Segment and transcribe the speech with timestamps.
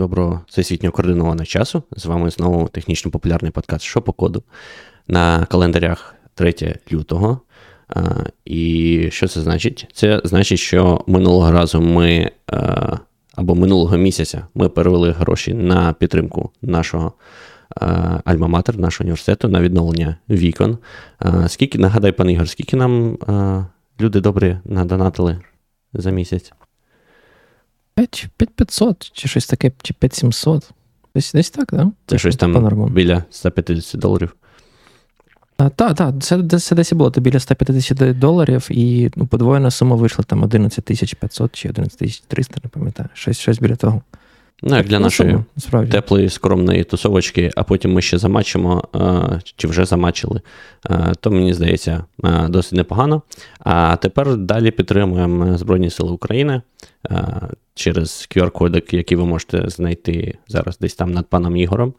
[0.00, 1.82] доброго всесвітньо координованого часу.
[1.96, 4.42] З вами знову технічно популярний подкаст «Що по коду»
[5.08, 6.54] на календарях 3
[6.92, 7.40] лютого.
[8.44, 9.86] І що це значить?
[9.92, 12.30] Це значить, що минулого разу ми
[13.34, 17.12] або минулого місяця ми перевели гроші на підтримку нашого
[18.24, 20.78] альма-матер, нашого університету, на відновлення вікон.
[21.46, 23.18] Скільки, нагадай, пан Ігор, скільки нам
[24.00, 25.40] люди добрі надонатили
[25.92, 26.52] за місяць?
[28.06, 30.70] 5500 чи щось таке, чи 5700.
[31.14, 31.90] Десь десь так, да?
[32.06, 34.36] Це щось там біля 150 доларів.
[35.56, 39.96] Так, так, це, це десь і було то біля 150 доларів, і ну, подвоєна сума
[39.96, 40.84] вийшла там 11
[41.20, 43.08] 500 чи 11 300, не пам'ятаю.
[43.14, 44.02] Щось щось біля того.
[44.62, 45.92] Ну, як для ну, нашої справді.
[45.92, 48.84] теплої, скромної тусовочки, а потім ми ще замачимо,
[49.56, 50.40] чи вже замачили,
[51.20, 52.04] то мені здається
[52.48, 53.22] досить непогано.
[53.58, 56.62] А тепер далі підтримуємо Збройні Сили України
[57.74, 61.94] через QR-кодик, який ви можете знайти зараз десь там над паном Ігорем,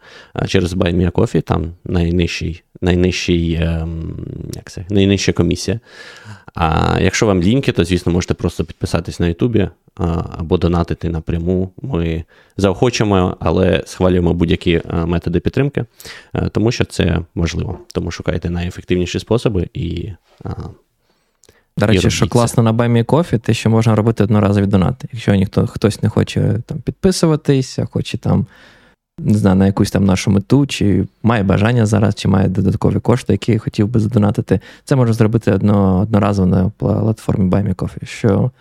[0.48, 4.16] через BuyMeACoffee, там найнижчий, найнижчий, ем,
[4.56, 5.80] як це, найнижча комісія.
[6.56, 9.70] А якщо вам лінки, то, звісно, можете просто підписатись на Ютубі
[10.38, 11.72] або донатити напряму.
[11.82, 12.24] Ми
[12.58, 15.86] заохочуємо, але схвалюємо будь-які методи підтримки,
[16.52, 17.80] тому що це можливо.
[17.94, 20.10] Тому шукайте найефективніші способи і.
[21.78, 25.08] До речі, що класно на Баймі Кофі, те, що можна робити одноразові донати.
[25.12, 28.46] Якщо ніхто хтось не хоче там підписуватись, а хоче там
[29.26, 33.34] не знаю, на якусь там нашу мету, чи має бажання зараз, чи має додаткові кошти,
[33.34, 38.52] які хотів би задонатити, це можна зробити одно, одноразово на платформі BuyMeCoffee, що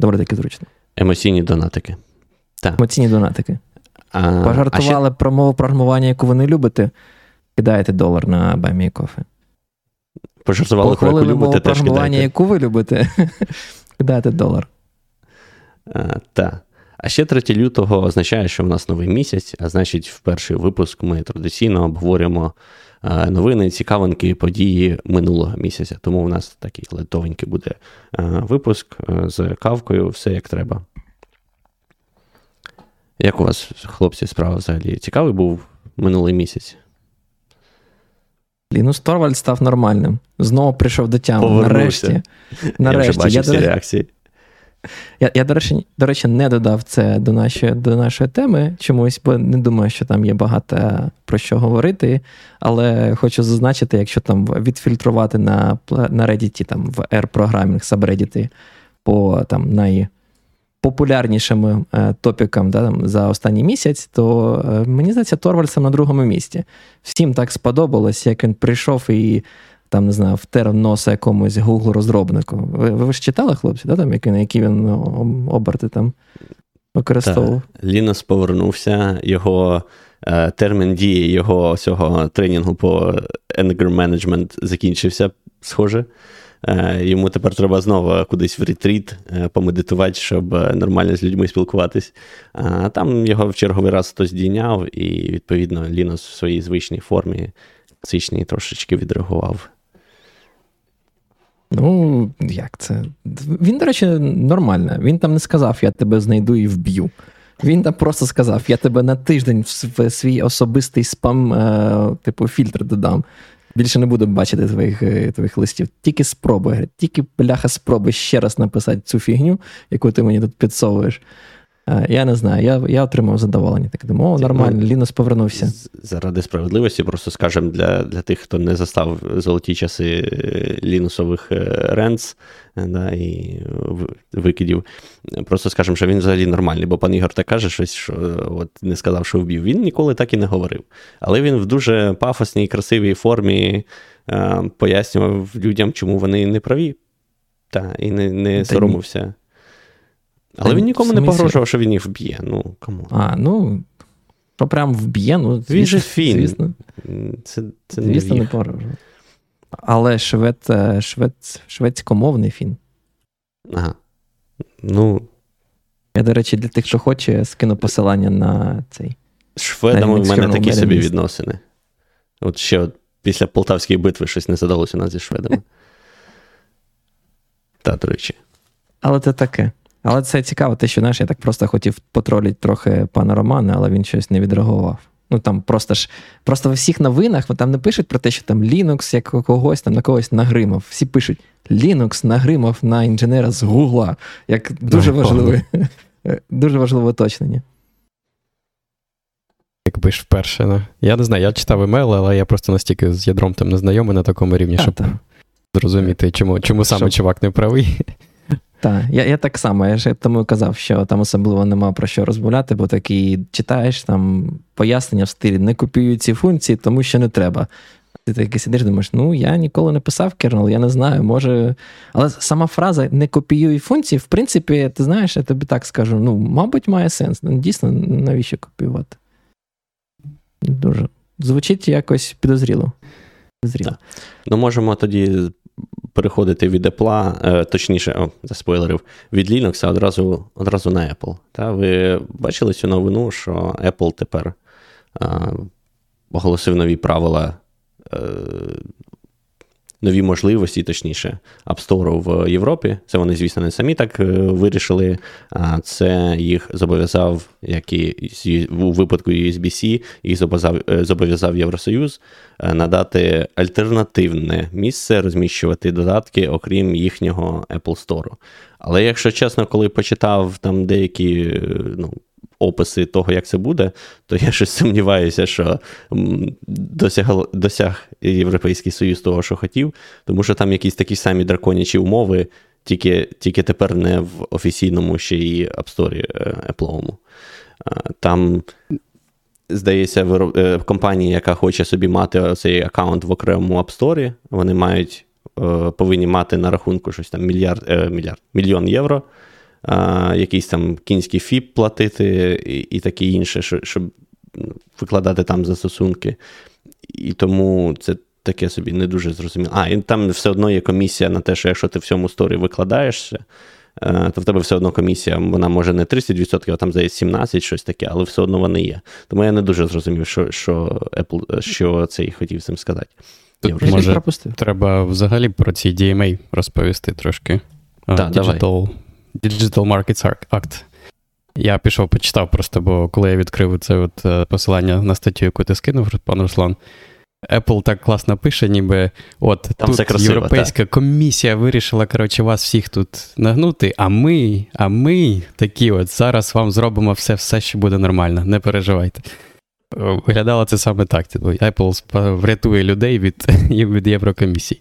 [0.00, 0.66] доволі таки зручно.
[0.96, 1.96] Емоційні донатики.
[2.62, 2.74] Так.
[2.78, 3.58] Емоційні донатики.
[4.12, 5.16] А, Пожартували а ще...
[5.18, 6.90] про мову програмування, яку ви не любите,
[7.56, 9.24] кидаєте долар на BuyMeCoffee.
[10.44, 13.08] Пожартували про яку любите, теж програмування, яку ви любите,
[13.98, 14.68] кидаєте долар.
[16.32, 16.62] Так.
[16.98, 21.02] А ще 3 лютого означає, що в нас новий місяць, а значить, в перший випуск
[21.02, 22.52] ми традиційно обговорюємо
[23.04, 25.98] е, новини, цікавинки, події минулого місяця.
[26.00, 30.82] Тому у нас такий летовенький буде е, випуск е, з кавкою, все як треба.
[33.18, 34.96] Як у вас, хлопці, справа взагалі?
[34.96, 35.60] Цікавий був
[35.96, 36.76] минулий місяць?
[38.74, 40.18] Лінус Торвальд став нормальним.
[40.38, 41.62] Знову прийшов до тями.
[41.62, 42.22] Нарешті.
[42.78, 43.06] Нарешті.
[43.06, 44.06] Я вже бачив Я, всі реакції.
[45.20, 49.20] Я, я до речі, до речі, не додав це до нашої до нашої теми чомусь,
[49.24, 52.20] бо не думаю, що там є багато про що говорити.
[52.60, 58.48] Але хочу зазначити, якщо там відфільтрувати на на Reddit, там в R-програмінг сабреддіти
[59.04, 65.84] по там найпопулярнішим е, топікам да, там, за останній місяць, то е, мені здається, Торвальсом
[65.84, 66.64] на другому місці.
[67.02, 69.42] Всім так сподобалось, як він прийшов і
[69.88, 72.56] там, не знаю, втер носа якомусь Google розробнику.
[72.56, 76.12] Ви ви ж читали, хлопці, да, там, які, які він ну, оберти там
[76.94, 77.62] використовував?
[77.84, 79.82] Лінус повернувся, його
[80.22, 83.14] е, термін дії його цього тренінгу по
[83.58, 86.04] Anger Management закінчився, схоже.
[86.68, 92.14] Е, йому тепер треба знову кудись в ретріт е, помедитувати, щоб нормально з людьми спілкуватись.
[92.52, 97.50] А там його в черговий раз хтось дійняв, і, відповідно, Лінус в своїй звичній формі,
[98.04, 99.68] звичній трошечки відреагував.
[101.70, 103.04] Ну, як це?
[103.60, 104.96] Він, до речі, нормально.
[105.00, 107.10] Він там не сказав, я тебе знайду і вб'ю.
[107.64, 109.64] Він там просто сказав: я тебе на тиждень
[109.98, 113.24] в свій особистий спам, е, типу, фільтр додам.
[113.74, 115.88] Більше не буду бачити твоїх е, твоїх листів.
[116.02, 119.58] Тільки спробуй, тільки бляха спробуй ще раз написати цю фігню,
[119.90, 121.22] яку ти мені тут підсовуєш.
[121.88, 123.88] Е, я не знаю, я я отримав задоволення.
[123.88, 125.72] Так думаю, о, нормально, Лінус повернувся.
[126.02, 131.64] Заради справедливості, просто скажемо для для тих, хто не застав золоті часи е, лінусових е,
[131.90, 132.36] ренц
[132.76, 133.60] да, і
[134.32, 134.84] викидів.
[135.44, 138.14] Просто скажемо, що він взагалі нормальний, бо пан Ігор так каже, щось, що
[138.50, 139.62] от не сказав, що вбив.
[139.62, 140.82] Він ніколи так і не говорив.
[141.20, 143.84] Але він в дуже пафосній, красивій формі
[144.30, 146.96] е, пояснював людям, чому вони не праві.
[147.70, 149.34] Та, і не не соромився.
[150.58, 152.38] Але він нікому не погрожував, що він їх вб'є.
[152.42, 153.06] Ну, кому.
[153.10, 153.82] А, ну.
[154.56, 155.56] Що прям вб'є, ну.
[155.56, 156.38] Звісно, він же фін.
[156.38, 156.72] Звісно,
[157.44, 158.92] це, це звісно не, не погрожував.
[159.70, 161.34] Але швед, е, швед,
[161.66, 162.76] шведськомовний фін.
[163.72, 163.94] Ага.
[164.82, 165.22] Ну.
[166.16, 169.16] Я, до речі, для тих, хто хоче, скину посилання на цей.
[169.56, 171.58] З шведами в мене такі собі відносини.
[172.40, 175.62] От ще от після Полтавської битви щось не задалося у нас зі шведами.
[177.82, 178.34] Та, до речі.
[179.00, 179.72] Але це таке.
[180.02, 183.90] Але це цікаво, те, що знаєш, я так просто хотів потролити трохи пана Романа, але
[183.90, 184.98] він щось не відреагував.
[185.30, 186.10] Ну там просто ж
[186.44, 189.94] просто в всіх новинах там не пишуть про те, що там Linux як когось там
[189.94, 190.84] на когось нагримав.
[190.88, 191.40] Всі пишуть
[191.70, 194.16] Linux нагримав на інженера з Гугла.
[194.48, 195.62] Як дуже важливе,
[196.50, 197.62] дуже важливе уточнення.
[199.86, 200.66] якби ж вперше.
[200.66, 200.86] Не?
[201.00, 204.14] Я не знаю, я читав емейл, але я просто настільки з ядром там не знайомий
[204.14, 205.18] на такому рівні, а, щоб та.
[205.74, 207.10] зрозуміти, чому чому саме щоб...
[207.10, 207.98] чувак не правий.
[208.80, 212.24] Так, я я так само, я ж тому казав, що там особливо нема про що
[212.24, 217.28] розмовляти, бо такі читаєш там пояснення в стилі не копіюю ці функції, тому що не
[217.28, 217.66] треба.
[218.24, 221.74] Ти такий сидиш, думаєш, ну я ніколи не писав кернел, я не знаю, може.
[222.12, 226.36] Але сама фраза не копіюй функції, в принципі, ти знаєш, я тобі так скажу: ну,
[226.36, 227.42] мабуть, має сенс.
[227.42, 229.16] Ну, дійсно, навіщо копіювати?
[230.62, 231.08] Дуже.
[231.38, 232.92] Звучить якось підозріло.
[233.60, 233.96] Підозріло.
[234.46, 235.50] Ну, можемо тоді
[236.12, 239.00] переходити від Apple, е, точніше, о, заспойлерив,
[239.32, 241.36] від Linux одразу одразу на Apple.
[241.52, 243.52] Та Ви бачили цю новину, що
[243.84, 244.54] Apple тепер
[245.20, 245.52] а,
[246.30, 247.54] оголосив нові правила
[248.12, 248.18] Е,
[250.02, 252.98] нові можливості, точніше, App Store в Європі.
[253.06, 255.18] Це вони, звісно, не самі так е, вирішили.
[255.50, 262.20] А це їх зобов'язав, як і у випадку USB-C, їх зобов'язав, е, зобов'язав Євросоюз
[262.74, 268.30] надати альтернативне місце розміщувати додатки, окрім їхнього Apple Store.
[268.78, 271.60] Але якщо чесно, коли почитав там деякі
[271.96, 272.12] ну,
[272.58, 273.92] описи того, як це буде,
[274.26, 275.80] то я щось сумніваюся, що
[276.66, 279.94] досяг, досяг Європейський Союз того, що хотів,
[280.24, 282.46] тому що там якісь такі самі драконячі умови,
[282.84, 287.16] тільки тільки тепер не в офіційному ще й App Store е, Apple.
[288.20, 288.62] Там,
[289.70, 295.24] здається, е, компанія, яка хоче собі мати цей аккаунт в окремому App Store, вони мають.
[295.60, 299.22] Е, повинні мати на рахунку щось там мільярд, мільярд мільйон євро
[300.36, 304.02] якийсь там кінський ФІП платити і і таке інше, щоб
[305.00, 306.36] викладати там застосунки.
[307.08, 309.72] І тому це таке собі не дуже зрозуміло.
[309.74, 312.56] А, і там все одно є комісія на те, що якщо ти в цьому сторі
[312.56, 313.38] викладаєшся,
[314.02, 317.62] е, то в тебе все одно комісія, вона може не 30%, а там здається 17,
[317.62, 319.00] щось таке, але все одно вони є.
[319.28, 323.06] Тому я не дуже зрозумів, що що Apple, що цей хотів цим сказати.
[323.60, 324.22] Тут, може,
[324.56, 327.60] Треба взагалі про ці DMA розповісти трошки.
[328.06, 328.88] Да, Digital давай.
[329.42, 330.82] Digital Markets Act.
[331.56, 335.64] Я пішов, почитав просто, бо коли я відкрив це от е, посилання на статтю, яку
[335.64, 336.76] ти скинув, пан Руслан.
[337.50, 340.90] Apple так класно пише, ніби от Там тут красиво, Європейська так.
[340.90, 346.70] комісія вирішила, коротше, вас всіх тут нагнути, а ми, а ми такі от зараз вам
[346.70, 349.20] зробимо все, все, що буде нормально, не переживайте.
[349.96, 351.26] Виглядало це саме так.
[351.26, 354.80] Типу, Apple врятує людей від від Єврокомісії.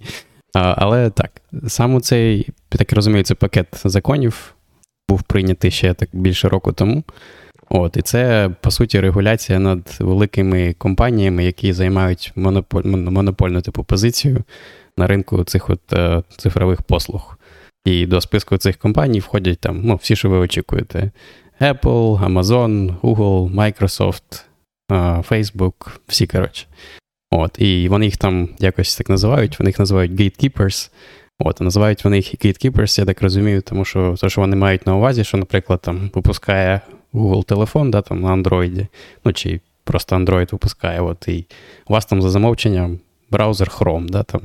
[0.53, 1.31] Але так,
[1.67, 4.53] саме цей, так розумію, це пакет законів
[5.09, 7.03] був прийнятий ще так більше року тому.
[7.69, 14.43] От, І це, по суті, регуляція над великими компаніями, які займають монополь, монопольну типу позицію
[14.97, 17.37] на ринку цих от е, цифрових послуг.
[17.85, 21.11] І до списку цих компаній входять там, ну, всі, що ви очікуєте:
[21.61, 24.43] Apple, Amazon, Google, Microsoft,
[24.91, 24.95] е,
[25.29, 26.65] Facebook, всі, коротше.
[27.31, 30.91] От, І вони їх там якось так називають, вони їх називають gatekeepers.
[31.39, 34.95] От, називають вони їх gatekeepers, я так розумію, тому що то, що вони мають на
[34.95, 36.81] увазі, що, наприклад, там випускає
[37.13, 38.87] Google телефон да, там, на Android,
[39.25, 41.45] ну чи просто Android випускає, от, і
[41.87, 42.99] у вас там за замовченням
[43.31, 44.41] браузер Chrome, да, там,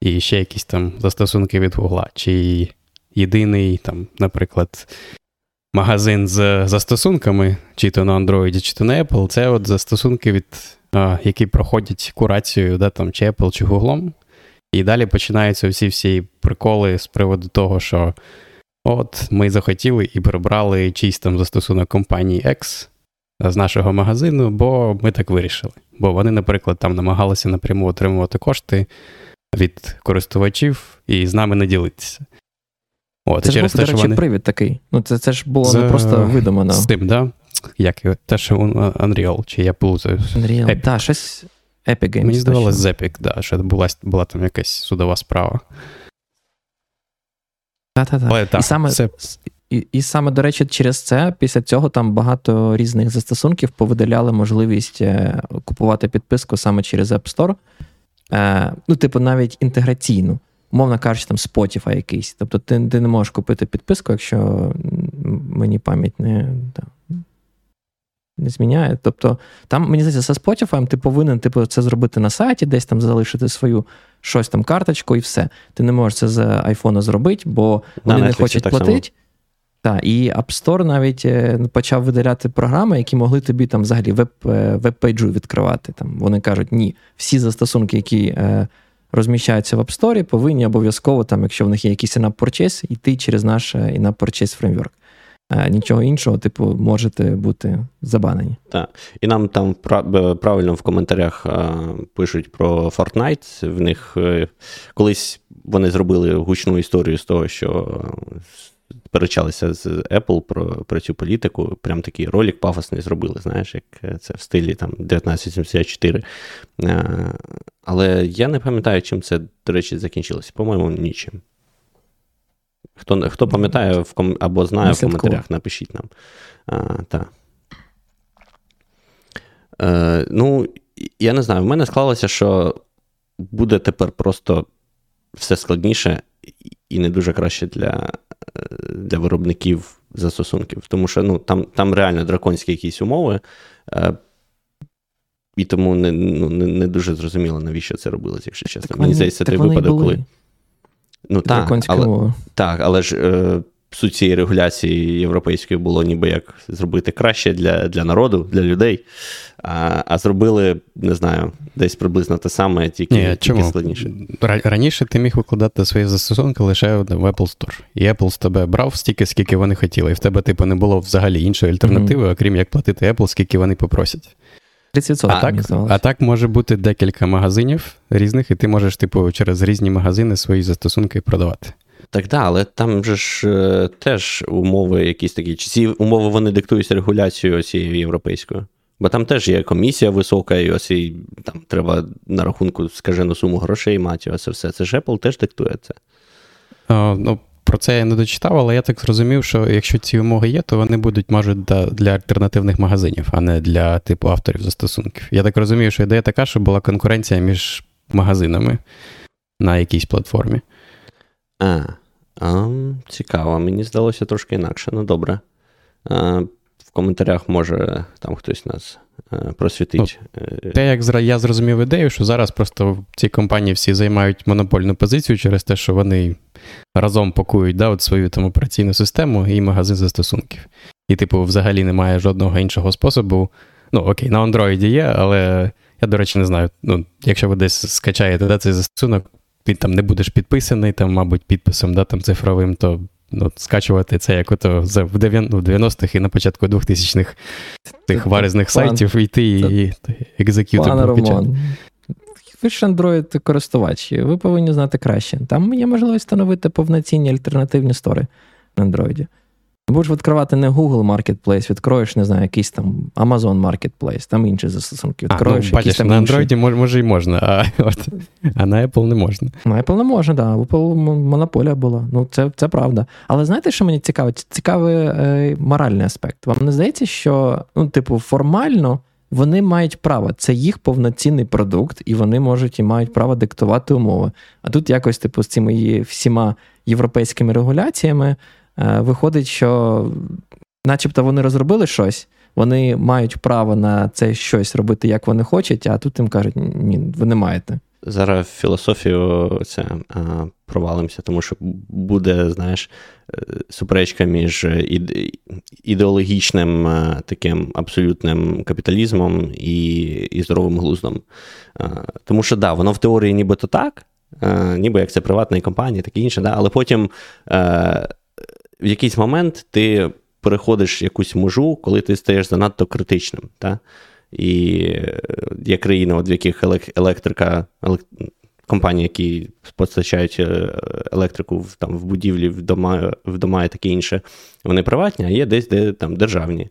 [0.00, 2.68] і ще якісь там застосунки від Google, чи
[3.14, 4.88] єдиний, там, наприклад,
[5.74, 10.78] магазин з застосунками, чи то на Android, чи то на Apple, це от застосунки від
[11.22, 14.12] які проходять курацію, да, там, чи Apple, чи Google.
[14.72, 18.14] І далі починаються всі всі приколи з приводу того, що
[18.84, 22.88] от ми захотіли і прибрали чийсь там застосунок компанії X
[23.40, 25.72] з нашого магазину, бо ми так вирішили.
[25.98, 28.86] Бо вони, наприклад, там намагалися напряму отримувати кошти
[29.56, 32.26] від користувачів і з нами не ділитися.
[33.26, 34.16] От, це через ж був, те, до речі, вони...
[34.16, 34.80] привід такий.
[34.92, 35.74] Ну, Це це ж було з...
[35.74, 36.72] не просто видумано.
[36.72, 37.30] З тим, да?
[37.78, 40.18] Як його, те, що Unreal, чи я плутаю.
[40.18, 41.44] Unreal, так, щось
[41.86, 42.24] Epic Games.
[42.24, 45.60] Мені здавалось, з Epic, да, що була була там якась судова справа.
[47.94, 48.60] Так-так-так.
[48.60, 49.08] І саме, це...
[49.70, 55.00] і, і саме, до речі, через це, після цього там багато різних застосунків повидаляли можливість
[55.00, 57.54] е, купувати підписку саме через App Store.
[58.32, 60.38] Е, Ну, типу, навіть інтеграційну.
[60.72, 62.34] Мовно кажучи, там Spotify якийсь.
[62.38, 64.72] Тобто ти ти не можеш купити підписку, якщо
[65.48, 66.52] мені пам'ять не.
[66.76, 66.82] Да
[68.38, 68.98] не зміняє.
[69.02, 69.38] Тобто,
[69.68, 73.48] там, мені здається, з Spotify ти повинен типу, це зробити на сайті, десь там залишити
[73.48, 73.86] свою
[74.20, 75.48] щось там карточку і все.
[75.74, 79.10] Ти не можеш це з айфона зробити, бо вони на не хочуть платити.
[79.80, 84.28] Так, і App Store навіть е, почав видаляти програми, які могли тобі там взагалі веб,
[84.46, 85.92] е, веб-пейджу відкривати.
[85.92, 88.68] Там Вони кажуть, ні, всі застосунки, які е,
[89.12, 93.44] розміщаються в App Store, повинні обов'язково, там, якщо в них є якийсь purchase, йти через
[93.44, 94.90] наш purchase framework.
[95.48, 98.56] А нічого іншого, типу, можете бути забанені.
[98.68, 98.88] Так.
[99.20, 99.74] І нам там
[100.40, 101.46] правильно в коментарях
[102.14, 103.70] пишуть про Fortnite.
[103.70, 104.16] В них
[104.94, 108.00] колись вони зробили гучну історію з того, що
[109.06, 111.78] сперечалися з Apple про про цю політику.
[111.82, 116.22] Прям такий ролик пафосний зробили, знаєш, як це в стилі там 1974.
[117.84, 120.52] Але я не пам'ятаю, чим це, до речі, закінчилося.
[120.54, 121.40] По-моєму, нічим.
[122.96, 124.36] Хто хто пам'ятає в ком...
[124.40, 126.04] або знає в коментарях, напишіть нам.
[126.66, 127.26] А, та.
[129.82, 130.66] Е, Ну,
[131.18, 132.74] я не знаю, в мене склалося, що
[133.38, 134.66] буде тепер просто
[135.34, 136.22] все складніше
[136.88, 138.10] і не дуже краще для
[138.88, 140.86] для виробників застосунків.
[140.88, 143.40] Тому що ну, там там реально драконські якісь умови,
[143.92, 144.12] е,
[145.56, 148.88] і тому не ну, не, не дуже зрозуміло, навіщо це робилось, якщо чесно.
[148.88, 150.24] Так Мені здається, той випадок, коли.
[151.28, 157.10] Ну, так, але, так, але ж е, суть цієї регуляції європейської було ніби як зробити
[157.10, 159.04] краще для для народу, для людей.
[159.62, 164.10] А а зробили, не знаю, десь приблизно те саме, тільки Ні, тільки складніше.
[164.40, 167.80] Раніше ти міг викладати свої застосунки лише в Apple Store.
[167.94, 170.10] І Apple з тебе брав стільки, скільки вони хотіли.
[170.10, 172.32] І в тебе, типу, не було взагалі іншої альтернативи, mm-hmm.
[172.32, 174.36] окрім як платити Apple, скільки вони попросять.
[174.96, 175.54] 30%, а, так,
[175.90, 180.62] а так може бути декілька магазинів різних, і ти можеш, типу, через різні магазини свої
[180.62, 181.72] застосунки продавати.
[182.10, 185.54] Так, так, але там же ж е, теж умови якісь такі.
[185.54, 188.66] Чи ці умови вони диктуються регуляцією цією європейською?
[189.00, 193.58] Бо там теж є комісія висока, і ось і там треба на рахунку скажену суму
[193.58, 194.70] грошей мати, ось все.
[194.70, 195.94] Це ж Apple теж диктує це.
[196.88, 197.38] А, ну,
[197.76, 200.76] Про це я не дочитав, але я так зрозумів, що якщо ці умови є, то
[200.76, 205.28] вони будуть, можуть, для альтернативних магазинів, а не для типу авторів застосунків.
[205.30, 208.78] Я так розумію, що ідея така, щоб була конкуренція між магазинами
[209.60, 210.60] на якійсь платформі.
[211.58, 211.80] А,
[212.40, 212.68] а
[213.08, 214.90] цікаво, мені здалося трошки інакше.
[214.94, 215.40] Ну, добре.
[216.04, 216.38] А,
[216.78, 218.98] В коментарях може там хтось нас
[219.32, 220.18] е, просвітить.
[220.34, 225.38] Ну, те, як я зрозумів ідею, що зараз просто ці компанії всі займають монопольну позицію
[225.38, 226.36] через те, що вони
[226.94, 230.66] разом пакують да, от свою там операційну систему і магазин застосунків.
[231.08, 233.48] І, типу, взагалі немає жодного іншого способу.
[233.92, 235.70] Ну, окей, на Android є, але
[236.00, 236.70] я, до речі, не знаю.
[236.82, 239.30] Ну, Якщо ви десь скачаєте да, цей застосунок,
[239.64, 244.34] ти там не будеш підписаний, там, мабуть, підписом да, там, цифровим, то ну, скачувати це
[244.36, 247.34] як ото в 90-х ну, і на початку 2000-х
[248.06, 249.92] тих warez них сайтів йти і
[250.38, 251.14] executor
[252.62, 255.38] Ви ж Android користувачі, ви повинні знати краще.
[255.48, 258.26] Там є можливість встановити повноцінні альтернативні store и
[258.76, 259.26] на Android.
[259.88, 265.26] Будеш відкривати не Google Marketplace, відкроєш, не знаю, якийсь там Amazon Marketplace, там інші застосунки.
[265.26, 268.08] Відкроєш а, ну, якісь там На Android може, може і можна, а от,
[268.54, 269.48] а на Apple не можна.
[269.64, 270.46] На Apple не можна, так.
[270.46, 270.56] Да.
[270.56, 272.08] Apple монополія була.
[272.12, 273.06] Ну, це це правда.
[273.28, 274.32] Але знаєте, що мені цікаво?
[274.32, 276.46] Цікавий е, моральний аспект.
[276.46, 279.00] Вам не здається, що, ну, типу, формально
[279.36, 280.32] вони мають право.
[280.32, 284.32] Це їх повноцінний продукт, і вони можуть і мають право диктувати умови.
[284.62, 286.54] А тут якось, типу, з цими всіма
[286.86, 288.36] європейськими регуляціями.
[288.78, 290.10] Е, виходить, що,
[290.86, 295.98] начебто, вони розробили щось, вони мають право на це щось робити, як вони хочуть, а
[295.98, 297.78] тут їм кажуть, ні, ви не маєте.
[298.02, 301.56] Зараз в філософію це а, провалимося, тому що
[301.88, 302.90] буде, знаєш,
[303.34, 304.64] е, суперечка між
[305.84, 306.88] ідеологічним
[307.24, 311.20] таким абсолютним капіталізмом і і здоровим глуздом.
[312.24, 314.06] Тому що да, воно в теорії нібито так,
[314.78, 317.10] ніби як це приватна компанія, таке інше, да, але потім
[318.80, 320.10] в якийсь момент ти
[320.40, 323.42] переходиш якусь межу, коли ти стаєш занадто критичним.
[323.58, 323.78] Та?
[324.32, 325.20] І е,
[325.66, 326.64] є країни, от в яких
[326.96, 328.00] електрика, елек...
[328.66, 330.74] компанії, які постачають е,
[331.12, 334.20] електрику там, в будівлі, в дома, в дома і таке інше,
[334.64, 336.68] вони приватні, а є десь, де там державні.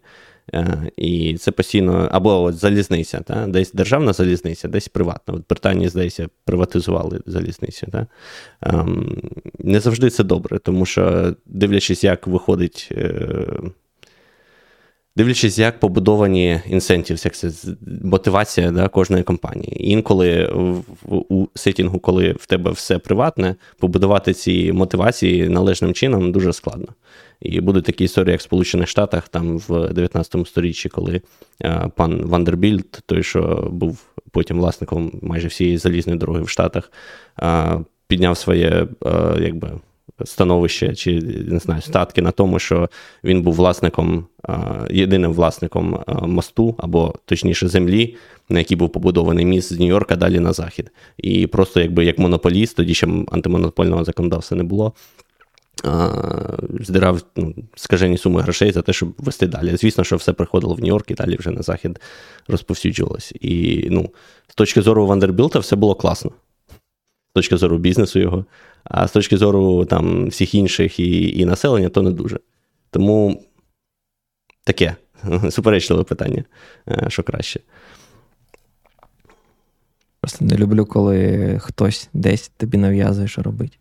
[0.54, 3.48] Е, і це постійно, або от залізниця, та?
[3.48, 5.34] десь державна залізниця, десь приватна.
[5.34, 7.88] От Британії, здається, приватизували залізницю.
[7.92, 8.08] Та?
[8.62, 9.22] Ем,
[9.60, 12.92] не завжди це добре, тому що, дивлячись, як виходить.
[15.16, 17.52] Е, дивлячись, як побудовані інсентів, як це
[18.04, 19.92] мотивація да, кожної компанії.
[19.92, 20.50] інколи
[21.10, 26.88] у сетінгу, коли в тебе все приватне, побудувати ці мотивації належним чином дуже складно.
[27.42, 31.22] І будуть такі історії, як в Сполучених Штатах, там в 19 сторіччі, коли
[31.62, 34.00] а, пан Вандербільд, той, що був
[34.32, 36.92] потім власником майже всієї залізної дороги в Штатах,
[37.36, 39.72] а, підняв своє а, якби.
[40.24, 42.90] Становище чи не знаю, статки на тому, що
[43.24, 44.26] він був власником,
[44.90, 48.16] єдиним власником мосту, або точніше землі,
[48.50, 50.92] на якій був побудований міст з Нью-Йорка далі на захід.
[51.18, 54.94] І просто якби як монополіст, тоді ще антимонопольного законодавства не було
[56.80, 59.78] здирав ну, скажені суми грошей за те, щоб вести далі.
[59.78, 62.00] Звісно, що все приходило в Нью-Йорк і далі вже на захід
[62.48, 63.34] розповсюджувалось.
[63.42, 64.10] І ну,
[64.48, 66.32] з точки зору Вандербілта все було класно.
[67.32, 68.46] З точки зору бізнесу його,
[68.86, 72.40] а з точки зору там, всіх інших і, і населення, то не дуже.
[72.92, 73.44] Тому
[74.64, 74.96] таке
[75.50, 76.44] суперечливе питання,
[76.90, 77.60] е, що краще.
[80.20, 83.80] Просто не люблю, коли хтось десь тобі нав'язує, що робить.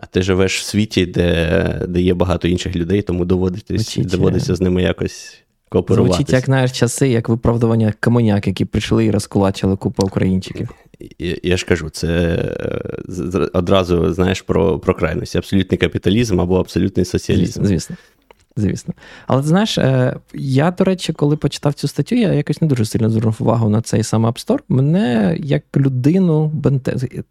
[0.00, 4.60] А ти живеш в світі, де де є багато інших людей, тому доводиться доводиться з
[4.60, 6.16] ними якось кооперуватися.
[6.16, 10.68] Звучить, як знаєш, часи, як виправдування комуняк, які прийшли і розкулачили купу українчиків.
[11.42, 15.38] Я, ж кажу, це е, одразу знаєш про про крайності.
[15.38, 17.64] Абсолютний капіталізм або абсолютний соціалізм.
[17.64, 17.96] Звісно
[18.56, 18.94] звісно.
[19.26, 23.10] Але знаєш, е, я, до речі, коли почитав цю статтю, я якось не дуже сильно
[23.10, 24.60] звернув увагу на цей сам App Store.
[24.68, 26.52] Мене як людину,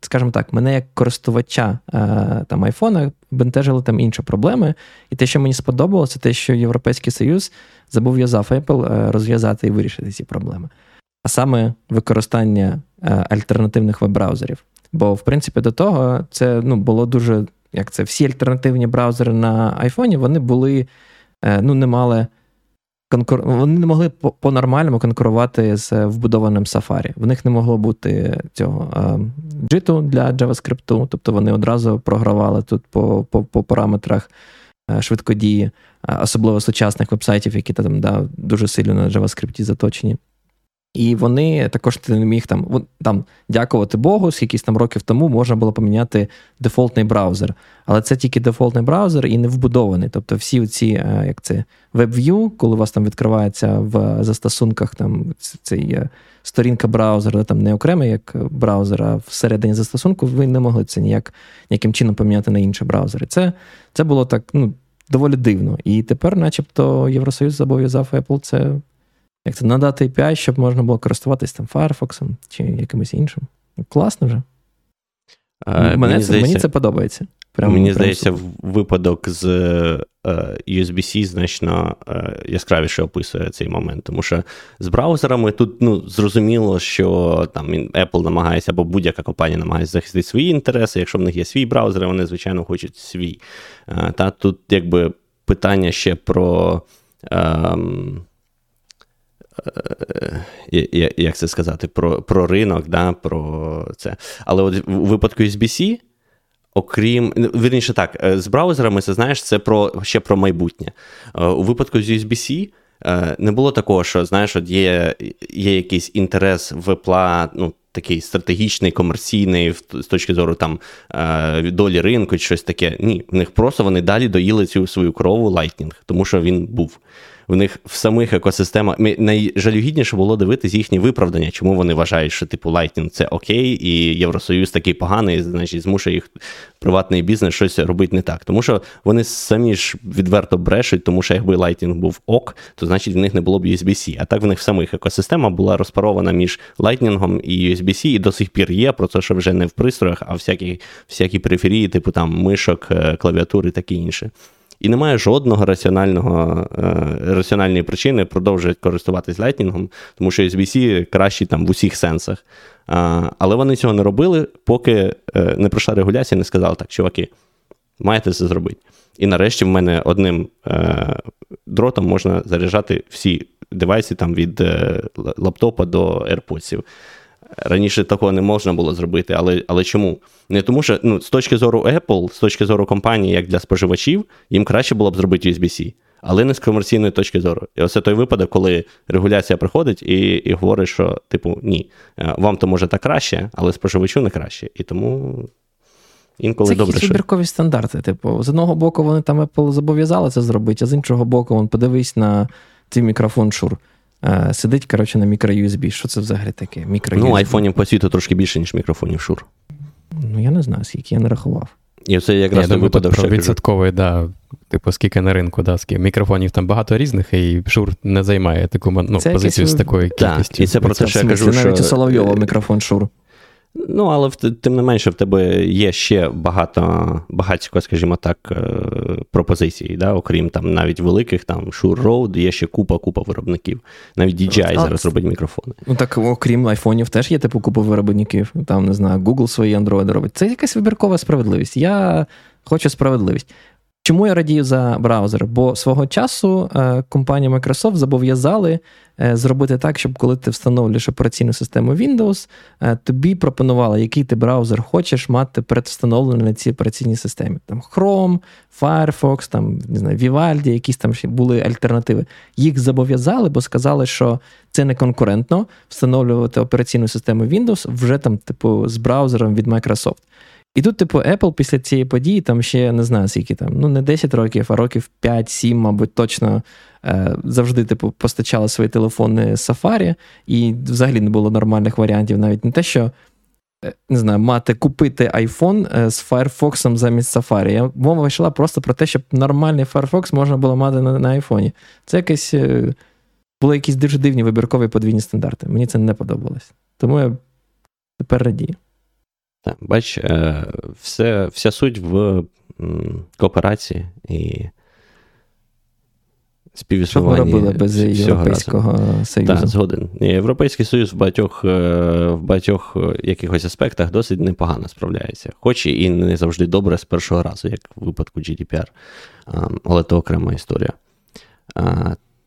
[0.02, 4.74] скажімо так, мене як користувача е, там айфона бентежили там інші проблеми.
[5.10, 7.52] І те, що мені сподобалося, те, що Європейський Союз
[7.92, 10.70] зобов'язав Apple розв'язати і вирішити ці проблеми.
[11.24, 14.64] А саме використання альтернативних веб-браузерів.
[14.92, 17.46] Бо, в принципі, до того це ну, було дуже.
[17.74, 20.88] Як це всі альтернативні браузери на айфоні, вони були
[21.42, 22.28] Е, ну, не мали
[23.10, 23.42] конкур...
[23.46, 24.10] вони не могли
[24.40, 27.14] по-нормальному конкурувати з вбудованим Safari.
[27.16, 28.92] В них не могло бути цього
[29.70, 34.32] JIT для JavaScript, тобто вони одразу програвали тут по по, по параметрах
[34.92, 35.72] е, швидкодії,
[36.22, 40.18] особливо сучасних вебсайтів, які там да, дуже сильно на JavaScript заточені.
[40.94, 45.56] І вони також ти не міг там там дякувати Богу, скількись там років тому можна
[45.56, 46.28] було поміняти
[46.60, 47.54] дефолтний браузер.
[47.86, 50.10] Але це тільки дефолтний браузер і не вбудований.
[50.10, 55.34] Тобто всі ці, е, як це, WebView, коли у вас там відкривається в застосунках там
[55.64, 56.10] цей е,
[56.44, 61.34] сторінка браузера, там не окремо як браузер, а всередині застосунку, ви не могли це ніяк
[61.70, 63.26] ніяким чином поміняти на інші браузери.
[63.26, 63.54] Це
[63.94, 64.74] це було так ну,
[65.10, 65.78] доволі дивно.
[65.84, 68.72] І тепер, начебто, Євросоюз зобов'язав Apple це
[69.50, 73.44] як це надати API, щоб можна було користуватись там Firefox чи якимось іншим.
[73.90, 74.42] Класно вже.
[75.66, 77.28] А, мене, мені, це, здається, мені це подобається.
[77.52, 78.72] Прямо, Мені прямо здається, супер.
[78.72, 80.04] випадок з uh,
[80.68, 84.04] USB-C значно uh, яскравіше описує цей момент.
[84.04, 84.44] Тому що
[84.80, 90.50] з браузерами тут ну, зрозуміло, що там Apple намагається або будь-яка компанія намагається захистити свої
[90.50, 91.00] інтереси.
[91.00, 93.40] Якщо в них є свій браузер, вони, звичайно, хочуть свій.
[93.88, 95.14] Uh, та тут якби
[95.46, 96.82] питання ще про.
[97.32, 98.29] Um, Е,
[101.18, 104.16] як це сказати, про про ринок, да, про це.
[104.46, 106.00] Але от у випадку USB-C,
[106.74, 107.34] окрім.
[107.36, 110.92] Ну, вірніше так, е, з браузерами це знаєш, це про, ще про майбутнє.
[111.36, 112.70] Е, у випадку з USB-C.
[113.38, 115.16] Не було такого, що знаєш, от є
[115.50, 120.80] є якийсь інтерес випла, ну, такий стратегічний, комерційний, з точки зору там
[121.64, 122.98] долі ринку чи щось таке.
[123.00, 127.00] Ні, в них просто вони далі доїли цю свою корову Lightning, тому що він був
[127.50, 132.70] в них в самих екосистемах найжалюгідніше було дивитися їхні виправдання, чому вони вважають, що типу
[132.70, 136.30] Lightning це окей, і Євросоюз такий поганий, значить, змушує їх
[136.80, 138.46] приватний бізнес щось робити не так.
[138.46, 143.16] Тому що вони самі ж відверто брешуть, тому що якби Lightning був ок, то значить
[143.16, 144.16] в них не було б USB-C.
[144.20, 148.32] А так в них в самих екосистема була розпарована між Lightning і USB-C, і до
[148.32, 152.12] сих пір є, про це, що вже не в пристроях, а всякі всякі периферії, типу
[152.12, 154.32] там мишок, е, клавіатури і таке інше
[154.80, 161.66] і немає жодного раціонального е, раціональної причини продовжувати користуватись Lightning, тому що SBC кращий там
[161.66, 162.46] в усіх сенсах.
[163.40, 167.28] Але вони цього не робили, поки е, не пройшла регуляція, не сказали так, чуваки,
[168.00, 168.82] маєте це зробити.
[169.18, 171.20] І нарешті в мене одним е,
[171.68, 174.64] дротом можна заряджати всі девайси там від
[175.38, 176.82] лаптопа до AirPods.
[177.58, 180.18] Раніше такого не можна було зробити, але але чому?
[180.50, 184.26] Не тому, що ну, з точки зору Apple, з точки зору компанії, як для споживачів,
[184.50, 187.68] їм краще було б зробити USB-C, але не з комерційної точки зору.
[187.76, 192.58] І оце той випадок, коли регуляція приходить і і говорить, що, типу, ні, е, вам
[192.58, 194.70] то може так краще, але споживачу не краще.
[194.76, 195.44] І тому.
[196.40, 198.02] Інколи це добре, якісь вибіркові стандарти.
[198.02, 201.68] Типу, з одного боку, вони там Apple зобов'язали це зробити, а з іншого боку, вон,
[201.68, 202.48] подивись на
[202.90, 203.78] цей мікрофон Шур.
[204.24, 205.92] Е, сидить, коротше, на мікро-USB.
[205.92, 206.86] Що це взагалі таке?
[206.86, 209.46] Мікро Ну, айфонів по світу трошки більше, ніж мікрофонів Шур.
[210.12, 211.68] Ну, я не знаю, скільки я не рахував.
[212.06, 214.30] І це якраз я не випадок, про відсотковий, да,
[214.68, 218.92] типу, скільки на ринку, да, скільки мікрофонів там багато різних, і Шур не займає таку
[218.92, 219.70] ну, позицію якісь...
[219.70, 220.54] з такою кількістю.
[220.54, 221.64] Так, І це про те, що я кажу, що...
[221.64, 223.08] навіть у Соловйова мікрофон Шур.
[223.76, 224.30] Ну, але
[224.62, 228.66] тим не менше, в тебе є ще багато, багатько, скажімо так, е,
[229.32, 230.14] пропозицій, да?
[230.14, 233.82] окрім там навіть великих, там Shure Road, є ще купа-купа виробників.
[234.16, 235.74] Навіть DJI а, зараз робить мікрофони.
[235.88, 238.54] Ну так, окрім айфонів, теж є типу купа виробників.
[238.66, 240.32] Там, не знаю, Google свої Android робить.
[240.38, 241.78] Це якась вибіркова справедливість.
[241.78, 242.26] Я
[242.70, 243.54] Хочу справедливість.
[244.04, 245.46] Чому я радію за браузер?
[245.46, 248.80] Бо свого часу е, компанія Microsoft зобов'язали
[249.20, 252.50] е, зробити так, щоб коли ти встановлюєш операційну систему Windows,
[252.82, 257.58] е, тобі пропонували, який ти браузер хочеш мати предвстановлений на цій операційній системі.
[257.66, 258.40] Там Chrome,
[258.82, 262.26] Firefox, там не знаю, Vivaldi, якісь там ще були альтернативи.
[262.58, 264.40] Їх зобов'язали, бо сказали, що
[264.72, 270.22] це не конкурентно встановлювати операційну систему Windows вже там, типу, з браузером від Microsoft.
[270.76, 274.02] І тут, типу, Apple після цієї події, там ще не знаю, скільки там, ну не
[274.02, 276.64] 10 років, а років 5-7, мабуть, точно
[277.06, 282.72] е, завжди, типу, постачали свої телефони Safari, і взагалі не було нормальних варіантів, навіть не
[282.72, 283.12] те, що.
[283.86, 287.72] Е, не знаю, мати купити iPhone е, з Firefox замість Safari.
[287.72, 291.72] Я Мова йшла просто про те, щоб нормальний Firefox можна було мати на на iPhone.
[292.06, 292.54] Це якесь
[293.62, 295.68] були якісь дуже дивні вибіркові подвійні стандарти.
[295.68, 296.72] Мені це не подобалось.
[296.98, 297.38] Тому я
[298.18, 298.76] тепер радію.
[299.62, 300.66] Так, Бач, е,
[301.02, 302.44] все, вся суть в
[303.38, 304.66] кооперації і
[306.74, 309.26] співіснуванні Що ми робили без Європейського разом.
[309.26, 309.54] Союзу?
[309.54, 310.10] Так, згоден.
[310.22, 316.10] Європейський Союз в багатьох е, в багатьох е, якихось аспектах досить непогано справляється, хоч і
[316.10, 318.86] не завжди добре з першого разу, як в випадку GDPR,
[319.84, 320.94] але це окрема історія.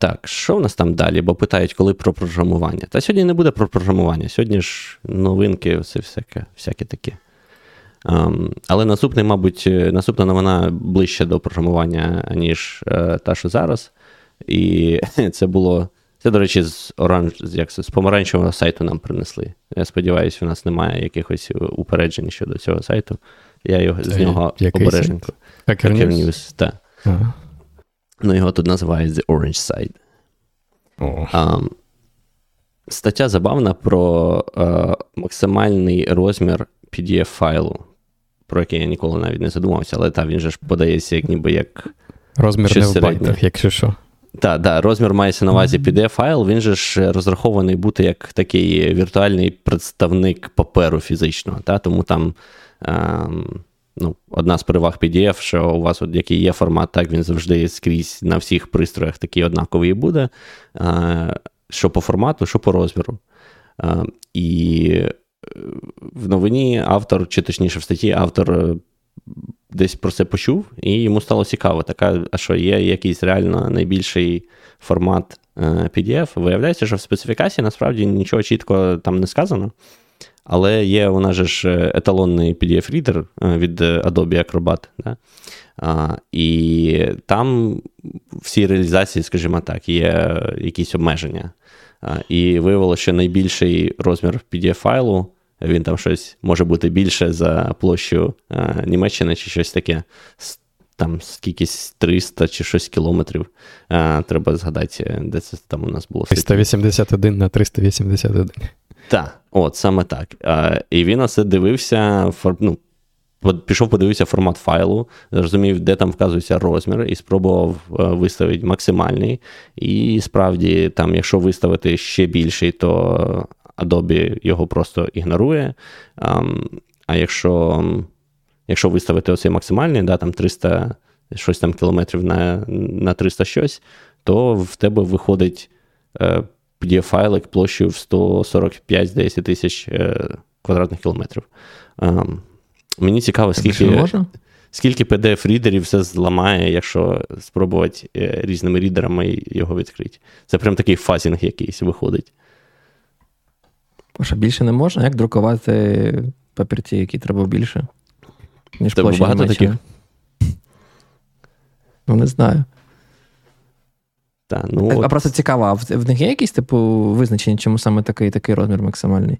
[0.02, 1.22] Так, що в нас там далі?
[1.22, 2.86] Бо питають, коли про програмування.
[2.88, 4.28] Та сьогодні не буде про програмування.
[4.28, 7.12] Сьогодні ж новинки, все всяке всяке таке.
[8.04, 13.92] Um, але наступний, мабуть, наступна новина ближче до програмування, ніж uh, та, що зараз.
[14.46, 15.00] І
[15.32, 15.88] це було.
[16.18, 19.52] Це, до речі, з оранж, як це, з помаранчевого сайту нам принесли.
[19.76, 23.18] Я сподіваюся, у нас немає якихось упереджень щодо цього сайту.
[23.64, 25.32] Я його з нього обережненько.
[25.66, 26.06] Hacker?
[26.06, 26.74] News, так.
[27.04, 27.32] Ага.
[28.22, 29.92] Ну, його тут називають The Orange Side.
[30.98, 31.30] Oh.
[31.30, 31.70] Um,
[32.88, 37.78] стаття забавна про uh, максимальний розмір PDF-файлу,
[38.46, 41.52] про який я ніколи навіть не задумався, але так, він же ж подається як ніби
[41.52, 41.88] як.
[42.36, 43.94] Розмір не в байтах, якщо що.
[44.38, 49.50] Так, так, розмір мається на увазі PDF-файл, він же ж розрахований бути як такий віртуальний
[49.50, 51.60] представник паперу фізичного.
[51.60, 51.78] Та?
[51.78, 52.34] Тому там.
[52.82, 53.44] Um,
[53.96, 57.68] ну, одна з переваг PDF, що у вас, от який є формат, так він завжди
[57.68, 60.28] скрізь на всіх пристроях такий однаковий буде.
[61.70, 63.18] Що по формату, що по розміру.
[64.34, 65.14] І е,
[65.98, 68.76] в новині автор, чи точніше в статті, автор е,
[69.70, 74.48] десь про це почув, і йому стало цікаво, така, а що є якийсь реально найбільший
[74.80, 75.62] формат е,
[75.96, 76.28] PDF.
[76.34, 79.72] Виявляється, що в специфікації насправді нічого чітко там не сказано.
[80.44, 84.88] Але є у нас же ж е, еталонний PDF-рідер е, від Adobe Acrobat.
[84.98, 85.16] Да?
[85.76, 87.76] А, І там
[88.32, 91.50] в цій реалізації, скажімо так, є якісь обмеження.
[92.00, 95.26] А, І виявилося, що найбільший розмір PDF-файлу.
[95.62, 100.02] Він там щось може бути більше за площу а, Німеччини чи щось таке.
[100.96, 103.46] Там скількись 300 чи щось кілометрів.
[103.88, 106.24] А, Треба згадати, де це там у нас було.
[106.24, 108.50] 381 на 381.
[109.08, 110.34] Так, от саме так.
[110.44, 112.78] А, І він оце дивився, ну,
[113.66, 119.40] пішов, подивився формат файлу, зрозумів, де там вказується розмір, і спробував е, виставити максимальний.
[119.76, 125.74] І справді, там, якщо виставити ще більший, то Adobe його просто ігнорує.
[126.16, 126.42] А,
[127.06, 127.84] а якщо
[128.68, 130.94] якщо виставити оцей максимальний, да, там 300
[131.34, 133.82] щось там кілометрів на на 300 щось,
[134.24, 135.70] то в тебе виходить.
[136.82, 140.28] PDF-файлик площею в 145 здається, тисяч е,
[140.62, 141.42] квадратних кілометрів.
[142.02, 142.40] Ем,
[142.98, 144.04] мені цікаво, скільки
[144.70, 150.18] скільки PDF-рідерів все зламає, якщо спробувати е, різними рідерами його відкрити.
[150.46, 152.32] Це прям такий фазінг якийсь виходить.
[154.20, 155.04] Що більше не можна?
[155.04, 157.86] Як друкувати папірці, які треба більше?
[158.80, 159.74] ніж Тебе багато таких?
[162.06, 162.64] Ну, не знаю.
[164.52, 165.10] Та, ну, А от...
[165.10, 169.38] просто цікаво, а в них є якісь типу визначення, чому саме такий такий розмір максимальний?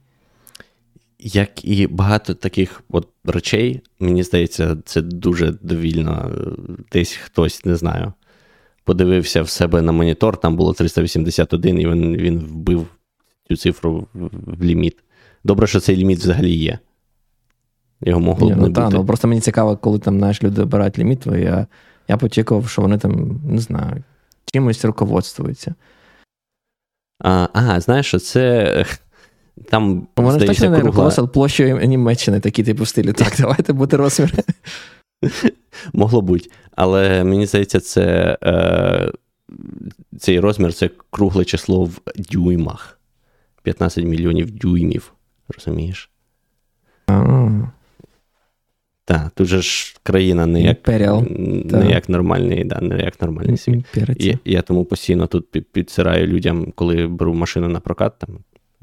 [1.19, 6.31] Як і багато таких от речей, мені здається, це дуже довільно.
[6.93, 8.13] Десь хтось, не знаю,
[8.85, 12.87] подивився в себе на монітор, там було 381, і він він вбив
[13.49, 14.97] цю цифру в ліміт.
[15.45, 16.79] Добре, що цей ліміт взагалі є.
[18.01, 18.89] Його могло б ну, не та.
[18.89, 21.67] Ну, Просто мені цікаво, коли там знаєш, люди обирають ліміт, я
[22.09, 24.03] я почекав, що вони там, не знаю,
[24.55, 25.75] чимось руководствуються.
[27.25, 28.87] А, Ага, знаєш, що це.
[29.71, 33.13] Там, Вони ж точно не руководствували площею Німеччини, такі типу в стилі.
[33.13, 34.33] Так, давайте бути розмір.
[35.93, 36.51] Могло бути.
[36.77, 39.13] Але мені здається, це, е,
[40.19, 42.99] цей розмір це кругле число в дюймах.
[43.63, 45.13] 15 мільйонів дюймів.
[45.49, 46.11] Розумієш?
[47.07, 47.71] А-а-а.
[49.05, 53.87] Так, тут же ж країна не як не як нормальний, да, не як нормальний світ.
[54.19, 58.39] І, я тому постійно тут підсираю людям, коли беру машину на прокат, там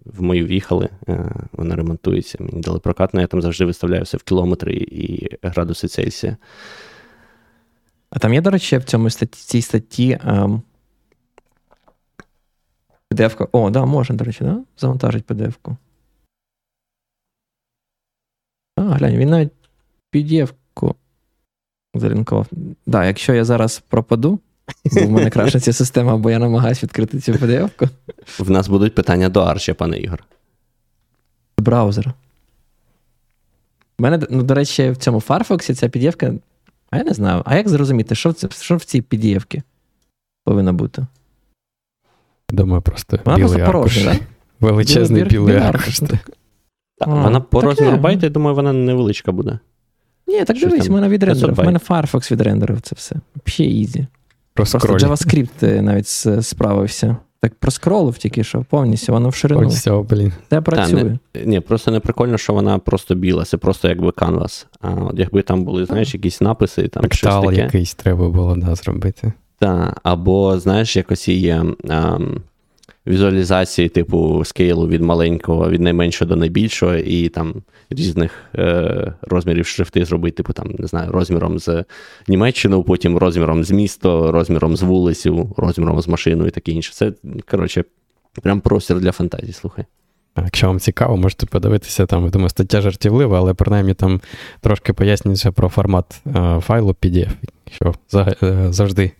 [0.06, 2.38] в мою в'їхали, е, вона ремонтується.
[2.40, 6.38] Мені дали прокат, але я там завжди виставляю все в кілометри і градуси Цельсія.
[8.10, 10.62] А там є, до речі, в цьому статті, цій статті ем,
[13.12, 13.48] PDF-ка.
[13.52, 14.64] О, да, можна, до речі, да?
[14.78, 15.78] завантажити PDF-ку.
[18.76, 19.52] А, глянь, він навіть
[20.14, 20.96] PDF-ку
[21.94, 22.48] залінкував.
[22.48, 24.40] Так, да, якщо я зараз пропаду,
[24.94, 27.90] бо в мене крашиться система, бо я намагаюся відкрити цю PDF-ку.
[28.40, 30.24] В нас будуть питання до Арчі, пане Ігор.
[31.58, 32.14] Браузер.
[34.00, 36.34] У мене, ну, до речі, в цьому Firefox ця PDF-ка.
[36.90, 37.42] А я не знаю.
[37.46, 39.62] А як зрозуміти, що в, це, що в цій PDF-ці
[40.46, 41.08] повинна бути?
[42.50, 44.22] Думаю, просто Вона білий просто порожня, так?
[44.60, 46.02] Величезний білий, білий аркуш.
[47.06, 49.60] Вона по розміру байта, я думаю, вона невеличка буде.
[50.30, 51.56] Ні, так Щось дивись, в мене відрендерив.
[51.56, 53.16] В мене Firefox відрендерив це все.
[53.48, 54.08] Взагалі ізі.
[54.54, 56.08] Просто JavaScript е, навіть
[56.46, 57.18] справився.
[57.42, 59.68] Так проскролив тільки що повністю, воно в ширину.
[59.68, 60.34] Ось цього, блін.
[60.50, 61.18] Це працює.
[61.32, 64.68] Та, не, ні, просто не прикольно, що вона просто біла, це просто якби канвас.
[64.82, 67.62] А от якби там були, знаєш, якісь написи, там Актал щось таке.
[67.62, 69.34] якийсь треба було да, зробити.
[69.60, 71.64] Так, або, знаєш, якось є.
[71.90, 72.20] А,
[73.10, 77.54] візуалізації, типу скейлу від маленького, від найменшого до найбільшого, і там
[77.90, 81.86] різних е, розмірів шрифти зробити, типу там, не знаю, розміром з
[82.28, 86.94] Німеччини, потім розміром з міста, розміром з вулицю, розміром з машиною і таке інше.
[86.94, 87.14] Це,
[87.52, 87.84] коротше,
[88.42, 89.86] прям простір для фантазії, слухай.
[90.38, 94.22] Якщо вам цікаво, можете подивитися там, я думаю, стаття жартівлива, але принаймні там
[94.62, 97.30] трошки пояснюється про формат е, файлу PDF,
[97.72, 97.94] що
[98.44, 99.12] е, завжди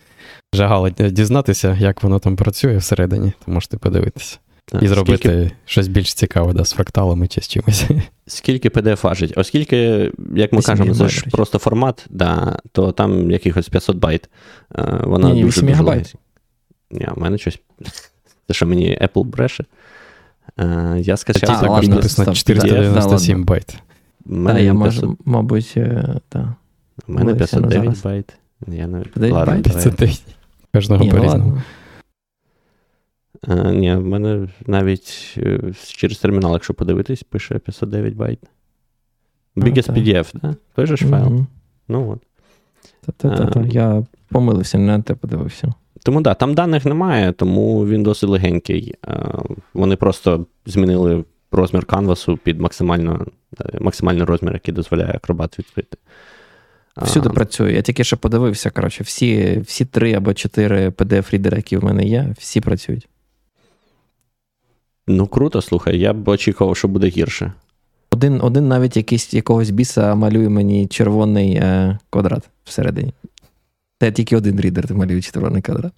[0.54, 4.40] жагало дізнатися, як воно там працює всередині, то можете подивитися.
[4.72, 5.52] Так, і зробити скільки...
[5.66, 7.86] щось більш цікаве, да, з фракталами чи з чимось.
[8.28, 9.34] Скільки PDF важить?
[9.36, 14.30] Оскільки, як ми кажемо, це ж просто формат, да, то там якихось 500 байт.
[14.76, 16.14] Е, вона Ні, дуже мегабайт.
[16.92, 17.60] Ні, в мене щось.
[18.48, 19.66] Це що мені Apple бреше.
[20.58, 21.52] Е, я скачав.
[21.52, 23.78] А, також написано 497 байт.
[24.46, 25.78] Так, я можу, мабуть,
[26.30, 26.48] так.
[27.08, 28.34] У мене 509 байт.
[28.68, 29.14] Я навіть...
[29.14, 30.22] 509.
[30.74, 31.62] Кожного Ні, по-різному.
[33.48, 38.40] А, ні, в мене навіть е, через термінал, якщо подивитись, пише 509 байт.
[39.56, 40.56] Biggest PDF, да?
[40.76, 41.26] Той же ж файл.
[41.26, 41.46] Mm-hmm.
[41.88, 42.20] Ну от.
[43.06, 45.74] Та-та-та, Я помилився, не на те подивився.
[46.04, 48.96] Тому так, да, там даних немає, тому він досить легенький.
[49.74, 53.26] Вони просто змінили розмір канвасу під максимально,
[53.80, 55.98] максимальний розмір, який дозволяє акробат відкрити.
[57.02, 57.74] Всюди працює.
[57.74, 58.70] Я тільки що подивився.
[58.70, 63.08] коротше, Всі всі три або чотири PDF-рідери, які в мене є, всі працюють.
[65.08, 67.54] Ну, круто, слухай, я б очікував, що буде гірше.
[68.12, 73.14] Один один навіть якийсь якогось біса малює мені червоний е, квадрат всередині.
[74.02, 75.94] Це тільки один рідер малює червоний квадрат.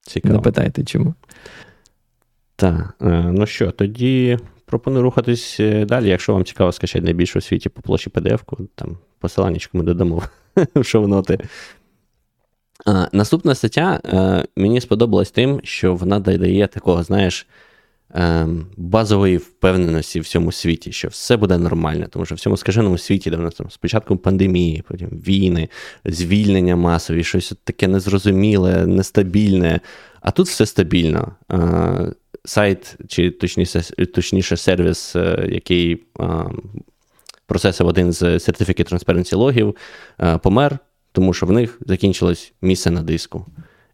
[0.00, 0.34] Цікаво.
[0.34, 1.14] Не питайте чому.
[2.56, 6.08] Так, е, ну що, тоді пропоную рухатись е, далі.
[6.08, 10.22] Якщо вам цікаво скачати найбільшу у світі по площі PDF-ку, там посиланнячку ми додамо
[10.74, 11.38] в шоу-ноти.
[13.12, 17.46] Наступна стаття е, мені сподобалась тим, що вона додає такого, знаєш,
[18.14, 22.98] е, базової впевненості в всьому світі, що все буде нормально, тому що в цьому скаженому
[22.98, 25.68] світі, де в нас там спочатку пандемії, потім війни,
[26.04, 29.80] звільнення масові, щось таке незрозуміле, нестабільне,
[30.20, 31.32] а тут все стабільно.
[32.48, 33.82] Сайт, чи точніше,
[34.14, 35.16] точніше сервіс,
[35.48, 36.02] який
[37.48, 39.76] процесив один з Certificate Transparency логів,
[40.20, 40.78] е, помер,
[41.12, 43.46] тому що в них закінчилось місце на диску.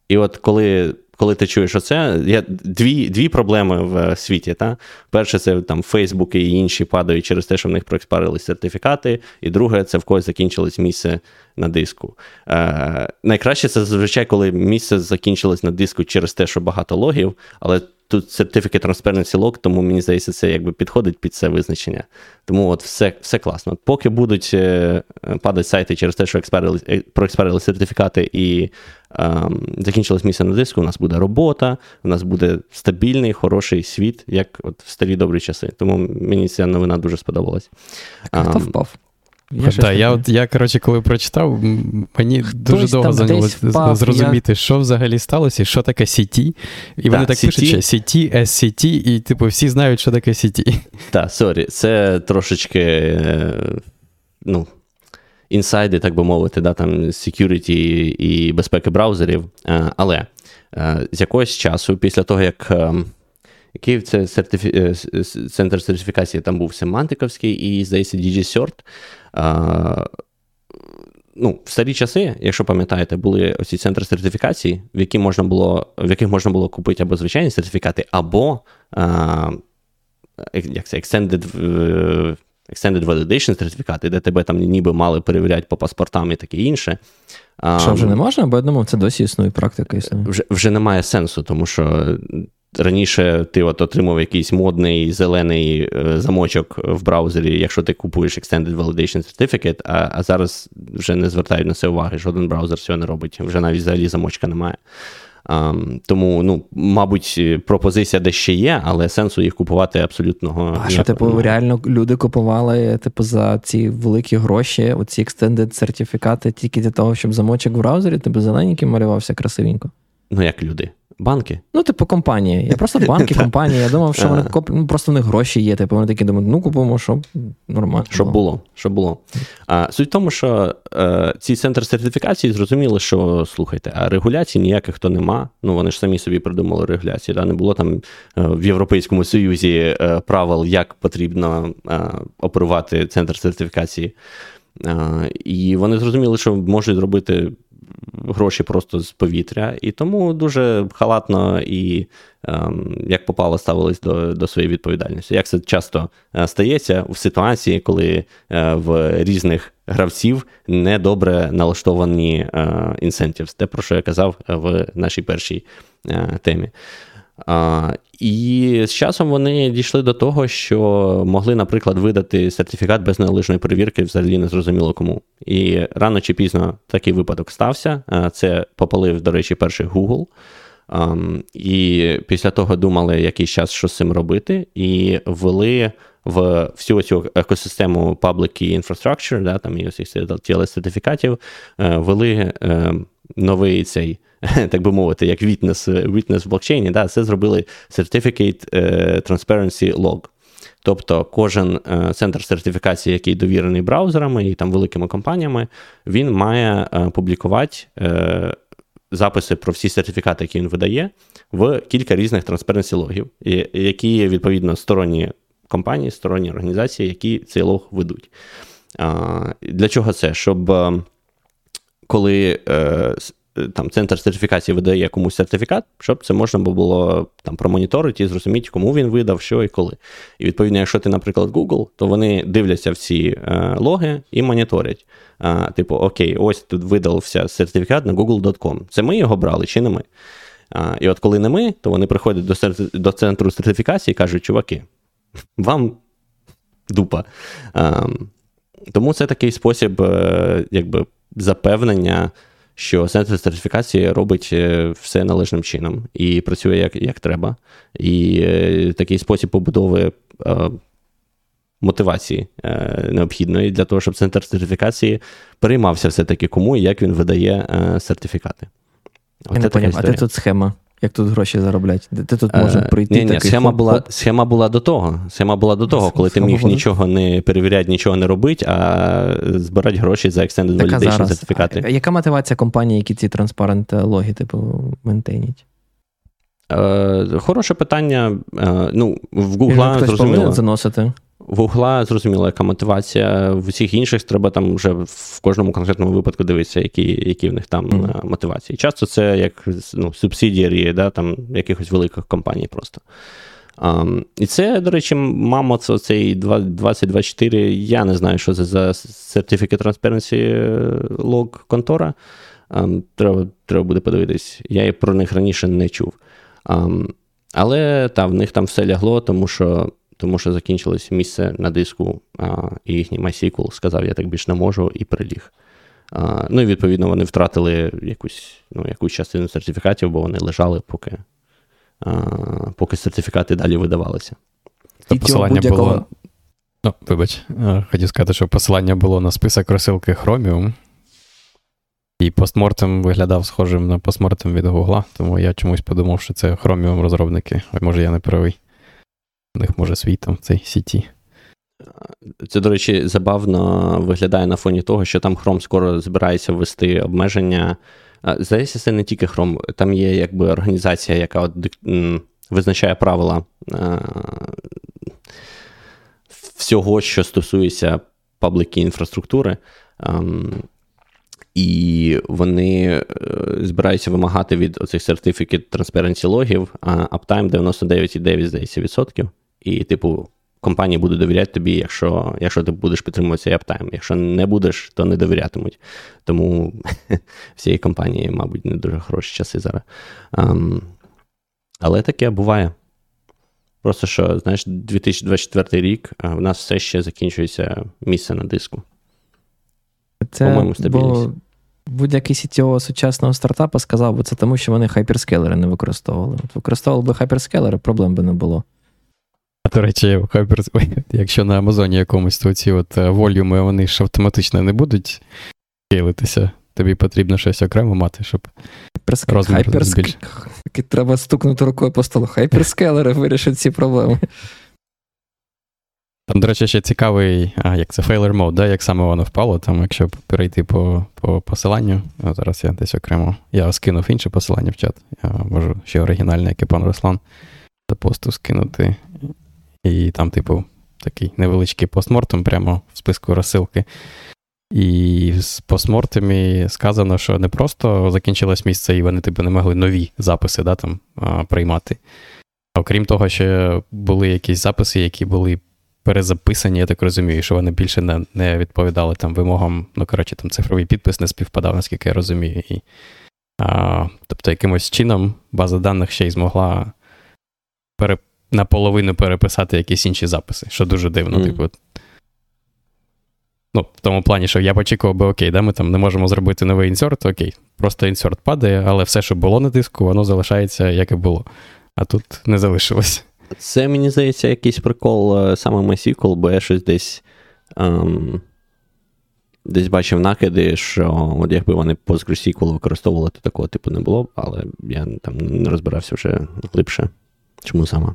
[0.09, 4.55] І от коли коли ти чуєш оце, є дві дві проблеми в світі.
[4.55, 4.77] Та?
[5.11, 9.51] Перше, це там Фейсбук і інші падають через те, що в них проекспарили сертифікати, і
[9.51, 11.21] друге, це в когось закінчилось місце
[11.57, 12.17] на диску.
[12.49, 17.81] Е, Найкраще це зазвичай, коли місце закінчилось на диску через те, що багато логів, але
[18.09, 22.05] тут Certificate Transparency Log, тому мені здається, це якби підходить під це визначення.
[22.45, 23.73] Тому от все все класно.
[23.73, 25.03] От Поки будуть е,
[25.43, 28.71] падати сайти через те, що експерили, е, проексперили сертифікати і
[29.19, 29.43] е,
[29.79, 34.61] закінчилось місце на диску, у нас буде робота, у нас буде стабільний, хороший світ, як
[34.62, 35.73] от в старі добрі часи.
[35.79, 37.71] Тому мені ця новина дуже сподобалась.
[38.31, 38.97] А хто впав?
[39.51, 41.63] Я да, я, от, я, коротше, коли прочитав,
[42.19, 44.57] мені Хтось дуже довго зайняло зрозуміти, я...
[44.57, 46.55] що взагалі сталося, і що таке CT.
[46.97, 50.81] І вони так пишуть, що CT, SCT, і типу всі знають, що таке CT.
[51.11, 53.55] Так, сорі, це трошечки е,
[54.43, 54.67] ну,
[55.49, 57.71] інсайди, так би мовити, да, там security
[58.19, 59.45] і безпеки браузерів.
[59.67, 60.27] Е, але
[60.77, 62.73] е, з якогось часу, після того, як.
[63.77, 64.95] Який це сертифі...
[65.51, 68.73] центр сертифікації там був Семантиковський і, здається, DigiCert,
[71.37, 76.11] ну, в старі часи, якщо пам'ятаєте, були оці центри сертифікації, в які можна було, в
[76.11, 79.51] яких можна було купити або звичайні сертифікати, або а,
[80.55, 81.47] як це, extended,
[82.73, 86.99] extended validation сертифікати, де тебе там ніби мали перевіряти по паспортам і таке інше.
[87.79, 89.97] Що вже не можна, бо я думав, це досі існує практика.
[89.97, 90.25] існує.
[90.29, 92.16] Вже вже немає сенсу, тому що
[92.79, 98.77] раніше ти от отримав якийсь модний зелений е, замочок в браузері, якщо ти купуєш Extended
[98.77, 102.19] Validation Certificate, а а зараз вже не звертають на це уваги.
[102.19, 103.41] Жоден браузер цього не робить.
[103.41, 104.77] Вже навіть взагалі замочка немає.
[105.49, 110.81] Um, тому, ну, мабуть, пропозиція де ще є, але сенсу їх купувати абсолютно.
[110.87, 111.45] А що, типу, немає.
[111.45, 117.33] реально люди купували типу, за ці великі гроші, оці екстендед сертифікати тільки для того, щоб
[117.33, 119.91] замочок в браузері, типу зелененький малювався красивенько.
[120.31, 120.91] Ну, як люди.
[121.18, 121.61] Банки?
[121.74, 122.66] Ну, типу, компанії.
[122.70, 123.81] Я просто банки, компанії.
[123.81, 124.70] Я думав, що вони коп...
[124.70, 125.77] ну, просто в них гроші є.
[125.77, 127.27] Типу, вони такі думають, ну купимо, щоб
[127.68, 128.07] нормально.
[128.11, 128.61] Щоб було.
[128.74, 129.18] Щоб було.
[129.66, 134.98] А, Суть в тому, що е, ці центри сертифікації зрозуміли, що слухайте, а регуляцій ніяких
[134.98, 135.48] то нема.
[135.62, 137.35] Ну, вони ж самі собі придумали регуляції.
[137.35, 137.44] Да?
[137.44, 138.00] Не було там е,
[138.37, 142.00] в Європейському Союзі е, правил, як потрібно е,
[142.38, 144.14] оперувати центр сертифікації.
[144.87, 147.53] Е, і вони зрозуміли, що можуть зробити
[148.29, 152.07] гроші просто з повітря, і тому дуже халатно і
[152.49, 155.35] ем, як попало ставились до до своєї відповідальності.
[155.35, 162.47] Як це часто е, стається в ситуації, коли е, в різних гравців недобре налаштовані
[163.01, 165.64] інсентівс, те, про що я казав в нашій першій
[166.09, 166.70] е, темі.
[168.18, 170.79] І з часом вони дійшли до того, що
[171.27, 175.23] могли, наприклад, видати сертифікат без належної перевірки, взагалі не зрозуміло кому.
[175.47, 178.03] І рано чи пізно такий випадок стався.
[178.33, 180.27] Це попалив, до речі, перший Google.
[180.88, 185.92] Um, і після того думали якийсь час, що з цим робити, і ввели
[186.25, 190.09] в всю цю екосистему Public Key Infrastructure, да, там і усіх
[190.66, 191.38] сертифікатів,
[191.81, 192.94] е, ввели е,
[193.37, 194.18] новий цей.
[194.70, 200.25] так би мовити, як witness, witness в блокчейні, да, це зробили Certificate е, Transparency Log.
[200.83, 205.68] Тобто кожен е, центр сертифікації, який довірений браузерами і там великими компаніями,
[206.07, 207.77] він має е, публікувати
[209.12, 211.11] записи про всі сертифікати, які він видає,
[211.53, 213.31] в кілька різних транспаренсі логів,
[213.73, 215.33] які відповідно сторонні
[215.68, 218.31] компанії, сторонні організації, які цей лог ведуть.
[219.62, 220.35] Для чого це?
[220.35, 220.73] Щоб
[222.07, 222.61] коли
[223.75, 228.95] там центр сертифікації видає комусь сертифікат, щоб це можна було там промоніторити і зрозуміти, кому
[228.95, 229.97] він видав, що і коли.
[230.38, 235.07] І відповідно, якщо ти, наприклад, Google, то вони дивляться всі е, логи і моніторять.
[235.40, 238.81] Е, типу, окей, ось тут видався сертифікат на google.com.
[238.90, 240.03] Це ми його брали чи не ми?
[240.77, 242.55] Е, і от коли не ми, то вони приходять до
[242.95, 244.83] до центру сертифікації і кажуть, чуваки,
[245.59, 245.97] вам
[246.88, 247.25] дупа.
[247.77, 247.93] Е,
[248.93, 252.31] тому це такий спосіб, е, якби запевнення
[252.75, 257.57] що центр сертифікації робить е, все належним чином і працює як як треба.
[257.99, 260.13] І е, такий спосіб побудови
[260.47, 260.71] е,
[261.81, 262.47] мотивації
[263.09, 265.23] необхідної для того, щоб центр сертифікації
[265.59, 267.67] переймався все-таки кому і як він видає
[268.01, 268.67] сертифікати.
[269.51, 270.73] Я не поняв, а де тут схема?
[271.05, 272.07] Як тут гроші заробляти?
[272.11, 273.14] Де тут може е, прийти?
[273.14, 275.21] Ні, ні, такий схема хоп, була схема була до того.
[275.29, 276.75] Схема була до того, коли ти міг буде?
[276.75, 281.83] нічого не перевіряти, нічого не робити, а збирати гроші за Extended так, Validation сертифікати.
[281.85, 285.64] А яка мотивація компанії, які ці транспарент логи, типу, ментейніть?
[286.73, 288.38] Е, Хороше питання.
[288.59, 290.53] Е, ну, В Google зрозуміло.
[290.53, 291.12] заносити.
[291.38, 293.53] В Гугла зрозуміло, яка мотивація.
[293.53, 297.66] В усіх інших треба там вже в кожному конкретному випадку дивитися, які які в них
[297.66, 298.27] там mm.
[298.27, 298.77] мотивації.
[298.77, 303.01] Часто це як ну, субсидіарі да, там, якихось великих компаній просто.
[303.79, 307.75] Um, і це, до речі, мамо, цей 2024.
[307.75, 312.14] Я не знаю, що це за Certificate Transparency е, Log контора.
[312.70, 314.61] Um, треба треба буде подивитись.
[314.68, 316.12] Я про них раніше не чув.
[316.66, 317.09] Um,
[317.55, 322.20] але та, в них там все лягло, тому що тому що закінчилось місце на диску,
[322.38, 325.52] а, і їхній MySQL сказав, я так більше не можу, і приліг.
[326.12, 331.19] А, Ну і відповідно вони втратили якусь ну, якусь частину сертифікатів, бо вони лежали, поки
[332.00, 332.12] а,
[332.77, 334.37] поки сертифікати далі видавалися.
[335.08, 336.06] Це посилання було.
[336.85, 337.42] Ну, вибач,
[337.90, 340.73] хотів сказати, що посилання було на список розсилки Chromium.
[342.21, 347.00] І постмортем виглядав схожим на постмортем від Гугла, тому я чомусь подумав, що це Chromium
[347.00, 348.58] розробники, а може я не правий.
[349.55, 351.05] У них може свій там цей сіті.
[352.48, 357.77] Це, до речі, забавно виглядає на фоні того, що там Chrome скоро збирається ввести обмеження.
[358.38, 361.52] Здається, це не тільки Chrome, там є якби організація, яка от
[362.50, 363.44] визначає правила
[366.57, 368.00] всього, що стосується
[368.38, 369.57] пабліки інфраструктури.
[371.55, 373.05] І вони е,
[373.61, 379.31] збираються вимагати від оцих сертифікат Transparency логів, а Uptime 99,9, здається, відсотків.
[379.65, 380.29] І, типу,
[380.60, 383.88] компанії будуть довіряти тобі, якщо якщо ти будеш підтримувати цей аптайм.
[383.92, 385.81] Якщо не будеш, то не довірятимуть.
[386.25, 386.73] Тому
[387.56, 389.83] всієї компанії, мабуть, не дуже хороші часи зараз.
[390.33, 390.81] Um,
[391.81, 392.73] але таке буває.
[393.83, 398.83] Просто що, знаєш, 2024 рік в нас все ще закінчується місце на диску.
[400.31, 401.27] Це По-моєму, стабільність.
[401.27, 401.33] Бо
[401.87, 406.38] будь-який CTO сучасного стартапа сказав би це тому, що вони хайперскелери не використовували.
[406.44, 408.65] От Використовували би хайперскелери, проблем би не було.
[409.73, 410.21] До речі,
[411.12, 415.23] якщо на Амазоні якомусь то ці от е, волюми, вони ж автоматично не будуть
[415.87, 418.48] скейлитися, тобі потрібно щось окремо мати, щоб
[419.29, 420.27] розмір збільшити.
[420.88, 422.27] Треба стукнути рукою по столу.
[422.27, 424.19] Хайперскелери вирішать ці проблеми.
[426.27, 429.58] Там, до речі, ще цікавий, а, як це failure mode, да, як саме воно впало,
[429.58, 433.37] там, якщо перейти по по посиланню, а зараз я десь окремо.
[433.52, 434.96] Я скинув інше посилання в чат.
[435.23, 437.21] Я можу ще оригінальне, як і пан Руслан,
[437.88, 438.96] до посту скинути.
[439.85, 440.65] І там, типу,
[440.99, 443.85] такий невеличкий постмортом прямо в списку розсилки.
[444.71, 450.13] І з постмортами сказано, що не просто закінчилось місце, і вони типу, не могли нові
[450.19, 451.01] записи да, там,
[451.49, 451.97] приймати.
[452.77, 455.59] Окрім того, що були якісь записи, які були
[456.03, 459.87] перезаписані, я так розумію, що вони більше не не відповідали там вимогам.
[459.97, 462.63] Ну, коротше, там цифровий підпис не співпадав, наскільки я розумію.
[462.69, 462.83] І,
[463.61, 466.93] а, Тобто, якимось чином база даних ще й змогла
[467.97, 468.19] пере,
[468.55, 471.38] наполовину переписати якісь інші записи, що дуже дивно.
[471.38, 471.44] Mm.
[471.44, 471.71] Типу,
[473.77, 476.29] Ну, в тому плані, що я б очікував би, окей, да, ми там не можемо
[476.29, 480.90] зробити новий інсерт, окей, просто інсерт падає, але все, що було на диску, воно залишається,
[480.90, 481.44] як і було.
[481.96, 483.25] А тут не залишилось.
[483.59, 487.25] Це, мені здається, якийсь прикол е, саме MySQL, бо я щось десь
[487.77, 488.40] ем,
[489.65, 494.65] десь бачив накиди, що от якби вони PostgreSQL використовували, то такого типу не було, але
[494.83, 497.09] я там не розбирався вже глибше.
[497.65, 498.15] Чому саме?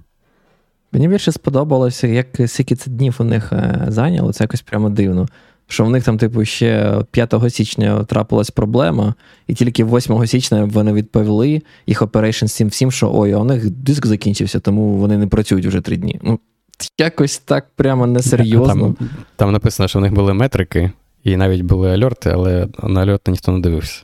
[0.91, 5.27] Мені більше сподобалося, як скільки це днів у них е, зайняло, це якось прямо дивно.
[5.67, 9.13] Що в них там, типу, ще 5 січня трапилась проблема,
[9.47, 13.69] і тільки 8 січня вони відповіли їх operation всім всім, що ой, а у них
[13.69, 16.19] диск закінчився, тому вони не працюють вже три дні.
[16.23, 16.39] Ну,
[16.97, 18.95] якось так прямо несерйозно.
[18.99, 20.91] Там, там написано, що в них були метрики,
[21.23, 24.03] і навіть були альорти, але на альорти ніхто не дивився.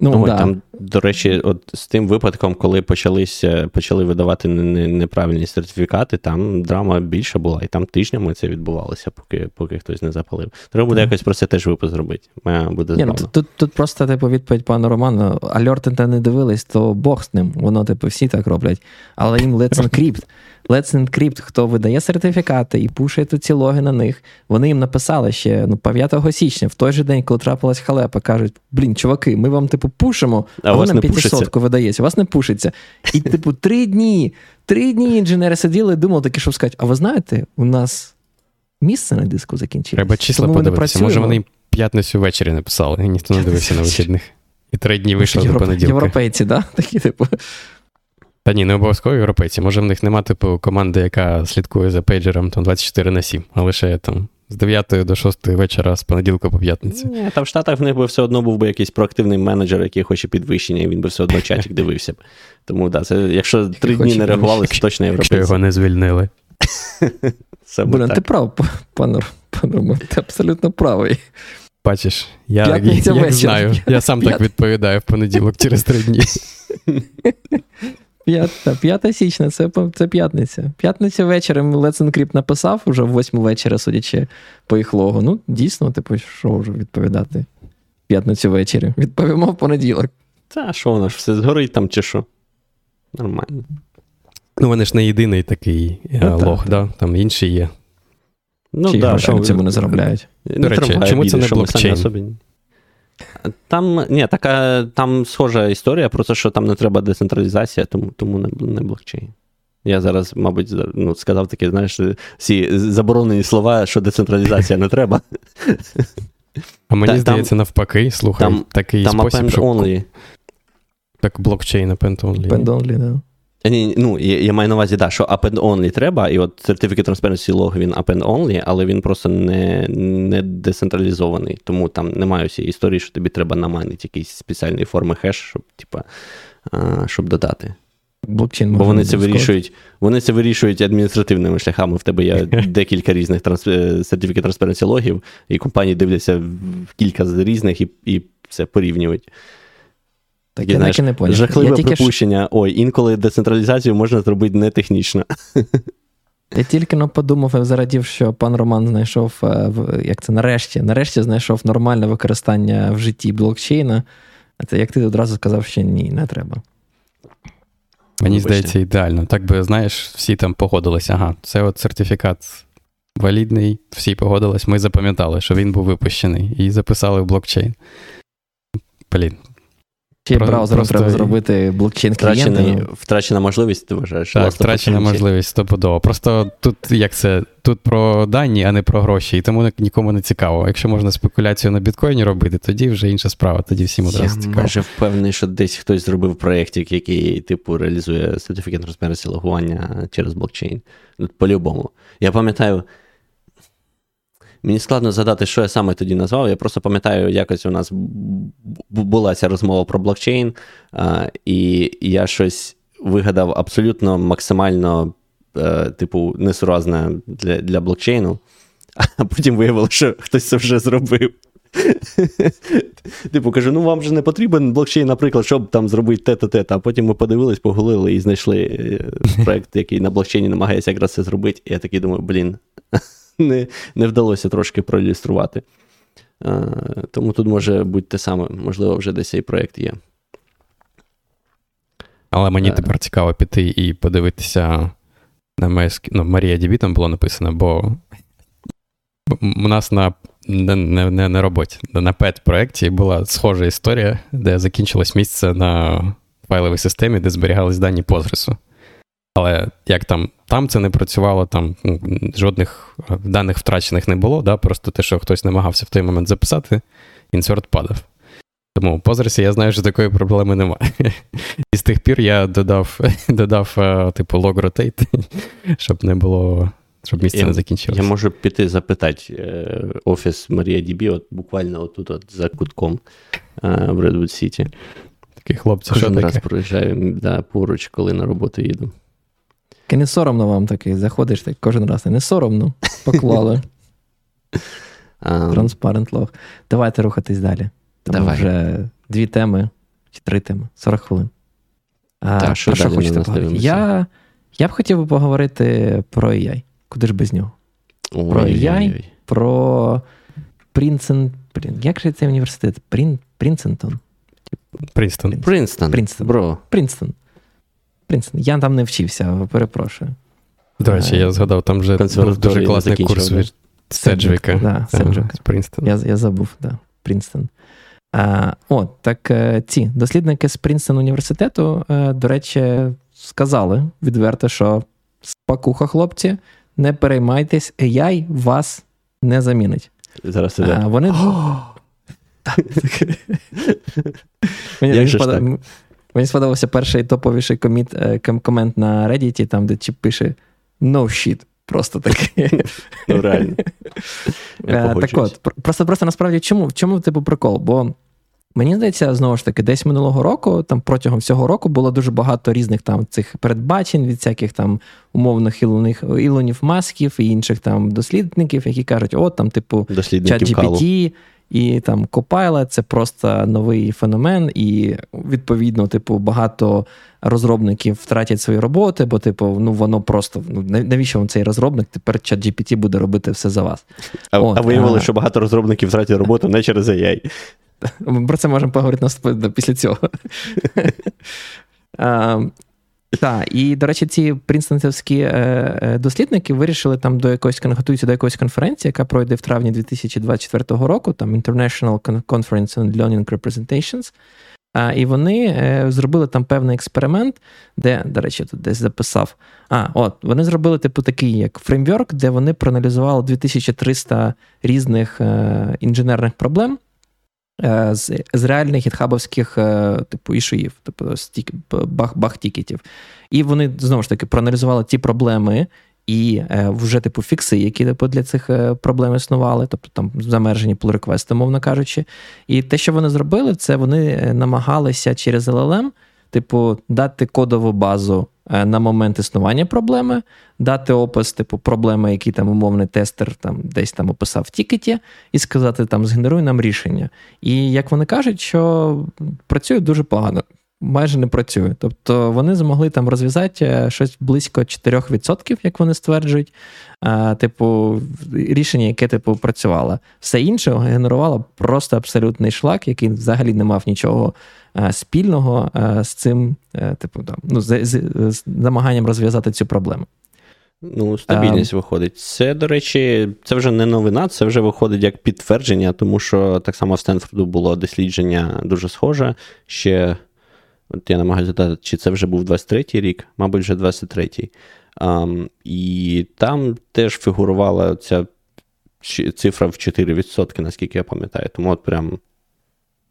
[0.00, 0.38] Ну, ну да.
[0.38, 7.00] Там, до речі, от з тим випадком, коли почалися, почали видавати неправильні сертифікати, там драма
[7.00, 10.50] більша була, і там тижнями це відбувалося, поки поки хтось не запалив.
[10.70, 12.28] Треба буде якось про це теж випуск зробити.
[12.70, 17.24] Буде Ні, ну, Тут тут просто типу, відповідь пану Роману: альорти не дивились, то Бог
[17.24, 17.52] з ним.
[17.54, 18.82] Воно, типу, всі так роблять.
[19.16, 20.22] Але їм Let's Encrypt.
[20.68, 24.24] Let's Encrypt, хто видає сертифікати і пушає тут ці логи на них.
[24.48, 28.54] Вони їм написали ще ну, 5 січня, в той же день, коли трапилась халепа, кажуть:
[28.70, 32.24] блін, чуваки, ми вам, типу, пушимо, а, а ви нам 500 видається, у вас не
[32.24, 32.72] пушиться.
[33.14, 34.34] І, типу, три дні,
[34.66, 38.14] три дні інженери сиділи і думали такі, що сказати, а ви знаєте, у нас
[38.80, 39.96] місце на диску закінчилось.
[39.96, 40.98] Треба числа подивитися.
[41.02, 44.22] Може, вони п'ятницю ввечері написали, і ніхто не дивився на вихідних.
[44.72, 45.94] І три дні вийшло до понеділка.
[45.94, 46.64] Європейці, да?
[46.74, 47.26] Такі, типу.
[48.44, 49.60] Та ні, не обов'язково європейці.
[49.60, 53.62] Може, в них нема типу команди, яка слідкує за пейджером там 24 на 7, а
[53.62, 57.08] лише там з 9 до 6 вечора з понеділка по п'ятницю.
[57.08, 60.02] Ні, Там в Штатах в них би все одно був би якийсь проактивний менеджер, який
[60.02, 62.12] хоче підвищення, і він би все одно чатик дивився.
[62.12, 62.16] б.
[62.64, 65.34] Тому да, це, якщо три дні не реагували, це точно європейці.
[65.34, 66.28] Якщо його не звільнили.
[67.86, 68.56] Блин, ти прав,
[68.94, 69.20] пан
[69.62, 71.16] Роман, ти абсолютно правий.
[71.84, 76.20] Бачиш, я я, знаю, я сам так відповідаю в понеділок через три дні.
[78.24, 80.70] П'ята, 5 січня, це це п'ятниця.
[80.76, 84.26] П'ятниця вечором Let's Encrypt написав уже в 8 вечора, судячи
[84.66, 85.22] по їх логу.
[85.22, 87.44] Ну, дійсно, типу, що вже відповідати?
[88.06, 88.94] П'ятницю ввечері.
[88.98, 90.06] Відповімо в понеділок.
[90.48, 92.24] Та, що воно ж все згорить там чи що?
[93.14, 93.64] Нормально.
[94.60, 96.68] Ну, вони ж не єдиний такий е, ну, лог, так.
[96.70, 96.88] да?
[96.98, 97.68] там інші є.
[98.72, 100.28] Ну, Чи да, що на цьому не заробляють.
[100.44, 102.36] До речі, чому це не блокчейн?
[103.68, 108.48] Там ні, така там схожа історія, просто що там не треба децентралізація, тому тому не,
[108.60, 109.28] не блокчейн.
[109.84, 112.00] Я зараз, мабуть, ну, сказав таке, знаєш,
[112.38, 115.20] всі заборонені слова, що децентралізація не треба.
[116.88, 119.62] А мені Та, здається, там, навпаки, слухай, там, такий там спосіб, що...
[119.62, 120.02] only.
[121.20, 122.48] Так блокчейн append only.
[122.48, 123.20] Append only, да.
[123.64, 127.52] Ні, ну, Я я маю на увазі, да, що append-only треба, і от Certificate Transparency
[127.52, 131.58] Log він append-only, але він просто не не децентралізований.
[131.64, 136.02] Тому там немає усієї історії, що тобі треба намайнити якісь спеціальні форми хеш, щоб типа,
[137.06, 137.74] щоб додати.
[138.26, 141.96] Блокчейн Бо вони це вирішують вони це вирішують адміністративними шляхами.
[141.96, 143.66] В тебе є декілька різних транс...
[143.66, 149.24] Certificate Transparency логів, і компанії дивляться в кілька з різних і і це порівнювати.
[150.54, 151.36] Так, я знаєш, не поняв.
[151.36, 152.42] Жахливе я припущення.
[152.42, 152.48] Ж...
[152.50, 155.24] Ой, інколи децентралізацію можна зробити не технічно.
[156.56, 159.72] Я тільки но подумав і зарадів, що пан Роман знайшов, е,
[160.04, 164.02] як це нарешті, нарешті знайшов нормальне використання в житті блокчейна.
[164.58, 166.56] А це як ти одразу сказав, що ні, не треба.
[168.22, 168.48] Мені Вибачте.
[168.48, 169.26] здається, ідеально.
[169.26, 171.14] Так би, знаєш, всі там погодилися.
[171.14, 172.64] Ага, це от сертифікат
[173.16, 177.74] валідний, всі погодились, ми запам'ятали, що він був випущений, і записали в блокчейн.
[179.12, 179.36] Блін,
[180.24, 180.94] Ще Про, браузером просто...
[180.94, 182.86] треба зробити блокчейн клієнта.
[182.92, 184.32] Втрачена можливість, ти вважаєш?
[184.32, 186.00] Так, втрачена можливість стопудово.
[186.00, 190.20] Просто тут як це, тут про дані, а не про гроші, і тому нікому не
[190.20, 190.66] цікаво.
[190.66, 194.56] Якщо можна спекуляцію на біткоїні робити, тоді вже інша справа, тоді всім одразу цікаво.
[194.56, 200.34] Я майже впевнений, що десь хтось зробив проєктик, який, типу, реалізує сертифікат розмірності логування через
[200.34, 200.82] блокчейн.
[201.38, 201.90] По-любому.
[202.20, 202.82] Я пам'ятаю.
[204.62, 206.48] Мені складно згадати, що я саме тоді назвав.
[206.48, 207.92] Я просто пам'ятаю, якось у нас
[208.90, 210.54] була ця розмова про блокчейн,
[211.44, 215.14] і я щось вигадав абсолютно максимально,
[215.56, 218.38] е, типу, несуразне для для блокчейну,
[219.16, 221.30] а потім виявилося, що хтось це вже зробив.
[223.32, 226.78] Типу, кажу, ну вам же не потрібен блокчейн, наприклад, щоб там зробити те-то, те А
[226.78, 229.10] потім ми подивились, погулили і знайшли е,
[229.44, 231.62] проект, який на блокчейні намагається якраз це зробити.
[231.64, 232.56] І я такий думаю, блін,
[233.38, 235.62] не не вдалося трошки проілюструвати.
[236.40, 236.60] А,
[237.10, 239.92] Тому тут може бути те саме, можливо, вже десь цей проєкт є.
[242.30, 244.90] Але мені а, тепер цікаво піти і подивитися
[245.58, 246.08] на MSQ.
[246.12, 247.96] Ну, Марія Дібі там було написано, бо
[249.40, 250.12] у нас на
[250.48, 256.02] не, не, не на роботі, на пет-проєкті була схожа історія, де закінчилось місце на
[256.48, 258.56] файловій системі, де зберігались дані Postgres.
[259.34, 262.00] Але як там там це не працювало, там ну,
[262.36, 264.56] жодних е, даних втрачених не було, да?
[264.56, 266.80] просто те, що хтось намагався в той момент записати,
[267.32, 267.96] інсерт падав.
[268.74, 270.92] Тому по Postgres я знаю, що такої проблеми немає.
[271.72, 275.26] І з тих пір я додав додав е, типу log rotate,
[275.78, 276.70] щоб не було,
[277.04, 278.02] щоб місце я, не закінчилося.
[278.02, 282.98] Я можу піти запитати е, офіс MariaDB, от буквально отут от за кутком
[283.62, 284.66] в Redwood City.
[285.34, 288.92] Такий хлопці, що раз проїжджаю да, поруч, коли на роботу їду.
[289.92, 292.06] І не соромно вам такий, заходиш так кожен раз.
[292.06, 292.74] Не соромно.
[293.04, 293.62] Поклали.
[295.20, 296.32] Транспарент лог.
[296.70, 297.70] Давайте рухатись далі.
[298.02, 298.36] Тому Давай.
[298.36, 298.78] вже
[299.08, 299.68] дві теми
[300.10, 301.28] чи три теми, 40 хвилин.
[302.20, 303.54] А, так, що, що хочете поговорити?
[303.56, 304.06] Я
[304.58, 306.62] я б хотів би поговорити про AI.
[306.88, 307.52] Куди ж без нього?
[308.12, 309.04] Ой, про AI, ой, ой.
[309.24, 310.02] про
[310.72, 311.32] Принцен.
[311.82, 312.78] Як же цей університет?
[312.88, 313.18] Прін...
[313.36, 313.98] Принцентон?
[314.92, 315.40] Принстон.
[315.40, 315.90] Принстон.
[315.90, 316.26] Принстон.
[316.26, 316.58] Бро.
[316.68, 317.14] Принстон.
[318.12, 318.40] Принстон.
[318.40, 320.10] Я там не вчився, перепрошую.
[320.80, 323.54] До речі, я згадав, там вже був дуже класний курс від
[323.88, 324.60] Седжвіка.
[324.62, 325.30] Да, Седжвіка.
[325.42, 325.86] Принстон.
[325.86, 327.48] Я я забув, да, Принстон.
[328.12, 332.78] А, О, так е, ці дослідники з Принстон університету, е, до речі,
[333.14, 334.82] сказали відверто, що
[335.22, 336.36] спакуха, хлопці,
[336.76, 338.84] не переймайтесь, AI вас
[339.22, 339.90] не замінить.
[340.24, 340.78] Зараз іде.
[340.82, 341.12] А, Вони.
[344.82, 345.58] Мені Мені
[346.26, 350.34] сподобався перший топовіший коміт, е, комент на Reddit, там, де Чіп пише
[350.80, 351.40] no shit.
[351.66, 352.50] Просто таке.
[353.08, 353.56] Ну, реально.
[354.68, 357.58] Е, так от, просто просто насправді чому в чому типу прикол?
[357.58, 357.94] Бо
[358.54, 362.52] мені здається, знову ж таки, десь минулого року, там протягом всього року було дуже багато
[362.52, 364.80] різних там цих передбачень від всяких там
[365.12, 369.86] умовних ілонів, ілонів масків і інших там дослідників, які кажуть, от там, типу,
[370.24, 371.12] чат GPT,
[371.52, 376.86] і там Copilot— це просто новий феномен, і відповідно, типу, багато
[377.22, 381.86] розробників втратять свої роботи, бо, типу, ну воно просто ну навіщо вам цей розробник?
[381.90, 383.84] Тепер чат GPT буде робити все за вас.
[384.30, 385.00] А От, а виявили, а...
[385.00, 387.30] що багато розробників втратять роботу не через AI.
[388.00, 389.06] Ми про це можемо поговорити
[389.54, 389.98] після цього.
[393.20, 398.12] Так, і, до речі, ці принстонцівські е, е, дослідники вирішили там до якоїсь готуються до
[398.12, 404.12] якоїсь конференції, яка пройде в травні 2024 року, там International Conference on Learning Representations.
[404.72, 407.40] А, І вони е, зробили там певний експеримент,
[407.76, 409.36] де, до речі, тут десь записав.
[409.68, 415.20] А, от, вони зробили, типу, такий як фреймворк, де вони проаналізували 2300 різних
[415.80, 416.78] інженерних проблем.
[417.64, 421.14] Е, з з реальних гітхабовських е, типу ішуїв, тобто
[422.14, 422.80] бах-тікетів.
[423.30, 425.66] І вони знову ж таки проаналізували ті проблеми
[426.06, 428.50] і е, вже типу фікси, які типу, для цих
[428.82, 432.04] проблем існували, тобто там замержені pull реквести мовно кажучи.
[432.46, 435.90] І те, що вони зробили, це вони намагалися через LLM,
[436.30, 440.22] типу, дати кодову базу на момент існування проблеми,
[440.58, 444.98] дати опис, типу, проблеми, які там умовний тестер там десь там описав в тікеті,
[445.32, 447.10] і сказати, там, згенеруй нам рішення.
[447.40, 449.04] І як вони кажуть, що
[449.46, 450.44] працює дуже погано.
[450.84, 451.74] Майже не працює.
[451.78, 456.52] Тобто вони змогли там розв'язати е, щось близько 4%, як вони стверджують.
[457.00, 458.00] А, Типу,
[458.32, 459.98] рішення, яке типу працювало.
[460.20, 464.34] Все інше генерувало просто абсолютний шлак, який взагалі не мав нічого
[464.78, 468.02] Е, спільного е, з цим, е, типу, там, ну, з, з,
[468.32, 470.06] з намаганням розв'язати цю проблему.
[470.82, 472.18] Ну, стабільність а, виходить.
[472.18, 476.76] Це, до речі, це вже не новина, це вже виходить як підтвердження, тому що так
[476.76, 479.34] само в Стенфорду було дослідження дуже схоже.
[479.66, 480.16] Ще,
[480.92, 484.50] от я намагаюся задати, чи це вже був 23-й рік, мабуть, вже 23-й.
[485.00, 488.26] Um, і там теж фігурувала ця
[489.34, 491.48] цифра в 4%, наскільки я пам'ятаю.
[491.54, 492.18] Тому от прям,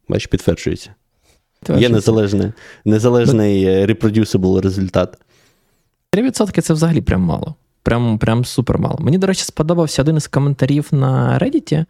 [0.09, 0.95] бач, підтверджується.
[1.77, 2.51] Є незалежний
[2.85, 5.17] незалежний reproducible результат.
[6.11, 7.55] 3% це взагалі прям мало.
[7.83, 8.97] Прям прям супер мало.
[8.99, 11.85] Мені, до речі, сподобався один із коментарів на Reddit,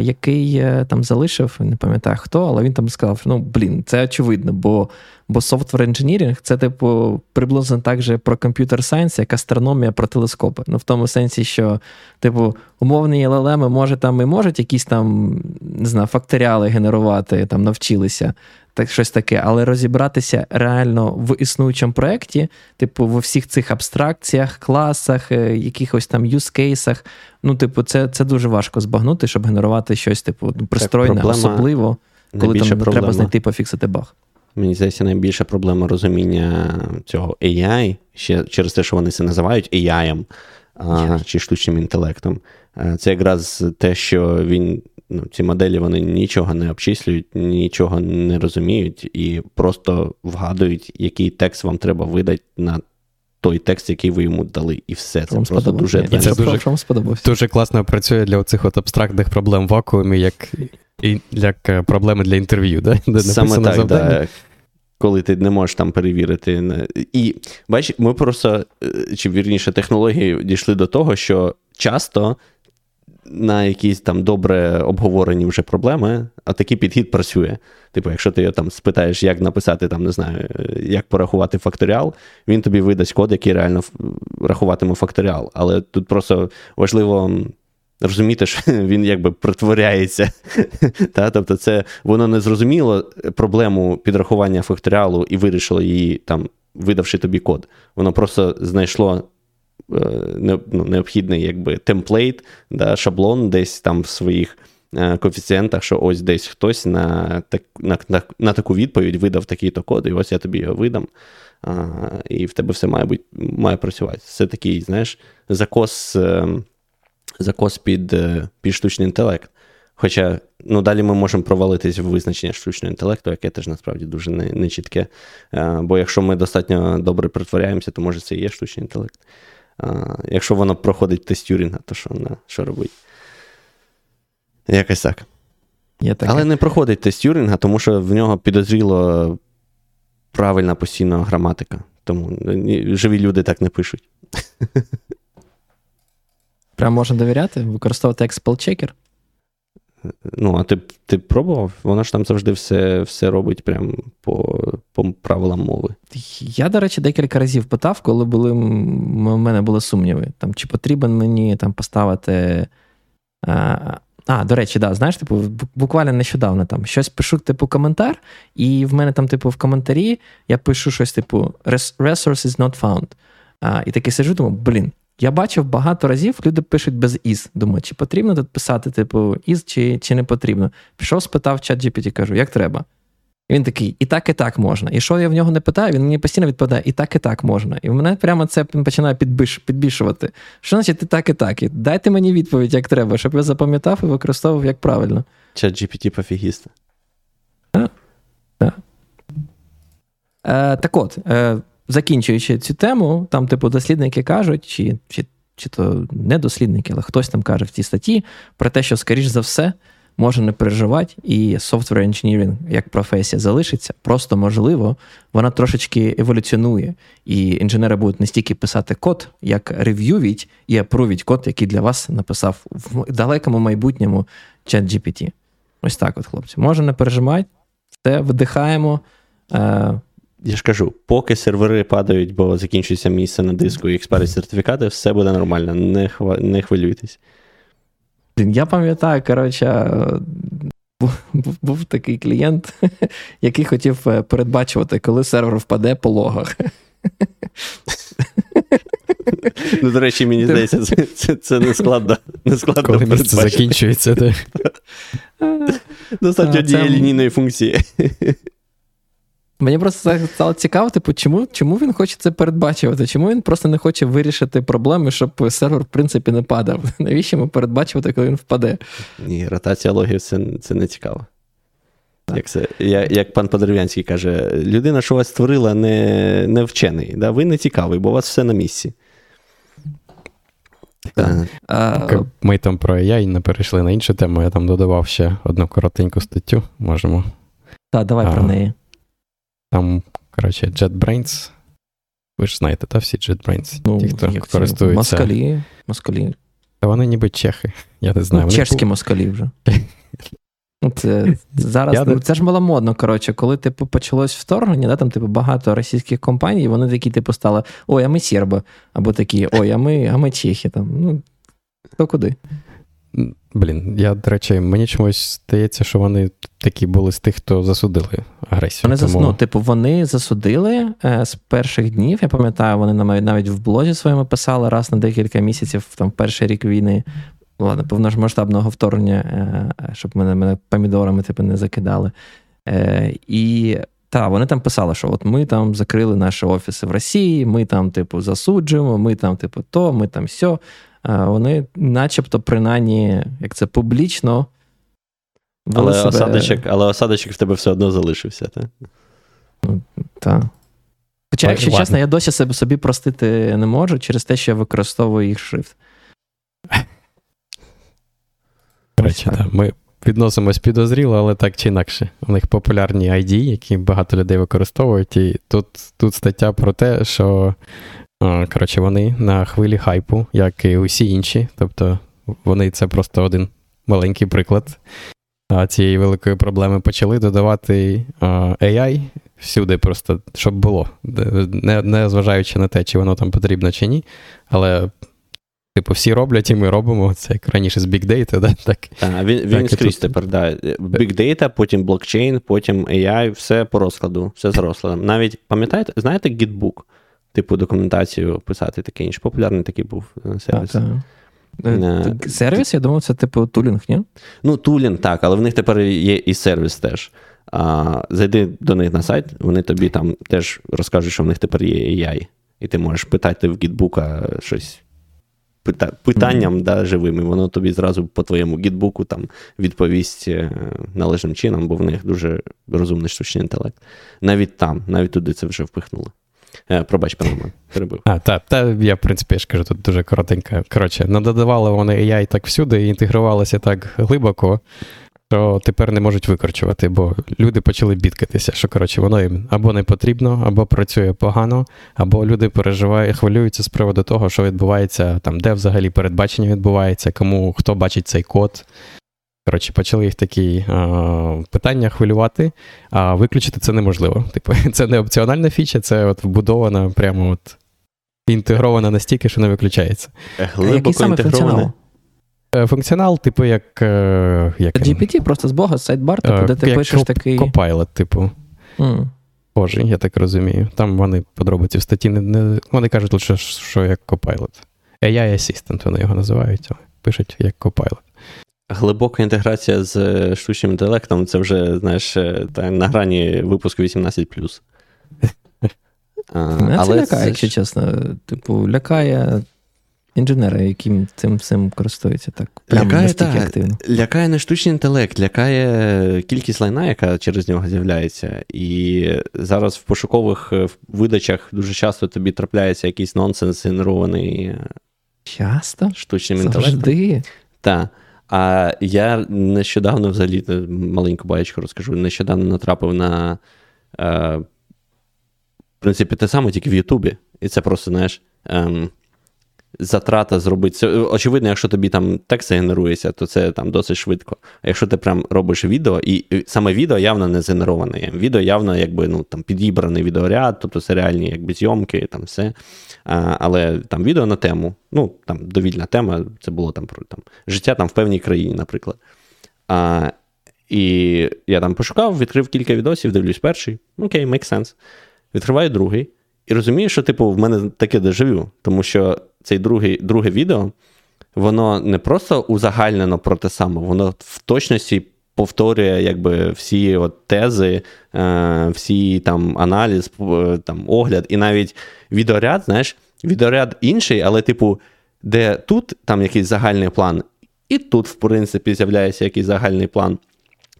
[0.00, 4.52] який е, там залишив, не пам'ятаю хто, але він там сказав: ну, блін, це очевидно,
[4.52, 4.88] бо
[5.28, 10.62] бо software engineering це, типу, приблизно так же про computer science, як астрономія про телескопи.
[10.66, 11.80] Ну, в тому сенсі, що,
[12.20, 18.34] типу, умовні LLM, може, там і можуть якісь там, не знаю, факторіали генерувати, там навчилися
[18.74, 25.32] так щось таке, але розібратися реально в існуючому проєкті, типу, в всіх цих абстракціях, класах,
[25.32, 27.04] е, якихось там юзкейсах.
[27.42, 31.96] Ну, типу, це це дуже важко збагнути, щоб генерувати щось, типу, пристройне, особливо,
[32.40, 32.92] коли там проблема.
[32.92, 34.14] треба знайти пофіксити баг.
[34.56, 36.74] Мені здається, найбільша проблема розуміння
[37.04, 40.24] цього AI, ще через те, що вони це називають AI
[41.24, 42.40] чи штучним інтелектом.
[42.76, 48.38] Е, це якраз те, що він ну, ці моделі вони нічого не обчислюють, нічого не
[48.38, 52.80] розуміють і просто вгадують, який текст вам треба видати на
[53.40, 55.24] той текст, який ви йому дали, і все.
[55.24, 56.60] Це вам просто дуже і це дуже,
[57.24, 60.34] дуже класно працює для оцих от абстрактних проблем в вакуумі, як
[61.30, 62.98] як е, проблеми для інтерв'ю, да?
[63.06, 64.26] де Саме так, да.
[64.98, 66.86] Коли ти не можеш там перевірити.
[67.12, 67.36] І
[67.68, 72.36] бач, ми просто, е, чи вірніше, технології дійшли до того, що часто
[73.26, 77.56] на якісь там добре обговорені вже проблеми, а такий підхід працює.
[77.92, 80.48] Типу, якщо ти там спитаєш, як написати, там, не знаю,
[80.82, 82.14] як порахувати факторіал,
[82.48, 83.80] він тобі видасть код, який реально
[84.40, 85.50] рахуватиме факторіал.
[85.54, 87.40] Але тут просто важливо.
[88.06, 90.30] Розуміти, що він якби притворяється.
[91.12, 91.30] Та?
[91.30, 97.68] Тобто, це воно не зрозуміло проблему підрахування факторіалу і вирішило її, там, видавши тобі код.
[97.96, 99.24] Воно просто знайшло
[99.92, 104.58] Е, ну, необхідний якби темплейт, да, шаблон десь там в своїх
[104.94, 109.82] е, коефіцієнтах, що ось десь хтось на так, на, на, на таку відповідь видав такий-то
[109.82, 111.08] код, і ось я тобі його видам.
[111.62, 111.86] А,
[112.28, 114.18] І в тебе все має бути, має працювати.
[114.22, 116.48] Це такий, знаєш, закос е,
[117.38, 118.14] закос під
[118.60, 119.50] під штучний інтелект.
[119.94, 125.06] Хоча ну, далі ми можемо провалитись в визначення штучного інтелекту, яке теж насправді дуже нечітке.
[125.52, 129.20] Не Бо якщо ми достатньо добре притворяємося, то може це і є штучний інтелект.
[129.78, 132.90] А, Якщо воно проходить тест Тюрінга, то що вона що робить?
[134.68, 135.26] Якось так.
[136.00, 139.38] Є Але не проходить тест Тюрінга, тому що в нього підозріло
[140.32, 141.82] правильна постійна граматика.
[142.04, 142.38] Тому
[142.96, 144.08] живі люди так не пишуть.
[146.74, 148.94] Прям можна довіряти, використовувати як spellchecker?
[150.32, 151.72] Ну, а ти ти пробував?
[151.82, 154.60] Вона ж там завжди все все робить прям по
[154.92, 155.94] по правилам мови.
[156.40, 158.56] Я, до речі, декілька разів питав, коли були в
[159.38, 160.28] мене були сумніви.
[160.38, 162.66] Там, Чи потрібен мені там поставити.
[163.46, 165.44] А, а, до речі, да, знаєш, типу,
[165.74, 168.22] буквально нещодавно там щось пишу, типу, коментар,
[168.54, 173.06] і в мене там, типу, в коментарі я пишу щось, типу, resource is not found.
[173.60, 177.50] А, І таки сиджу, думаю, блін, я бачив багато разів, люди пишуть без із.
[177.54, 180.70] Думаю, чи потрібно тут писати, типу, із, чи чи не потрібно.
[180.96, 182.84] Пішов, спитав чат GPT, кажу, як треба.
[183.48, 184.90] І він такий, і так, і так можна.
[184.92, 187.44] І що я в нього не питаю, він мені постійно відповідає, і так, і так
[187.44, 187.78] можна.
[187.82, 190.30] І в мене прямо це починає підбиш, підбільшувати.
[190.60, 191.62] Що значить і так, і так?
[191.62, 195.24] І Дайте мені відповідь, як треба, щоб я запам'ятав і використовував як правильно.
[195.54, 196.70] Чат GPT пофігіста.
[197.70, 197.90] Так.
[198.58, 198.74] Так.
[200.46, 201.18] Е, так от.
[201.26, 201.56] Е,
[201.88, 205.26] закінчуючи цю тему, там, типу, дослідники кажуть, чи чи,
[205.56, 208.24] чи то не дослідники, але хтось там каже в цій статті
[208.56, 209.72] про те, що, скоріш за все,
[210.16, 213.94] може не переживати, і software engineering як професія залишиться.
[214.02, 214.96] Просто можливо,
[215.32, 221.42] вона трошечки еволюціонує, і інженери будуть не стільки писати код, як рев'ювіть і апрувіть код,
[221.46, 224.26] який для вас написав в далекому майбутньому
[224.64, 225.30] чат GPT.
[225.82, 226.60] Ось так, от, хлопці.
[226.60, 227.46] Може не переживати,
[227.90, 229.00] все, видихаємо.
[229.52, 230.00] Е,
[230.44, 235.12] я ж кажу, поки сервери падають, бо закінчується місце на диску і експерт сертифікати, все
[235.12, 236.36] буде нормально, не хва...
[236.36, 237.18] не хвилюйтесь.
[238.36, 239.90] Я пам'ятаю, коротше,
[241.00, 241.12] був,
[241.62, 242.74] був, такий клієнт,
[243.42, 246.58] який хотів е, передбачувати, коли сервер впаде по логах.
[249.82, 252.16] Ну, До речі, мені здається, це це, це не складно.
[252.44, 254.14] Не складно Коли місце закінчується.
[254.14, 254.34] так.
[256.20, 257.80] Достатньо однієї лінійної функції.
[259.60, 263.06] Мені просто стало цікаво, типу, чому чому він хоче це передбачувати?
[263.06, 266.80] Чому він просто не хоче вирішити проблеми, щоб сервер, в принципі, не падав?
[266.98, 268.78] Навіщо йому передбачувати, коли він впаде?
[269.26, 271.26] Ні, ротація логів це це не цікаво.
[272.34, 277.14] Як це, як, як пан Подерев'янський каже, людина, що вас створила, не не вчений.
[277.16, 277.30] Да?
[277.30, 278.92] Ви не цікавий, бо у вас все на місці.
[281.68, 282.08] А,
[282.42, 284.42] Ми там про AI не перейшли на іншу тему.
[284.42, 286.62] Я там додавав ще одну коротеньку статтю.
[286.78, 287.24] Можемо.
[287.90, 288.72] Так, давай а, про неї.
[289.74, 291.50] Там, коротше, JetBrains.
[292.38, 293.80] Ви ж знаєте, та всі JetBrains?
[293.84, 295.16] Ну, Ті, хто користуються.
[295.16, 295.62] Москалі.
[295.86, 296.34] Москалі.
[296.80, 297.72] Та вони ніби чехи.
[298.00, 298.44] Я не знаю.
[298.46, 299.50] Ну, чешські москалі вже.
[300.96, 302.18] Це зараз Я...
[302.18, 306.68] це ж було модно, коротше, коли типу почалось вторгнення, да, там типу багато російських компаній,
[306.68, 308.62] вони такі, типу, стали: ой, а ми серби,
[308.92, 310.68] або такі, ой, а ми а ми чехи.
[310.68, 310.88] Там.
[311.00, 311.22] Ну,
[311.92, 312.34] хто куди.
[313.54, 318.18] Блін, я, до речі, мені чомусь здається, що вони такі були з тих, хто засудили
[318.50, 318.90] агресію.
[318.90, 319.20] Вони тому...
[319.20, 322.18] ну, типу, вони засудили е, з перших днів.
[322.22, 326.64] Я пам'ятаю, вони навіть в блозі своєму писали раз на декілька місяців, там перший рік
[326.64, 327.04] війни
[327.58, 329.16] ладно, повномасштабного вторгнення,
[329.80, 332.10] е, щоб мене мене помідорами типу, не закидали.
[332.68, 337.46] Е, І так, вони там писали, що от ми там закрили наші офіси в Росії,
[337.46, 340.58] ми там, типу, засуджуємо, ми там, типу, то, ми там все.
[341.04, 344.46] Вони, начебто, принаймні, як це публічно.
[345.74, 346.08] Але себе...
[346.08, 348.64] осадочок але осадочок в тебе все одно залишився, так?
[349.64, 349.80] Ну,
[350.20, 350.42] так.
[351.30, 351.82] Хоча, якщо Ладно.
[351.82, 355.76] чесно, я досі себе собі простити не можу через те, що я використовую їх шрифт.
[358.98, 359.52] Речі, так.
[359.52, 359.72] Ми
[360.06, 362.08] відносимось підозріло, але так чи інакше.
[362.20, 365.16] У них популярні ID, які багато людей використовують.
[365.16, 367.54] І тут тут стаття про те, що
[368.52, 371.48] коротше, вони на хвилі хайпу, як і усі інші.
[371.58, 371.98] Тобто
[372.44, 373.48] вони це просто один
[373.86, 374.78] маленький приклад
[375.68, 379.00] цієї великої проблеми почали додавати AI
[379.38, 384.04] всюди, просто щоб було, не, не зважаючи на те, чи воно там потрібно чи ні.
[384.48, 384.90] Але
[385.76, 387.14] Типу, всі роблять, і ми робимо.
[387.14, 388.54] Це як раніше з Big Data, да?
[388.64, 388.78] так?
[389.00, 390.50] А, він він скрізь тепер, да.
[390.78, 395.04] Big Data, потім блокчейн, потім AI, все по розкладу, все з розкладом.
[395.04, 396.82] Навіть пам'ятаєте, знаєте, Gitbook?
[397.34, 399.20] Типу документацію писати таке інше.
[399.22, 400.70] Популярний такий був е, сервіс.
[400.70, 400.82] Так,
[401.62, 401.66] так.
[401.66, 404.00] Е, сервіс, я думав, це типу тулінг, ні?
[404.42, 407.12] Ну, тулінг, так, але в них тепер є і сервіс теж.
[407.52, 411.62] А, Зайди до них на сайт, вони тобі там теж розкажуть, що в них тепер
[411.62, 412.26] є AI.
[412.60, 414.80] І ти можеш питати в гітбука щось
[415.62, 416.62] пита, питанням mm-hmm.
[416.62, 419.28] да, живим, і воно тобі зразу по твоєму гітбуку там
[419.58, 420.50] відповість е,
[420.94, 423.82] належним чином, бо в них дуже розумний штучний інтелект.
[424.20, 426.10] Навіть там, навіть туди це вже впихнули.
[426.70, 427.30] Е, пробач, пане
[427.72, 428.00] перебив.
[428.04, 430.62] А, так, та я, в принципі, я ж кажу, тут дуже коротенько.
[430.68, 434.60] Коротше, надодавали вони AI так всюди і інтегрувалися так глибоко,
[435.32, 439.82] що тепер не можуть викорчувати, бо люди почали бідкатися, що коротше, воно їм або не
[439.82, 445.52] потрібно, або працює погано, або люди переживають, хвилюються з приводу того, що відбувається, там, де
[445.52, 448.64] взагалі передбачення відбувається, кому хто бачить цей код.
[449.46, 452.52] Коротше, почали їх такі а, питання хвилювати,
[452.90, 454.24] а виключити це неможливо.
[454.32, 457.56] Типу, це не опціональна фіча, це от вбудована, прямо от
[458.26, 460.08] інтегрована настільки, що не виключається.
[460.38, 461.72] Глибоко інтегрована.
[462.54, 463.82] Е, функціонал, типу, як.
[463.82, 467.38] Е, як GPT просто з Бога, сайт-бар, типу, е, де ти пишеш такий.
[467.38, 468.30] Copilot, типу.
[468.78, 469.06] Mm.
[469.56, 470.68] Боже, я так розумію.
[470.74, 474.62] Там вони подробиці в статті не, не вони кажуть лише, що як Copilot.
[475.02, 477.98] AI Assistant вони його називають, але пишуть як Copilot.
[478.68, 482.16] Глибока інтеграція з штучним інтелектом це вже, знаєш,
[482.56, 484.36] на грані випуску 18.
[486.34, 487.26] Мене це лякає, це...
[487.26, 488.02] якщо чесно.
[488.26, 489.42] Типу, лякає
[490.14, 492.48] інженери, яким цим всім користуються так.
[492.66, 493.78] Прямо лякає, настільки та, активно.
[493.88, 498.44] Лякає не штучний інтелект, лякає кількість лайна, яка через нього з'являється.
[498.48, 504.54] І зараз в пошукових е, видачах дуже часто тобі трапляється якийсь нонсенс генерований
[505.24, 505.90] Часто?
[505.94, 507.22] штучним інтелектом.
[507.60, 507.88] Так.
[508.28, 511.92] А я нещодавно взагалі маленьку баєчку розкажу.
[511.92, 513.38] Нещодавно натрапив на.
[514.00, 517.16] Е, в принципі, те саме, тільки в Ютубі.
[517.40, 518.22] І це просто, знаєш.
[518.44, 518.90] Ем,
[519.80, 520.88] затрата зробити це.
[520.88, 524.36] Очевидно, якщо тобі там текст генерується, то це там досить швидко.
[524.62, 528.10] А якщо ти прям робиш відео, і саме відео явно не згенероване.
[528.14, 532.52] Відео явно якби ну там підібраний відеоряд, тобто це реальні якби зйомки, там все.
[533.04, 537.20] А, Але там відео на тему, ну там довільна тема, це було там про там
[537.46, 538.96] життя там в певній країні, наприклад.
[539.68, 540.10] А,
[540.68, 543.78] І я там пошукав, відкрив кілька відосів, дивлюсь перший.
[543.98, 544.74] Окей, make sense.
[545.34, 546.10] Відкриваю другий.
[546.46, 550.72] І розумію, що, типу, в мене таке дежавю, тому що цей другий, друге відео,
[551.34, 557.82] воно не просто узагальнено про те саме, воно в точності повторює якби всі от тези,
[558.14, 561.76] е, всі там аналіз, е, там огляд, і навіть
[562.12, 564.80] відеоряд, знаєш, відеоряд інший, але, типу,
[565.22, 567.22] де тут там якийсь загальний план,
[567.68, 570.18] і тут, в принципі, з'являється якийсь загальний план.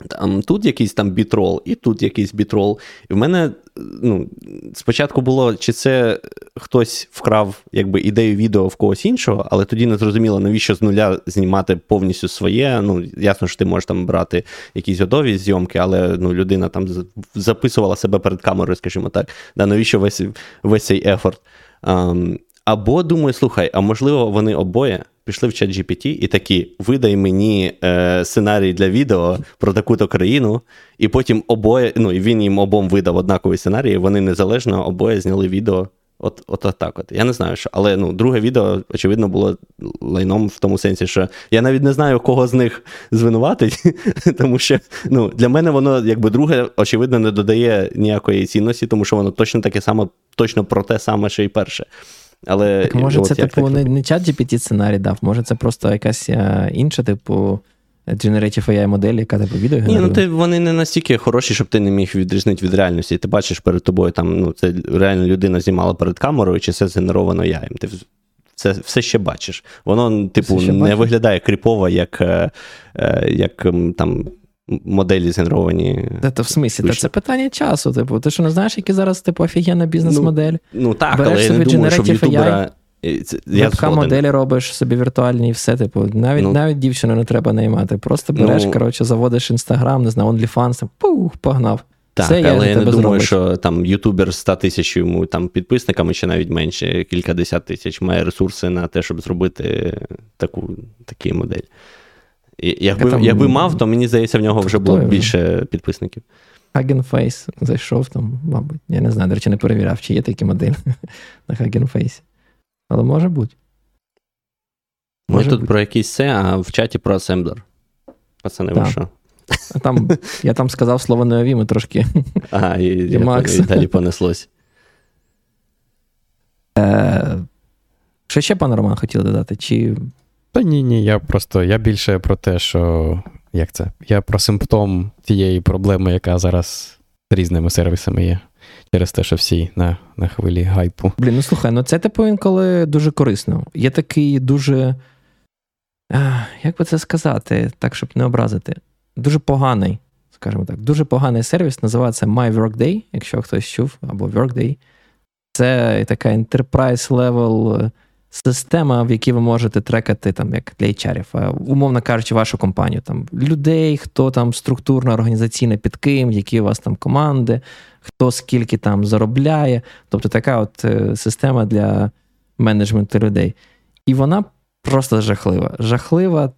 [0.09, 2.79] Там, Тут якийсь там бітрол, і тут якийсь бітрол.
[3.11, 4.27] І в мене ну,
[4.75, 6.21] спочатку було, чи це
[6.57, 11.21] хтось вкрав якби, ідею відео в когось іншого, але тоді не зрозуміло, навіщо з нуля
[11.27, 12.81] знімати повністю своє.
[12.83, 14.45] Ну, Ясно, що ти можеш там брати
[14.75, 16.89] якісь готові зйомки, але ну, людина там
[17.35, 19.29] записувала себе перед камерою, скажімо так.
[19.57, 20.23] Да, Навіщо весь
[20.63, 21.41] весь цей ефорт?
[21.83, 27.17] Um, або думаю, слухай, а можливо, вони обоє пішли в чат GPT і такі: видай
[27.17, 30.61] мені е, сценарій для відео про таку-то країну,
[30.99, 35.21] і потім обоє, ну і він їм обом видав однаковий сценарій, і вони незалежно обоє
[35.21, 35.89] зняли відео.
[36.19, 37.13] От от, от так от.
[37.13, 37.71] Я не знаю, що.
[37.73, 39.57] Але ну, друге відео, очевидно, було
[40.01, 43.83] лайном в тому сенсі, що я навіть не знаю, кого з них звинуватить,
[44.39, 44.79] тому що
[45.11, 49.61] ну, для мене воно, якби друге, очевидно, не додає ніякої цінності, тому що воно точно
[49.61, 50.07] таке саме,
[50.37, 51.87] точно про те саме, що і перше.
[52.47, 55.93] Але так, може, от це типу не, не чат GPT сценарій дав, може, це просто
[55.93, 57.61] якась а, інша, типу.
[58.07, 60.01] Generative AI модель, яка типу відео генерує?
[60.01, 63.19] Ні, ну ти вони не настільки хороші, щоб ти не міг відрізнити від реальності.
[63.19, 67.45] Ти бачиш перед тобою, там ну це реально людина знімала перед камерою, чи це згенеровано
[67.45, 67.71] яєм.
[67.81, 67.89] Ти
[68.55, 69.65] це все ще бачиш.
[69.85, 70.99] Воно, типу, не бачиш?
[70.99, 72.51] виглядає кріпово, як е,
[72.97, 73.67] е, як
[73.97, 74.25] там
[74.69, 76.11] моделі згенеровані.
[76.21, 77.93] Та, то в смислі, та це питання часу.
[77.93, 80.53] Типу, ти що не знаєш, які зараз типу офігенна бізнес-модель?
[80.53, 82.71] Ну, ну так, Береш але я не думаю, що в ютубера...
[83.47, 87.99] Вебкам-моделі робиш собі віртуальні і все, типу, навіть ну, навіть дівчину не треба наймати.
[87.99, 91.81] Просто береш, ну, коротше, заводиш інстаграм, не знаю, OnlyFans, пух, погнав.
[92.15, 93.23] Так, Все, але я, я не думаю, зробить.
[93.23, 98.01] що там ютубер з 100 тисяч йому там підписниками, чи навіть менше, кілька десят тисяч,
[98.01, 99.99] має ресурси на те, щоб зробити
[100.37, 100.71] таку
[101.05, 101.63] такі модель.
[102.59, 103.23] Якби там...
[103.23, 106.23] якби мав, то мені здається, в нього вже було більше підписників.
[106.75, 108.81] Hagenface зайшов там, мабуть.
[108.89, 110.75] Я не знаю, до речі, не перевіряв, чи є такі моделі
[111.49, 112.23] на Hagenface.
[112.89, 113.57] Але може бути.
[115.29, 115.69] Ми може тут бути.
[115.69, 117.65] про якийсь це, а в чаті про асемблер.
[118.43, 119.09] Пацани, ви що?
[119.75, 120.09] А там,
[120.43, 122.07] Я там сказав слово неові, ми трошки.
[122.51, 123.59] Ага, і, і, Макс.
[123.59, 124.49] і далі понеслось.
[126.79, 127.39] Е,
[128.27, 129.57] Що ще, пане Роман, хотіли додати?
[129.57, 129.97] Чи
[130.55, 133.87] та ні, ні, я просто я більше про те, що як це?
[134.09, 136.99] Я про симптом тієї проблеми, яка зараз
[137.33, 138.39] з різними сервісами є.
[138.93, 141.13] Через те, що всі на на хвилі гайпу.
[141.19, 143.65] Блін, ну слухай, ну це типу інколи дуже корисно.
[143.75, 144.95] Є такий дуже.
[146.63, 148.77] Як би це сказати, так, щоб не образити,
[149.17, 149.99] дуже поганий,
[150.31, 154.77] скажімо так, дуже поганий сервіс, називається MyWorkday, якщо хтось чув, або Workday.
[155.53, 157.91] Це така enterprise level
[158.35, 163.01] система, в якій ви можете трекати, там, як для HR, умовно кажучи, вашу компанію.
[163.01, 167.61] Там Людей, хто там структурно, організаційно під ким, які у вас там команди,
[168.01, 169.83] хто скільки там заробляє.
[170.09, 172.11] Тобто така от е, система для
[172.59, 173.55] менеджменту людей.
[174.07, 174.45] І вона
[174.83, 175.77] просто жахлива.
[175.79, 176.53] Жахлива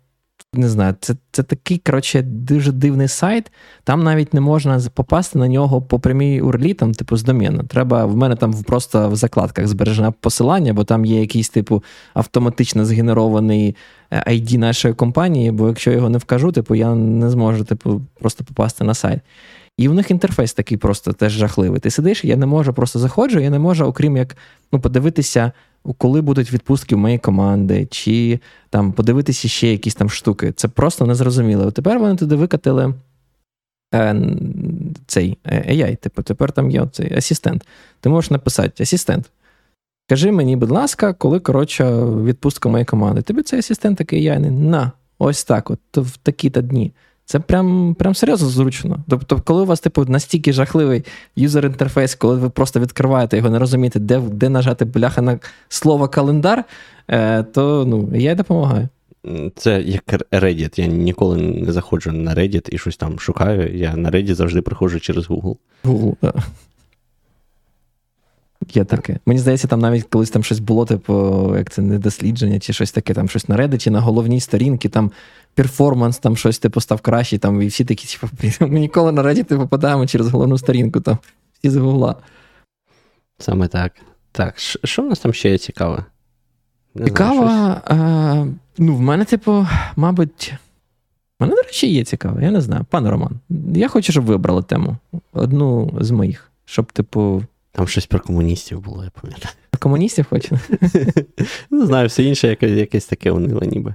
[0.58, 3.52] не знаю, це це такий, коротше, дуже дивний сайт.
[3.84, 7.62] Там навіть не можна попасти на нього по прямій URL, там, типу, з доміну.
[7.62, 11.82] Треба в мене там просто в закладках збережене посилання, бо там є якийсь, типу,
[12.14, 13.76] автоматично згенерований
[14.10, 18.44] ID е, нашої компанії, бо якщо його не вкажу, типу, я не зможу типу, просто
[18.44, 19.20] попасти на сайт.
[19.76, 21.80] І в них інтерфейс такий просто теж жахливий.
[21.80, 24.36] Ти сидиш, я не можу просто заходжу, я не можу, окрім як
[24.72, 25.52] ну, подивитися
[25.94, 30.52] коли будуть відпустки в моїй команди, чи там подивитися ще якісь там штуки.
[30.52, 31.70] Це просто незрозуміло.
[31.70, 32.94] Тепер вони туди викатили
[33.94, 34.16] е,
[35.06, 35.96] цей е, AI.
[35.96, 37.66] Типу, тепер там є цей асистент.
[38.00, 39.30] Ти можеш написати: асистент.
[40.08, 43.22] Кажи мені, будь ласка, коли коротше, відпустка моєї команди.
[43.22, 46.92] Тобі цей асистент такий не на, ось так, от в такі-то дні.
[47.26, 48.98] Це прям прям серйозно зручно.
[49.08, 51.04] Тобто, коли у вас типу настільки жахливий
[51.36, 56.64] юзер-інтерфейс, коли ви просто відкриваєте його, не розумієте, де де нажати бляха на слово календар,
[57.08, 58.88] е, то ну, я й допомагаю.
[59.56, 60.80] Це як Reddit.
[60.80, 63.76] Я ніколи не заходжу на Reddit і щось там шукаю.
[63.76, 65.56] Я на Reddit завжди приходжу через Google.
[65.84, 66.36] Google, так.
[68.74, 69.18] Є таке.
[69.26, 72.92] Мені здається, там навіть колись там щось було, типу, як це не дослідження, чи щось
[72.92, 75.10] таке, там щось на Reddit, на головній сторінці, там
[75.54, 78.32] перформанс, там щось типу став кращий, там, і всі такі, типу,
[78.72, 81.18] ми ніколи на Reddit попадаємо через головну сторінку, там
[81.52, 82.16] всі з гугла.
[83.38, 83.92] Саме так.
[84.32, 84.54] Так,
[84.84, 86.04] що в нас там ще є цікаве?
[87.04, 87.44] Цікаво,
[87.84, 88.46] а,
[88.78, 90.54] ну, в мене, типу, мабуть.
[91.40, 92.86] В мене, до речі, є цікаво, я не знаю.
[92.90, 93.40] Пане Роман,
[93.74, 94.96] я хочу, щоб ви обрали тему.
[95.32, 96.50] Одну з моїх.
[96.64, 97.42] Щоб, типу.
[97.76, 99.54] Там щось про комуністів було, я пам'ятаю.
[99.70, 100.58] Про комуністів хочу?
[101.70, 103.94] Не знаю, все інше яке, якесь таке униле ніби.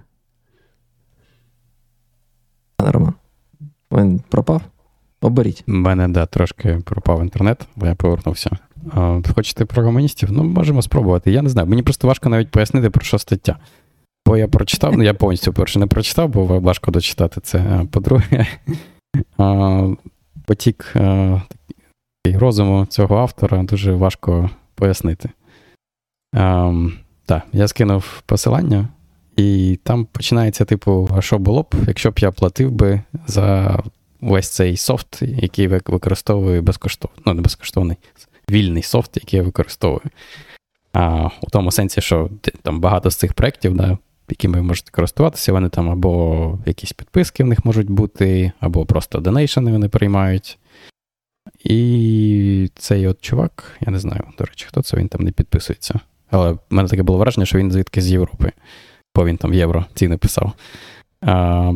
[2.75, 3.13] Пане Роман.
[3.91, 4.61] Він пропав?
[5.21, 5.63] Оберіть.
[5.67, 8.49] У мене, да, трошки пропав інтернет, бо я повернувся.
[8.91, 10.31] А, Хочете про комуністів?
[10.31, 11.31] Ну, можемо спробувати.
[11.31, 11.67] Я не знаю.
[11.67, 13.57] Мені просто важко навіть пояснити, про що стаття.
[14.25, 17.85] Бо я прочитав, ну я повністю перше не прочитав, бо важко дочитати це.
[17.91, 18.47] По-друге,
[20.45, 20.93] потік
[22.25, 25.29] розуму цього автора дуже важко пояснити.
[27.25, 28.87] Так, я скинув посилання,
[29.35, 33.79] і там починається, типу, а що було б, якщо б я платив би за
[34.21, 37.17] весь цей софт, який використовую безкоштовно.
[37.25, 37.97] Ну, не безкоштовний,
[38.49, 40.01] вільний софт, який я використовую.
[40.93, 42.29] А, У тому сенсі, що
[42.61, 43.97] там багато з цих проєктів, да,
[44.29, 49.19] якими ви можете користуватися, вони там або якісь підписки в них можуть бути, або просто
[49.19, 50.57] донейшени вони приймають.
[51.63, 55.99] І цей от чувак, я не знаю, до речі, хто це він там не підписується.
[56.29, 58.51] Але в мене таке було враження, що він звідки з Європи,
[59.15, 60.53] бо він там євро ціни писав.
[61.21, 61.73] А,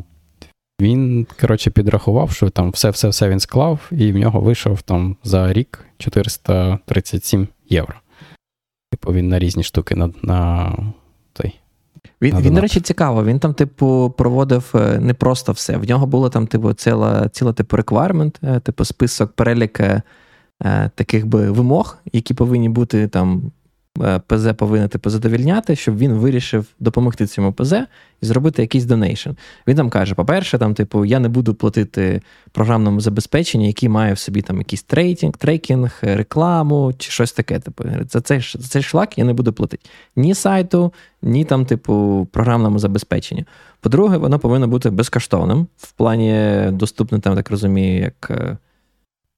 [0.81, 5.85] Він, коротше, підрахував, що там все-все-все він склав, і в нього вийшов там за рік
[5.97, 7.95] 437 євро.
[8.91, 10.71] Типу, він на різні штуки на на
[12.21, 13.23] він, він, до речі, цікаво.
[13.23, 15.77] Він там, типу, проводив е, не просто все.
[15.77, 20.01] В нього було там, типу, ціла, ціла типу, реквайрмент, типу, список перелік е,
[20.95, 23.64] таких би вимог, які повинні бути там Е,
[24.27, 27.73] ПЗ повинен типу, задовільняти, щоб він вирішив допомогти цьому ПЗ
[28.21, 29.29] і зробити якийсь donation.
[29.67, 32.21] Він там каже: по-перше, там, типу, я не буду платити
[32.51, 37.59] програмному забезпеченню, який має в собі там якийсь трейдинг, tracking, рекламу чи щось таке.
[37.59, 42.27] Типу, За цей за цей шлак я не буду платити ні сайту, ні там, типу,
[42.31, 43.45] програмному забезпеченню.
[43.79, 48.57] По-друге, воно повинно бути безкоштовним в плані доступним, там так розумію, як е,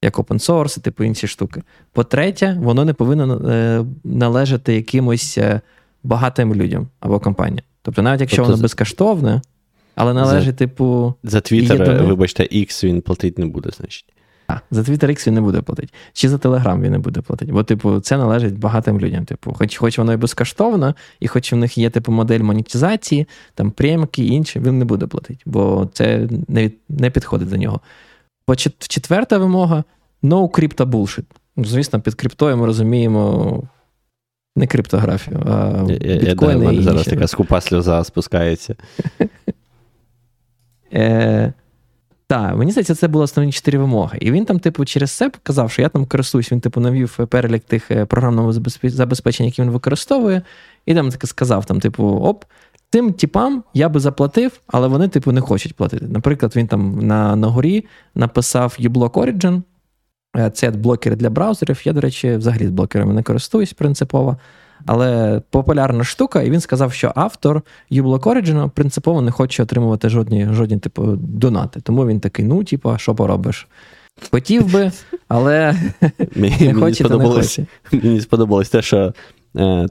[0.02, 1.64] як open source, типу інші штуки.
[1.92, 5.62] По-третє, воно не повинно е, належати якимось е,
[6.04, 7.64] багатим людям або компаніям.
[7.82, 9.42] Тобто, навіть якщо тобто, воно безкоштовне,
[9.96, 11.14] але належить, за, типу.
[11.24, 14.06] За Twitter, вибачте, X він платити не буде, значить.
[14.48, 15.94] А, за Twitter X він не буде платити.
[16.14, 17.52] Чи за Telegram він не буде платити.
[17.52, 19.26] Бо, типу, це належить багатим людям.
[19.26, 23.72] Типу, хоч хоч воно і безкоштовно, і хоч в них є типу модель монетизації, там
[23.72, 27.82] премки і інше, він не буде платити, бо це не не підходить до нього.
[28.48, 29.84] Бо четверта вимога
[30.24, 31.26] no crypto bullshit.
[31.56, 33.64] Ну, звісно, під криптою ми розуміємо
[34.56, 36.66] не криптографію, а біткоїни.
[36.66, 38.76] Я, я, я, зараз така скупа сльоза спускається.
[40.94, 41.54] Е,
[42.28, 44.18] Так, мені здається, це були основні чотири вимоги.
[44.22, 47.64] І він там, типу, через це казав, що я там користуюсь, він, типу, навів перелік
[47.64, 50.42] тих е, програмного забезпечень, які він використовує,
[50.86, 52.44] і там таки сказав: там, типу, оп,
[52.90, 56.06] Тим типам я би заплатив, але вони, типу, не хочуть платити.
[56.08, 57.86] Наприклад, він там на на горі
[58.16, 59.62] написав uBlock Origin,
[60.38, 61.82] е, це блокери для браузерів.
[61.84, 64.38] Я, до речі, взагалі з блокерами не користуюсь принципово.
[64.86, 67.62] Але популярна штука, і він сказав, що автор
[67.92, 71.82] uBlock Origin принципово не хоче отримувати жодні жодні типу, донати.
[71.82, 73.68] Тому він такий: ну, типу, що поробиш?
[74.32, 74.92] Хотів би,
[75.28, 75.76] але
[76.36, 77.66] не хоче, не хоче.
[77.92, 79.14] Мені сподобалось те, що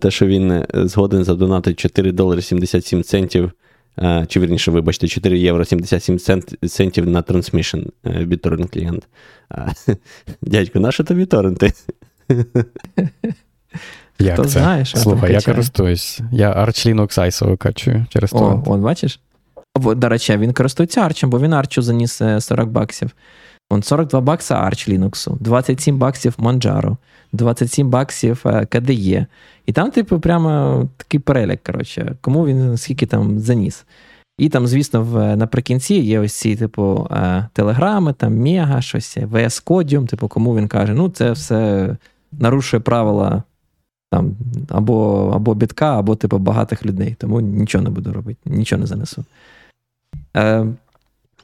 [0.00, 3.52] те, що він е, згоден задонатити 4 долари 77 центів,
[3.98, 6.18] е, чи вірніше, вибачте, 4 євро 77
[6.68, 9.09] центів на Transmission BitTorrent клієнт.
[10.42, 11.72] Дядько, наше тобі торренти?
[14.18, 14.50] Як Хто це?
[14.50, 16.20] Знає, що Слухай, я користуюсь.
[16.32, 18.32] Я Arch Linux ISO викачую через.
[18.32, 19.20] О, бачиш?
[19.76, 23.11] До речі, він користується арчем, бо він арчу заніс 40 баксів.
[23.70, 26.96] Он 42 бакса Arch Linux, 27 баксів Manjaro,
[27.32, 29.26] 27 баксів KDE.
[29.66, 33.84] І там, типу, прямо такий перелік, коротше, кому він скільки там заніс.
[34.38, 37.08] І там, звісно, в, наприкінці є ось ці, типу,
[37.52, 41.96] телеграми, там Мега, щось, VS Codium, типу, кому він каже, ну, це все
[42.32, 43.42] нарушує правила
[44.10, 44.36] там,
[44.68, 47.16] або або бітка, або типу, багатих людей.
[47.18, 49.24] Тому нічого не буду робити, нічого не занесу.
[50.36, 50.66] Е,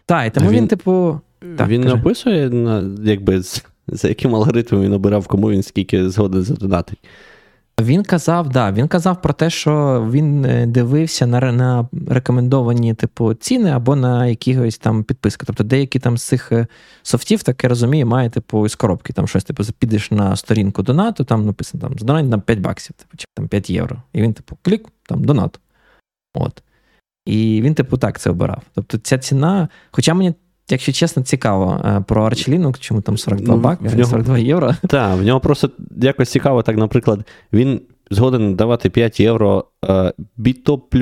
[0.07, 1.21] Так, і тому він, він, типу.
[1.57, 2.51] Так, Він не описує,
[3.05, 3.43] якби,
[3.87, 6.99] за яким алгоритмом він обирав, кому він скільки згоден задонатить.
[7.81, 13.35] Він казав, да, він казав про те, що він е, дивився на на рекомендовані типу
[13.35, 15.47] ціни або на якихось там підписки.
[15.47, 16.67] Тобто деякі там з цих е,
[17.03, 21.25] софтів, так я розумію, має типу з коробки там щось, типу, підеш на сторінку донату,
[21.25, 24.03] там написано там здонать там 5 баксів, типу, чи там 5 євро.
[24.13, 25.61] І він, типу, клік, там донат.
[26.35, 26.63] От.
[27.27, 28.63] І він, типу, так це обирав.
[28.75, 30.35] Тобто ця ціна, хоча мені
[30.71, 34.75] якщо чесно, цікаво про про Linux, чому там 42 бака, в нього, 42 євро.
[34.89, 39.65] Так, в нього просто якось цікаво, так, наприклад, він згоден давати 5 євро
[40.37, 40.95] Біттоп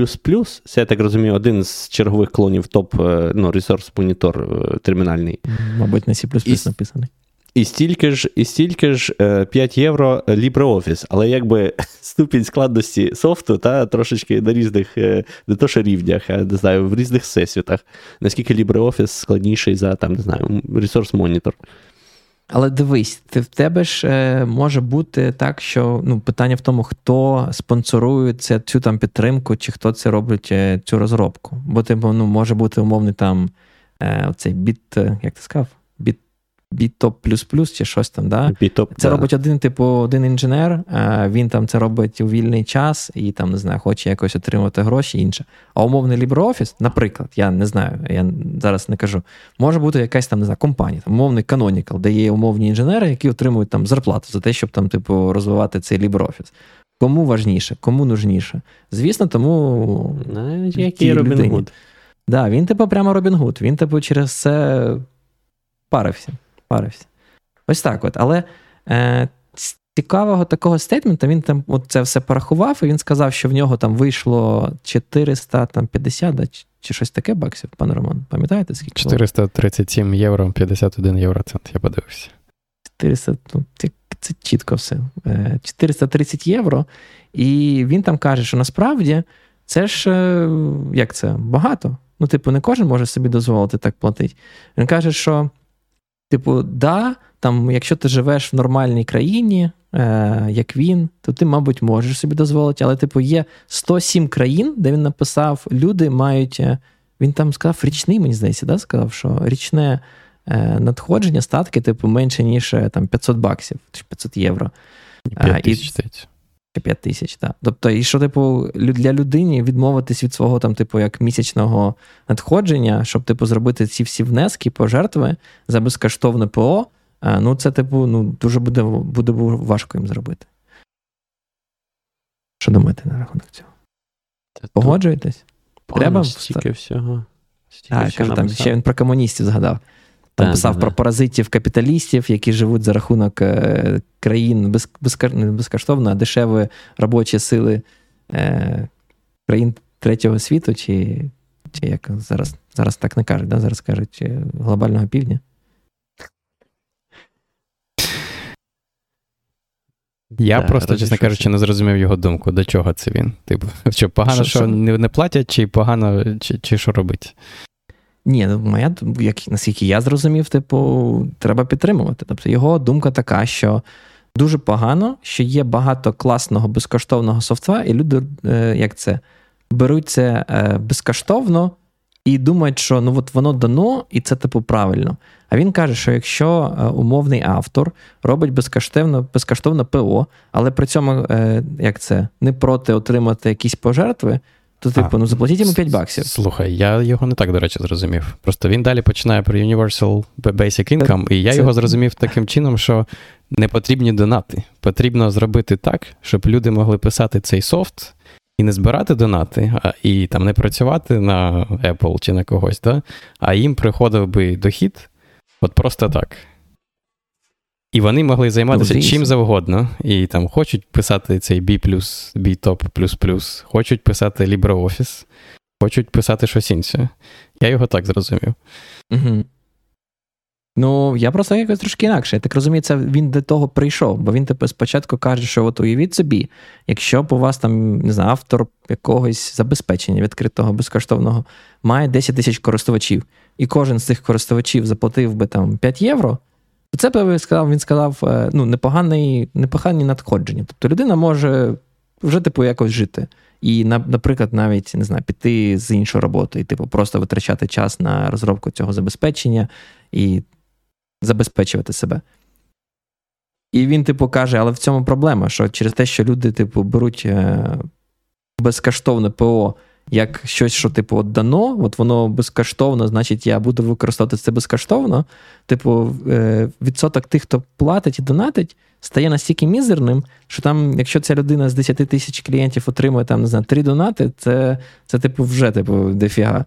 [0.64, 2.94] це я так розумію, один з чергових клонів топ
[3.34, 4.48] ну, ресурс монітор
[4.82, 5.40] термінальний.
[5.78, 7.08] Мабуть, на C написаний.
[7.55, 9.12] І стільки ж і стільки ж
[9.51, 15.57] 5 е, євро LibreOffice, але якби ступінь складності софту та трошечки на різних, е, не
[15.57, 17.80] то що рівнях, а не знаю, в різних всесвітах.
[18.20, 21.53] Наскільки LibreOffice складніший за там, не знаю, Resource Monitor.
[22.53, 26.82] Але дивись, ти в тебе ж е, може бути так, що ну, питання в тому,
[26.82, 30.53] хто спонсорує це, цю там підтримку, чи хто це робить
[30.84, 31.57] цю розробку.
[31.66, 33.51] Бо типу, ну, може бути умовний там
[34.28, 35.66] оцей біт, як ти сказав?
[37.50, 38.28] Плюс чи щось там.
[38.28, 38.52] да?
[38.60, 39.14] Бітоп, Це да.
[39.14, 40.84] робить один, типу, один інженер,
[41.28, 45.18] він там це робить у вільний час і там, не знаю, хоче якось отримати гроші
[45.18, 45.44] інше.
[45.74, 48.26] А умовний LibreOffice, наприклад, я не знаю, я
[48.62, 49.22] зараз не кажу,
[49.58, 53.30] може бути якась там, не знаю, компанія, там, умовний Canonical, де є умовні інженери, які
[53.30, 56.52] отримують там зарплату за те, щоб там, типу, розвивати цей LibreOffice.
[57.00, 58.60] Кому важніше, кому нужніше.
[58.90, 60.18] Звісно, тому.
[60.76, 61.72] Який Робін Гуд.
[62.28, 63.58] Да, він, типу, прямо Робін Гуд.
[63.60, 64.96] Він, типу, через це
[65.88, 66.28] парився
[66.70, 67.06] парився.
[67.66, 68.16] Ось так от.
[68.16, 68.42] Але
[68.88, 69.28] е,
[69.96, 73.52] цікавого такого statement а він там от це все порахував, і він сказав, що в
[73.52, 78.24] нього там вийшло 450 да, чи, чи щось таке баксів, пане Роман.
[78.28, 79.02] Пам'ятаєте, скільки?
[79.02, 82.28] 437 євро, 51 євроцент, я подивився.
[82.98, 83.88] 400, ну, це,
[84.20, 84.96] це чітко все.
[85.62, 86.86] 430 е, євро.
[87.32, 89.22] І він там каже, що насправді
[89.66, 90.50] це ж е,
[90.94, 91.96] як це багато.
[92.20, 94.34] Ну, типу, не кожен може собі дозволити так платити.
[94.78, 95.50] Він каже, що
[96.30, 101.82] Типу, да, там, якщо ти живеш в нормальній країні, е, як він, то ти, мабуть,
[101.82, 102.84] можеш собі дозволити.
[102.84, 106.60] Але, типу, є 107 країн, де він написав, люди мають.
[106.60, 106.78] Е,
[107.20, 110.00] він там сказав річний, мені здається, да, сказав, що річне
[110.46, 113.78] е, надходження, статки, типу, менше, ніж е, там 500 баксів,
[114.08, 114.70] 500 євро.
[115.40, 115.98] 5 тисяч.
[115.98, 116.28] І,
[116.78, 117.52] 5 тисяч, так.
[117.62, 121.94] Тобто, і що, типу, для людини відмовитись від свого там, типу, як місячного
[122.28, 125.36] надходження, щоб, типу, зробити ці всі внески, пожертви
[125.68, 126.86] за безкоштовне ПО,
[127.22, 130.46] ну, це, типу, ну, дуже буде буде важко їм зробити.
[132.58, 133.68] Що думаєте на рахунок цього?
[134.52, 135.44] Та Погоджуєтесь?
[135.86, 137.24] Треба стільки всього.
[137.68, 139.78] Стільки а, всього кажу, там ще він про комуністів згадав.
[140.41, 144.88] Там да, писав да, про паразитів капіталістів, які живуть за рахунок е, країн без,
[145.32, 146.68] безкоштовно, а дешевої
[146.99, 147.82] робочі сили
[148.32, 148.88] е,
[149.49, 151.24] країн третього світу, чи
[151.72, 153.61] чи як зараз зараз так не кажуть, да?
[153.61, 155.41] зараз кажуть е, глобального півдня.
[160.38, 163.32] Я да, просто, чесно кажучи, не зрозумів його думку, до чого це він.
[163.45, 167.36] Типу, що погано, що, що не, не платять, чи погано, чи, чи що робить?
[168.24, 172.24] Ні, ну моя як наскільки я зрозумів, типу, треба підтримувати.
[172.28, 173.82] Тобто його думка така, що
[174.36, 179.18] дуже погано, що є багато класного безкоштовного софтва, і люди, е, як це,
[179.70, 181.70] беруть це е, безкоштовно
[182.24, 185.16] і думають, що ну от воно дано, і це типу правильно.
[185.48, 187.92] А він каже, що якщо е, умовний автор
[188.22, 191.26] робить безкоштовно безкоштовно ПО, але при цьому
[191.78, 194.40] як це, не проти отримати якісь пожертви.
[194.82, 196.26] То, типу, ну заплатіть йому 5 баксів.
[196.26, 198.36] Слухай, я його не так, до речі, зрозумів.
[198.40, 201.58] Просто він далі починає про Universal Basic Income, і я це...
[201.58, 203.06] його зрозумів таким чином, що
[203.50, 204.62] не потрібні донати.
[204.80, 208.14] Потрібно зробити так, щоб люди могли писати цей софт
[208.58, 213.02] і не збирати донати, а, і там не працювати на Apple чи на когось, да?
[213.40, 215.11] а їм приходив би дохід
[215.61, 216.36] от просто так.
[217.92, 219.88] І вони могли займатися ну, чим завгодно.
[220.04, 221.84] І там хочуть писати цей B,
[222.37, 225.26] B-Top++, хочуть писати LibreOffice,
[225.83, 227.08] хочуть писати щось інше.
[227.61, 228.54] Я його так зрозумів.
[229.11, 229.45] Угу.
[230.76, 232.37] Ну, я просто якось трошки інакше.
[232.37, 235.80] Я так розумію, це він до того прийшов, бо він тепер спочатку каже, що от
[235.80, 236.50] уявіть собі,
[236.87, 241.45] якщо б у вас там, не знаю, автор якогось забезпечення відкритого безкоштовного
[241.83, 243.25] має 10 тисяч користувачів,
[243.58, 246.38] і кожен з цих користувачів заплатив би там 5 євро.
[246.99, 250.64] Це би сказав, він сказав, е, ну, непоганий, непогані надходження.
[250.67, 251.75] Тобто людина може
[252.22, 253.26] вже типу якось жити.
[253.61, 258.30] І, наприклад, навіть не знаю, піти з іншої роботи, і типу, просто витрачати час на
[258.30, 259.68] розробку цього забезпечення
[260.12, 260.42] і
[261.22, 262.21] забезпечувати себе.
[263.72, 267.22] І він, типу, каже, але в цьому проблема, що через те, що люди, типу, беруть
[267.26, 267.79] е,
[268.61, 269.75] безкоштовне ПО
[270.11, 275.24] як щось, що, типу, от дано, от воно безкоштовно, значить, я буду використовувати це безкоштовно.
[275.66, 281.34] Типу, е, відсоток тих, хто платить і донатить, стає настільки мізерним, що там, якщо ця
[281.34, 285.70] людина з 10 тисяч клієнтів отримує там, не знаю, 3 донати, це, це типу, вже
[285.70, 286.64] типу, дефіга.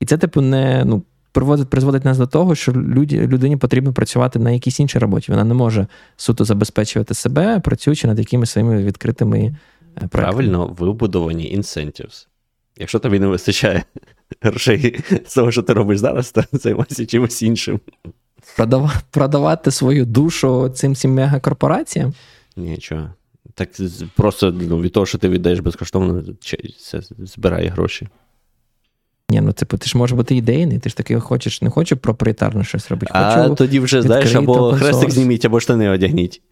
[0.00, 0.84] І це, типу, не.
[0.84, 1.02] ну,
[1.32, 5.32] Приводить, призводить нас до того, що люді, людині потрібно працювати на якійсь іншій роботі.
[5.32, 5.86] Вона не може
[6.16, 9.52] суто забезпечувати себе, працюючи над якимись своїми відкритими е,
[9.96, 10.08] проектами.
[10.08, 12.26] Правильно вибудовані incentives.
[12.76, 13.82] Якщо тобі не вистачає
[14.40, 17.80] грошей з того, що ти робиш зараз, то займайся чимось іншим.
[18.56, 19.02] Продав...
[19.10, 22.14] Продавати свою душу цим всім мегакорпораціям?
[22.56, 23.10] Нічого.
[23.54, 23.68] Так
[24.16, 26.24] просто ну, від того, що ти віддаєш безкоштовно,
[26.78, 28.08] це збирає гроші.
[29.30, 32.64] Ні, ну типу, ти ж можеш бути ідейний, ти ж таки хочеш, не хочу проприєтарно
[32.64, 33.12] щось робити.
[33.12, 36.42] Хочу а тоді вже, знаєш, або хрестик зніміть, або штани одягніть.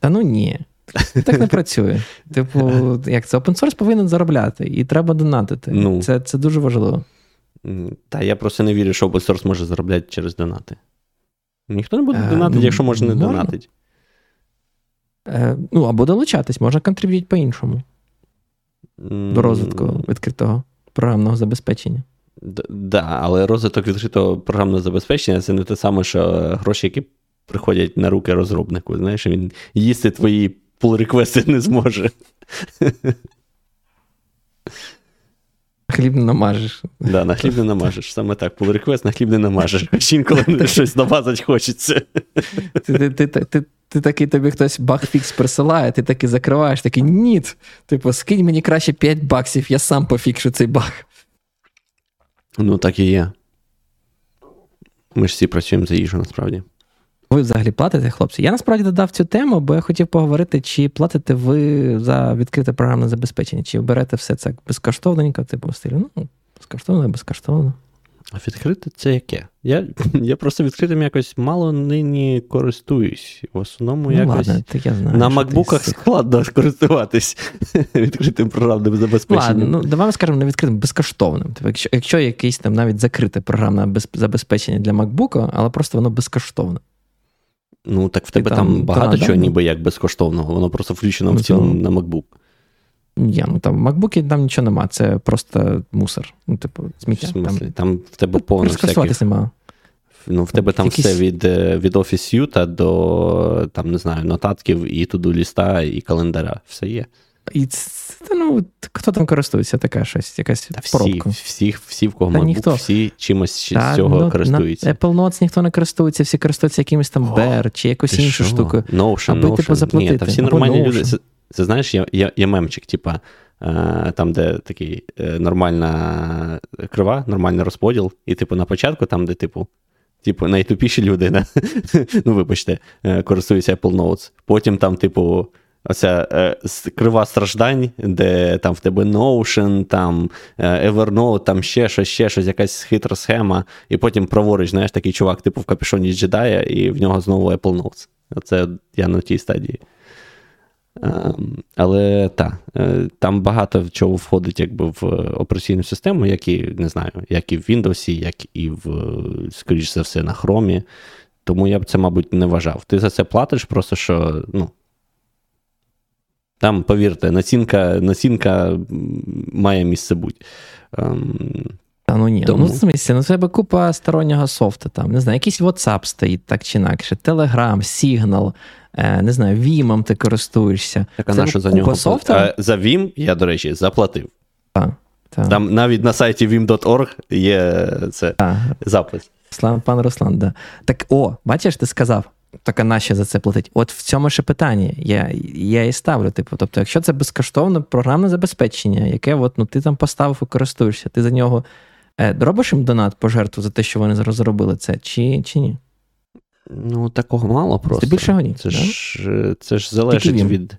[0.00, 0.60] Та ну ні.
[1.24, 2.00] Так не працює.
[2.32, 2.70] Типу,
[3.06, 5.70] як це open source повинен заробляти, і треба донатити.
[5.74, 7.04] Ну, Це це дуже важливо.
[8.08, 10.76] Та я просто не вірю, що open source може заробляти через донати.
[11.68, 13.26] Ніхто не буде е, донатити, ну, якщо може не можна.
[13.26, 13.68] донатити.
[15.28, 17.82] Е, ну, або долучатись, можна контриб'юти по-іншому.
[19.08, 20.62] До розвитку відкритого
[20.92, 22.02] програмного забезпечення.
[22.56, 26.22] Так, да, але розвиток відкритого програмного забезпечення це не те саме, що
[26.60, 27.06] гроші, які
[27.46, 28.96] приходять на руки розробнику.
[28.96, 32.10] Знаєш, він їсти твої pull реквести не зможе.
[35.88, 36.82] Хліб не намажеш.
[37.00, 38.12] Да, на хліб не намажеш.
[38.12, 39.88] Саме так, pull реквест на хліб не намажеш.
[39.90, 42.02] Хоч інколи щось намазати хочеться.
[42.72, 47.42] Ти ти, ти, ти, ти такий тобі хтось багфікс присилає, ти такий закриваєш, такий ні.
[47.86, 50.92] Типу, скинь мені краще 5 баксів, я сам пофікшу цей баг.
[52.58, 53.32] Ну, так і є.
[55.14, 56.62] Ми ж всі працюємо за їжу, насправді.
[57.30, 58.42] Ви взагалі платите, хлопці?
[58.42, 63.08] Я насправді додав цю тему, бо я хотів поговорити, чи платите ви за відкрите програмне
[63.08, 66.10] забезпечення, чи берете все це безкоштовненько, типу стилю.
[66.16, 67.72] Ну, безкоштовно, безкоштовно.
[68.32, 69.46] А відкрите це яке?
[69.62, 73.42] Я я просто відкритим якось мало нині користуюсь.
[73.52, 77.36] В основному ну, якось ладно, я знаю, на макбуках складно користуватись
[77.94, 79.60] відкритим програмним забезпеченням.
[79.60, 81.46] Ладно, ну давай ми скажемо не відкритим, безкоштовним.
[81.46, 86.80] Тобто, якщо якщо якесь там навіть закрите програмне забезпечення для макбука, але просто воно безкоштовне.
[87.86, 91.38] Ну, так в тебе там, там багато чого, ніби як безкоштовного, воно просто включено ну,
[91.38, 92.24] в цілому на MacBook.
[93.16, 96.34] Ні, ну там в MacBook там нічого нема, це просто мусор.
[96.46, 97.32] Ну, типу, сміття.
[97.32, 99.20] Там, там в тебе повно всяких...
[99.20, 99.50] нема.
[100.26, 101.06] Ну, в тебе там Якісь...
[101.06, 106.00] все від е, від Office Suite до там, не знаю, нотатків, і туду ліста, і
[106.00, 106.60] календаря.
[106.66, 107.06] Все є.
[107.52, 111.30] І це, ну, хто там користується, така щось, якась Та всі, поробка.
[111.30, 112.74] Всі, всі, в кого Та MacBook, ніхто.
[112.74, 114.86] всі чимось Та, з цього ну, користуються.
[114.86, 118.84] На Apple Notes ніхто не користується, всі користуються якимось там Bear чи якусь іншу штукою.
[118.92, 119.56] Notion, аби Notion.
[119.56, 120.12] типу заплатити.
[120.12, 121.02] Ні, та всі нормальні люди.
[121.02, 121.18] Це,
[121.50, 123.20] це знаєш, є, є, є мемчик, типа.
[124.14, 126.60] Там, де такий е, нормальна
[126.90, 129.66] крива, нормальний розподіл, і, типу, на початку, там, де, типу,
[130.22, 131.30] типу, найтупіші люди,
[132.24, 134.32] ну, вибачте, е, користуються Apple Notes.
[134.44, 135.46] Потім там, типу,
[135.88, 136.56] Оця е,
[136.96, 142.46] крива страждань, де там в тебе Notion, там е, Evernote, там ще щось, ще щось,
[142.46, 147.00] якась хитра схема, і потім праворуч, знаєш, такий чувак, типу в капюшоні джедая, і в
[147.00, 148.08] нього знову Apple Notes.
[148.30, 149.80] Оце я на тій стадії.
[151.04, 151.34] Е,
[151.76, 155.04] але так, е, там багато чого входить якби в
[155.36, 159.12] операційну систему, як і не знаю, як і в Windows, як і в,
[159.50, 160.82] скоріш за все, на Chrome.
[161.44, 162.84] Тому я б це, мабуть, не вважав.
[162.84, 164.70] Ти за це платиш, просто що, ну.
[166.66, 168.78] Там, повірте, націнка націнка
[169.52, 170.44] має місце бути.
[170.98, 171.38] Ем,
[172.06, 172.58] Та ну ні, Тому...
[172.58, 176.64] ну в смысле, ну тебе купа стороннього софту, там, не знаю, якийсь WhatsApp стоїть так
[176.64, 178.52] чи інакше, Telegram, Signal,
[178.94, 181.06] е, не знаю, Vim ти користуєшся.
[181.16, 182.32] Так, а на що за нього софту?
[182.32, 184.28] А, За Vim я, до речі, заплатив.
[184.72, 184.90] Так,
[185.30, 185.48] так.
[185.48, 188.56] Там навіть на сайті vim.org є це так.
[188.86, 189.30] запис.
[189.50, 190.52] Слава пан Руслан, да.
[190.84, 192.24] Так, о, бачиш, ти сказав,
[192.62, 193.70] так а наші за це платить?
[193.74, 194.90] От в цьому ще питання.
[194.96, 196.30] Я я і ставлю.
[196.30, 201.08] Типу, тобто, якщо це безкоштовне програмне забезпечення, яке от, ну, ти там поставив і користуєшся,
[201.08, 201.64] ти за нього
[202.20, 205.76] е, робиш їм донат пожертву за те, що вони розробили це, чи чи ні?
[206.70, 208.06] Ну, такого мало просто.
[208.06, 208.54] Це більше ні.
[208.54, 208.76] Це да?
[208.76, 210.76] ж це ж залежить від.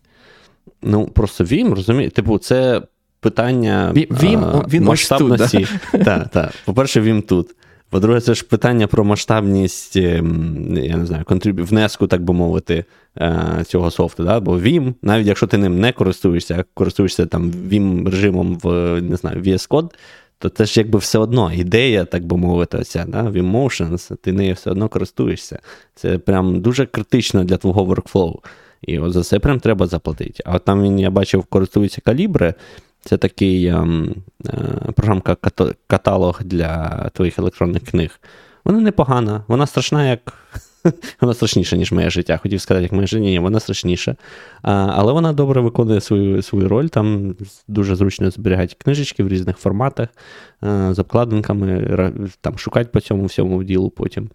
[0.81, 2.81] Ну, просто Vim, розумієте, типу, це
[3.19, 5.67] питання Vim, а, він масштабності.
[5.91, 6.53] Так, так.
[6.65, 7.55] По-перше, Vim тут.
[7.89, 11.61] По-друге, це ж питання про масштабність, ем, я не знаю, контриб...
[11.61, 12.85] внеску, так би мовити,
[13.17, 14.23] е, цього софту.
[14.23, 14.39] Да?
[14.39, 19.15] Бо Vim, навіть якщо ти ним не користуєшся, а користуєшся там Vim режимом в не
[19.15, 19.89] знаю, VS Code,
[20.39, 24.31] то це ж якби все одно ідея, так би мовити, ця, да, в Emotions, ти
[24.31, 25.59] нею все одно користуєшся.
[25.95, 28.39] Це прям дуже критично для твого workflow.
[28.81, 30.43] І от за це прям треба заплатити.
[30.45, 32.53] А от там він, я бачив, користується калібри.
[33.07, 34.15] Це такий ем,
[34.45, 35.35] е, програмка
[35.87, 38.19] каталог для твоїх електронних книг.
[38.65, 40.33] Вона непогана, вона страшна, як.
[41.21, 42.37] Вона страшніша, ніж моє життя.
[42.37, 44.15] Хотів сказати, як моє життя, ні, вона страшніша.
[44.61, 46.87] А, Але вона добре виконує свою свою роль.
[46.87, 47.35] Там
[47.67, 50.09] дуже зручно зберігати книжечки в різних форматах,
[50.61, 52.11] а, з обкладинками,
[52.41, 54.29] там шукати по цьому всьому ділу потім.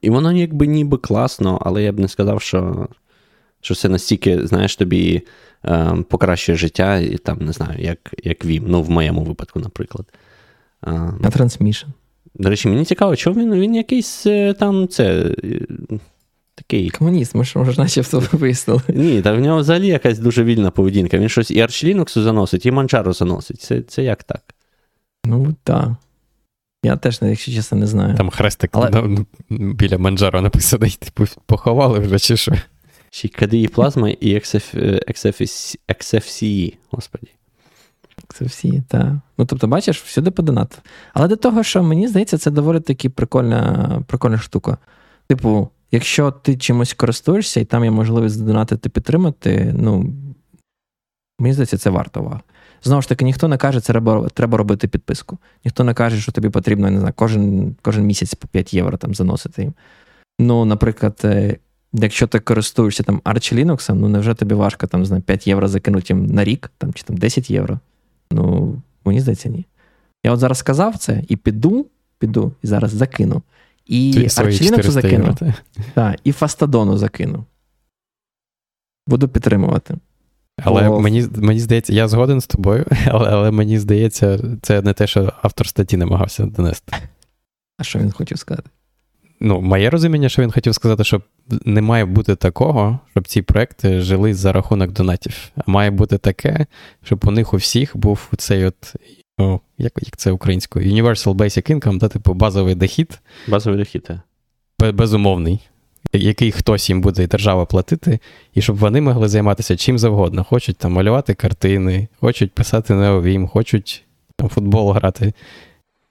[0.00, 2.88] І воно якби ніби класно, але я б не сказав, що
[3.60, 5.22] що це настільки, знаєш, тобі
[5.64, 10.06] е, покращує життя, і там, не знаю, як як Vim, ну, в моєму випадку, наприклад.
[10.80, 10.90] А
[11.22, 11.86] Transmission?
[12.34, 15.34] До речі, мені цікаво, чому він він якийсь е, там це.
[15.44, 15.60] Е,
[16.54, 16.90] такий.
[16.90, 18.82] Комуніст, ми ж може начебто вияснили.
[18.88, 21.18] Ні, та в нього взагалі якась дуже вільна поведінка.
[21.18, 23.60] Він щось і Arch Linux заносить, і Manjaro заносить.
[23.60, 24.42] Це це як так?
[25.24, 25.88] Ну, так.
[26.84, 28.16] Я теж, якщо чесно, не знаю.
[28.16, 29.16] Там хрестик Але...
[29.50, 32.52] Біля Манджаро написаний, типу, поховали вже чи що.
[33.10, 34.34] Ще KDE Plasma і
[35.88, 37.28] XFCE, господі.
[38.28, 39.12] XFCE, так.
[39.38, 40.76] Ну, тобто, бачиш, всюди по донату.
[41.12, 44.78] Але до того, що мені здається, це доволі таки прикольна прикольна штука.
[45.26, 50.12] Типу, якщо ти чимось користуєшся, і там є можливість донатити підтримати, ну,
[51.38, 52.40] мені здається, це варто уваги.
[52.82, 55.38] Знову ж таки, ніхто не каже, це треба треба робити підписку.
[55.64, 59.14] Ніхто не каже, що тобі потрібно не знаю, кожен кожен місяць по 5 євро там
[59.14, 59.74] заносити їм.
[60.40, 61.56] Ну, наприклад, е,
[61.92, 66.14] якщо ти користуєшся там Arch Linux, ну невже тобі важко там, знаю, 5 євро закинути
[66.14, 67.78] їм на рік там, чи там 10 євро?
[68.32, 68.74] Ну,
[69.04, 69.66] мені здається, ні.
[70.24, 71.86] Я от зараз сказав це і піду,
[72.18, 73.42] піду, і зараз закину.
[73.86, 75.36] І Arch Linux закину.
[75.94, 77.44] Так, і Фастадону закину.
[79.06, 79.96] Буду підтримувати.
[80.62, 81.00] Але О.
[81.00, 85.32] мені мені здається, я згоден з тобою, але але мені здається, це не те, що
[85.42, 86.96] автор статті намагався донести.
[87.78, 88.70] А що він хотів сказати?
[89.40, 91.22] Ну, моє розуміння, що він хотів сказати, що
[91.64, 95.50] не має бути такого, щоб ці проекти жили за рахунок донатів.
[95.56, 96.66] А має бути таке,
[97.04, 98.94] щоб у них у всіх був цей от.
[99.40, 100.92] О, як як це українською?
[100.92, 103.20] Universal Basic Income, да, типу базовий дохід.
[103.48, 104.94] Базовий дохід, так.
[104.94, 105.60] Безумовний
[106.12, 108.18] який хтось їм буде і держава платити,
[108.54, 110.44] і щоб вони могли займатися чим завгодно.
[110.44, 114.04] Хочуть там малювати картини, хочуть писати неовім, хочуть
[114.36, 115.32] там футбол грати.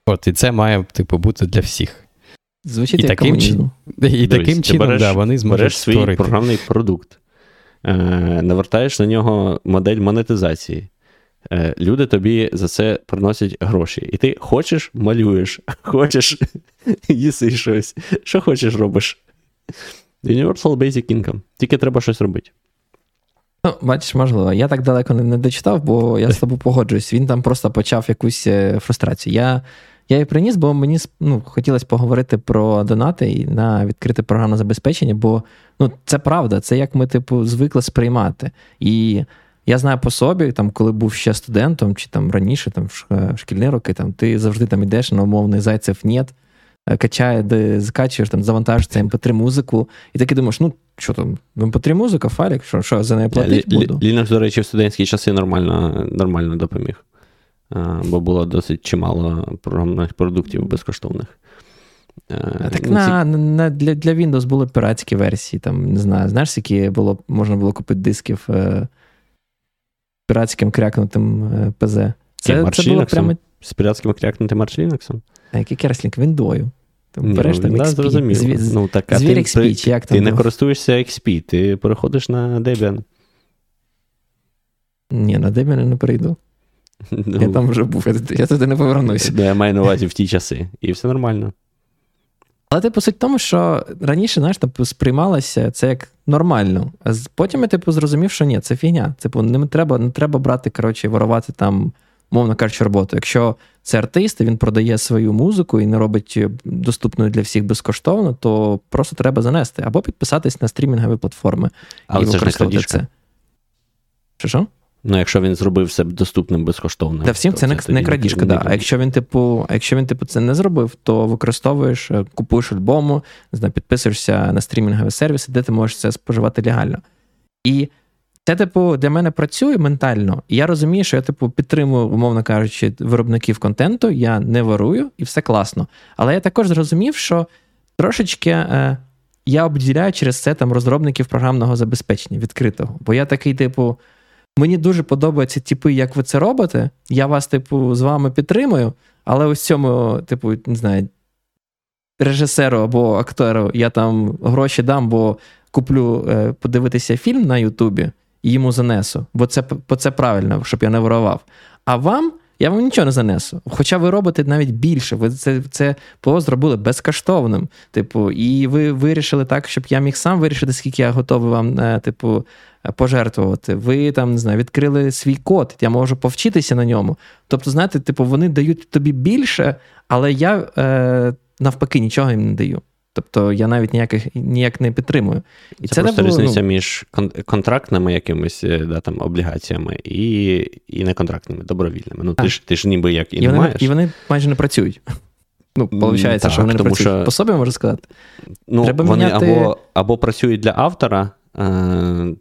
[0.06, 2.07] От, І це має типу, бути для всіх.
[2.68, 3.70] Звучить і як таким, чин...
[4.02, 6.18] і таким чином береш, да, вони зможуть береш свій створити.
[6.18, 7.20] програмний продукт,
[7.84, 7.96] е,
[8.42, 10.88] навертаєш на нього модель монетизації.
[11.52, 14.10] Е, Люди тобі за це приносять гроші.
[14.14, 16.40] І ти хочеш малюєш, хочеш
[17.08, 17.96] їси щось.
[18.24, 19.18] Що хочеш робиш?
[20.24, 21.42] Universal Basic Income.
[21.58, 22.52] Тільки треба щось робити.
[23.64, 24.54] Ну, бачиш, можливо.
[24.54, 27.14] Я так далеко не, не дочитав, бо я з тобою погоджуюсь.
[27.14, 29.34] Він там просто почав якусь е, фрустрацію.
[29.34, 29.62] Я
[30.10, 35.14] я її приніс, бо мені ну, хотілося поговорити про донати і на відкрите програмне забезпечення,
[35.14, 35.44] бо
[35.80, 38.52] ну, це правда, це як ми, типу, звикли сприймати.
[38.80, 39.24] І
[39.66, 43.70] я знаю по собі, там, коли був ще студентом, чи там раніше, там, в шкільні
[43.70, 46.34] роки, там, ти завжди там йдеш на умовний зайцев нет.
[46.88, 51.94] Е, качає, де закачуєш, там завантажуєш mp3 музику, і таки думаєш, ну що там, mp3
[51.94, 53.94] музика, файлик, що що за неї платить буду?
[53.94, 57.06] Linux, до речі, в студентські часи нормально нормально допоміг,
[58.04, 61.40] бо було досить чимало програмних продуктів безкоштовних.
[62.32, 66.90] Е, так на, на, для для Windows були піратські версії, там, не знаю, знаєш, які
[66.90, 68.88] було, можна було купити дисків е,
[70.28, 71.94] піратським крякнутим е, ПЗ.
[72.36, 73.38] Це, це було прямо...
[73.62, 75.22] З піратським крякнутим Arch Linux?
[75.52, 76.14] А який керслінг?
[76.18, 76.72] Віндою.
[77.12, 77.78] Там береш там XP.
[77.78, 78.40] Да, зрозуміло.
[78.40, 78.58] Зві...
[78.74, 80.18] Ну, так, а Звір ти, XP, чи як там?
[80.18, 83.04] Ти не користуєшся XP, ти переходиш на Debian.
[85.12, 86.38] Ні, на Debian не перейду.
[87.12, 89.34] Ну, я там вже був, я туди не повернуся.
[89.38, 91.54] Я маю на увазі в ті часи, і все нормально.
[92.70, 96.92] Але типу суть в тому, що раніше знаєш, типу, сприймалося це як нормально.
[97.04, 99.16] А потім я типу, зрозумів, що ні, це фігня.
[99.20, 101.92] Типу, не треба не треба брати, коротше, ворувати там
[102.32, 103.16] мовно кажучи, роботу.
[103.16, 107.66] Якщо це артист, і він продає свою музику і не робить е, доступною для всіх
[107.66, 111.70] безкоштовно, то просто треба занести або підписатись на стрімінгові платформи
[112.08, 113.08] Але і це використовувати це.
[114.38, 114.68] Що що?
[115.10, 117.24] Ну, якщо він зробив все доступним безкоштовно.
[117.24, 118.62] Та всім це, це не, не крадіжка, да.
[118.66, 122.72] А якщо він, типу, а якщо він, типу, це не зробив, то використовуєш, е, купуєш
[122.72, 123.24] альбому,
[123.74, 126.98] підписуєшся на стрімінгові сервіси, де ти можеш це споживати легально.
[127.64, 127.90] І
[128.48, 132.94] це, типу, для мене працює ментально, і я розумію, що я, типу, підтримую, умовно кажучи,
[133.00, 135.88] виробників контенту, я не ворую, і все класно.
[136.18, 137.48] Але я також зрозумів, що
[137.98, 138.98] трошечки е,
[139.46, 142.98] я обділяю через це там розробників програмного забезпечення відкритого.
[143.00, 143.98] Бо я такий, типу,
[144.58, 146.90] Мені дуже подобаються типи, як ви це робите.
[147.10, 148.94] Я вас, типу, з вами підтримую,
[149.26, 151.08] але ось цьому, типу, не знаю,
[152.20, 155.38] режисеру або актору я там гроші дам, бо
[155.72, 158.12] куплю е, подивитися фільм на Ютубі
[158.44, 161.46] і йому занесу, бо це бо це правильно, щоб я не ворував.
[161.86, 162.32] А вам.
[162.60, 163.62] Я вам нічого не занесу.
[163.66, 165.16] Хоча ви робите навіть більше.
[165.16, 167.70] Ви це це ПО зробили безкоштовним.
[167.92, 172.00] Типу, і ви вирішили так, щоб я міг сам вирішити, скільки я готовий вам, е,
[172.00, 172.46] типу,
[172.96, 173.76] пожертвувати.
[173.76, 177.18] Ви там не знаю, відкрили свій код, я можу повчитися на ньому.
[177.48, 179.76] Тобто, знаєте, типу, вони дають тобі більше,
[180.08, 182.82] але я е, навпаки нічого їм не даю.
[183.18, 185.42] Тобто я навіть ніяких ніяк не підтримую.
[185.82, 186.68] І Це, це просто було, різниця ну...
[186.68, 187.06] між
[187.46, 190.56] контрактними якимись е, да, там, облігаціями і
[190.88, 192.24] і неконтрактними, добровільними.
[192.24, 193.82] Ну, ти ж ти ж ніби як і, і не вони, маєш.
[193.82, 195.02] І вони майже не працюють.
[195.78, 197.00] Ну, виходить, що вони не працюють.
[197.00, 197.24] Що...
[197.24, 198.08] По собі можна сказати.
[198.68, 199.46] Ну, Треба Вони міняти...
[199.46, 202.36] або або працюють для автора, е,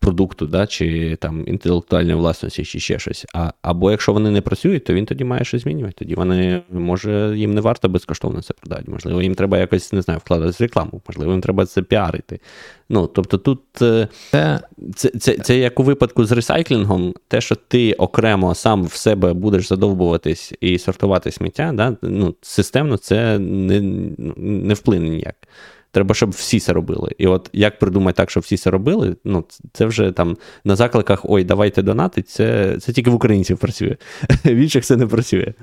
[0.00, 3.26] продукту, да, чи там інтелектуальної власності, чи ще щось.
[3.34, 5.94] А, Або якщо вони не працюють, то він тоді має щось змінювати.
[5.98, 8.84] Тоді вони, може, їм не варто безкоштовно це продати.
[8.86, 12.40] Можливо, їм треба якось не знаю, вкладати рекламу, можливо, їм треба це піарити.
[12.88, 14.60] Ну, Тобто тут е, це,
[14.96, 19.32] це, це, це як у випадку з ресайклінгом, те, що ти окремо сам в себе
[19.32, 23.80] будеш задовбуватись і сортувати сміття, да, ну, системно це не,
[24.36, 25.36] не вплине ніяк.
[25.90, 27.12] Треба, щоб всі це робили.
[27.18, 31.20] І от як придумати так, щоб всі це робили, ну це вже там на закликах
[31.24, 33.96] ой, давайте донати, це це тільки в українців працює.
[34.44, 35.54] В інших це не працює.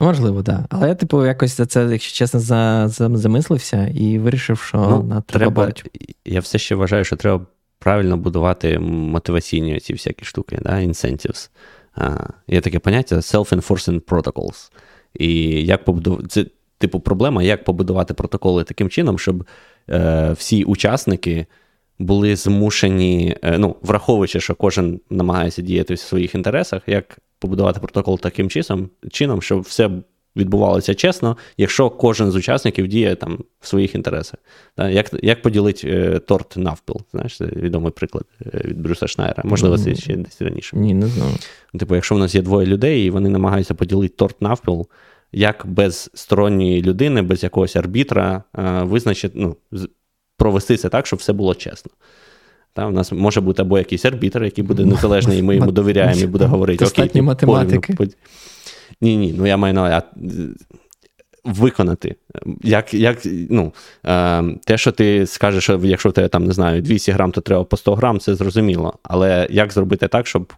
[0.00, 0.56] Можливо, так.
[0.56, 0.66] Да.
[0.70, 5.02] Але я, типу, якось за це, якщо чесно, за, за, замислився і вирішив, що ну,
[5.02, 5.72] на треба.
[6.24, 7.46] Я все ще вважаю, що треба
[7.78, 11.50] правильно будувати мотиваційні ці всякі штуки, да, incentives.
[11.94, 14.72] А, Є таке поняття self-enforcing protocols.
[15.14, 19.44] І як побудувати типу, проблема, як побудувати протоколи таким чином, щоб
[19.90, 21.46] е, всі учасники
[21.98, 28.20] були змушені, е, ну, враховуючи, що кожен намагається діяти в своїх інтересах, як побудувати протокол
[28.20, 29.90] таким чином, чином, щоб все
[30.36, 34.40] відбувалося чесно, якщо кожен з учасників діє там в своїх інтересах.
[34.74, 34.92] Так?
[34.92, 36.96] Як як поділити е, торт навпіл?
[37.12, 39.42] Знаєш, це відомий приклад е, від Брюса Шнайера.
[39.44, 40.76] Можливо, це ще десь раніше.
[40.76, 41.34] Ні, не знаю.
[41.78, 44.86] Типу, якщо в нас є двоє людей, і вони намагаються поділити торт навпіл,
[45.36, 49.56] як без сторонньої людини, без якогось арбітра е, визначити, ну,
[50.36, 51.92] провести це так, щоб все було чесно.
[52.72, 56.20] Та, У нас може бути або якийсь арбітр, який буде незалежний, і ми йому довіряємо
[56.20, 56.84] і буде говорити.
[56.84, 57.96] Достатньо математики.
[59.00, 60.02] Ні, ні, ну я маю на
[61.44, 62.14] виконати.
[62.62, 63.18] Як, як,
[63.50, 63.72] ну,
[64.06, 67.40] е, Те, що ти скажеш, що якщо в тебе там, не знаю, 200 грам, то
[67.40, 68.98] треба по 100 грам, це зрозуміло.
[69.02, 70.52] Але як зробити так, щоб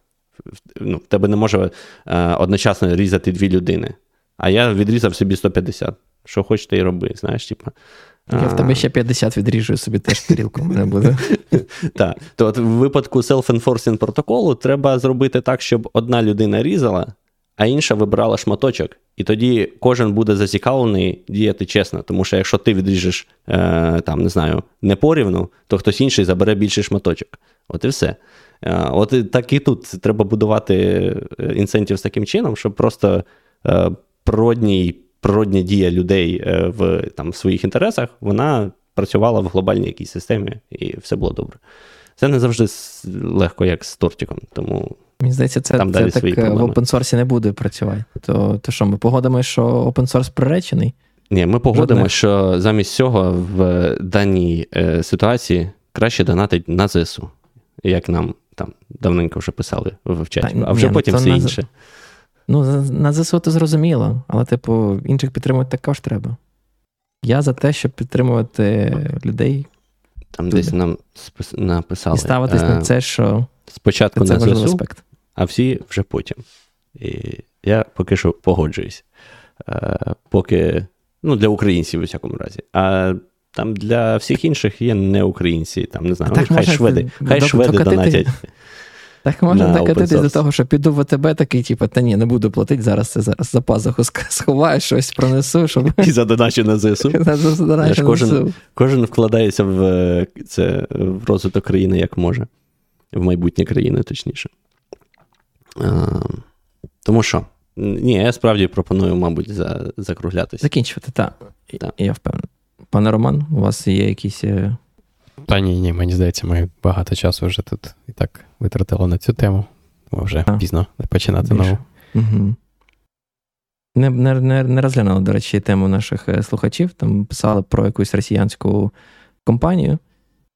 [0.81, 1.71] ну, в тебе не може
[2.07, 3.95] е, одночасно різати дві людини?
[4.39, 5.95] А я відрізав собі 150.
[6.25, 7.71] Що хочете і роби, знаєш, типа.
[8.33, 11.17] Я в тебе ще 50 відріжу собі теж тарілку мене буде.
[11.95, 12.17] Так.
[12.37, 17.07] То от в випадку self-enforcing протоколу треба зробити так, щоб одна людина різала,
[17.57, 18.91] а інша вибирала шматочок.
[19.17, 22.03] І тоді кожен буде зацікавлений діяти чесно.
[22.03, 26.55] Тому що якщо ти відріжеш, е, там, не знаю, не порівну, то хтось інший забере
[26.55, 27.29] більший шматочок.
[27.69, 28.17] От і все.
[28.63, 30.77] Е, от так і тут треба будувати
[31.41, 33.25] е, інцентів з таким чином, щоб просто
[34.29, 40.57] природній, природня дія людей е, в там, своїх інтересах, вона працювала в глобальній якійсь системі,
[40.71, 41.59] і все було добре.
[42.17, 42.67] Це не завжди
[43.23, 44.39] легко, як з тортиком.
[44.53, 44.97] тому...
[45.21, 48.05] Мені здається, це там це далі так свої в опенсорсі не буде працювати.
[48.21, 50.95] То то що, ми погодимо, що опенсорс приречений?
[51.31, 57.31] Ні, ми погодимо, що замість цього в даній е, ситуації краще донатить на ЗСУ,
[57.83, 61.67] як нам там давненько вже писали в чаті, а вже ні, ну, потім все інше.
[62.49, 66.37] Ну, на ЗСУ то зрозуміло, але, типу, інших підтримувати також треба.
[67.23, 68.97] Я за те, щоб підтримувати
[69.27, 69.67] людей.
[70.31, 70.63] Там туди.
[70.63, 70.99] десь нам
[71.53, 72.17] написали.
[72.17, 75.05] І ставитись а, на е, це, що спочатку це на ЗСУ, аспект.
[75.35, 76.37] а всі вже потім.
[76.95, 79.05] І я поки що погоджуюсь.
[79.67, 80.87] А, е, поки,
[81.23, 82.61] ну, для українців, у всякому разі.
[82.73, 83.15] А
[83.51, 88.27] там для всіх інших є не українці, там не знаю, хай шведи, хай шведи донатять.
[89.33, 92.51] Так можна докатитись до того, що піду в АТБ такий, типу, та ні, не буду
[92.51, 95.69] платити, зараз це зараз за пазуху сховаю, щось пронесу.
[95.69, 95.93] щоб...
[96.07, 97.13] І задоначу на ЗСУ.
[98.07, 102.47] Кожен, кожен вкладається в це в розвиток країни як може,
[103.13, 104.51] в майбутнє країни, точніше.
[105.81, 106.07] А,
[107.03, 107.47] Тому що,
[107.77, 110.63] ні, я справді пропоную, мабуть, за, закруглятися.
[110.63, 111.35] Закінчувати, так.
[111.81, 111.95] так.
[111.99, 112.49] Я впевнений.
[112.91, 114.45] Пане Роман, у вас є якісь.
[115.47, 119.33] Та ні, ні, мені здається, ми багато часу вже тут і так витратили на цю
[119.33, 119.65] тему.
[120.11, 121.79] Тому вже а, пізно починати нову.
[122.15, 122.55] Угу.
[123.95, 126.93] Не не, не, не розглянули, до речі, тему наших е, слухачів.
[126.93, 128.93] Там писали про якусь росіянську
[129.45, 129.99] компанію,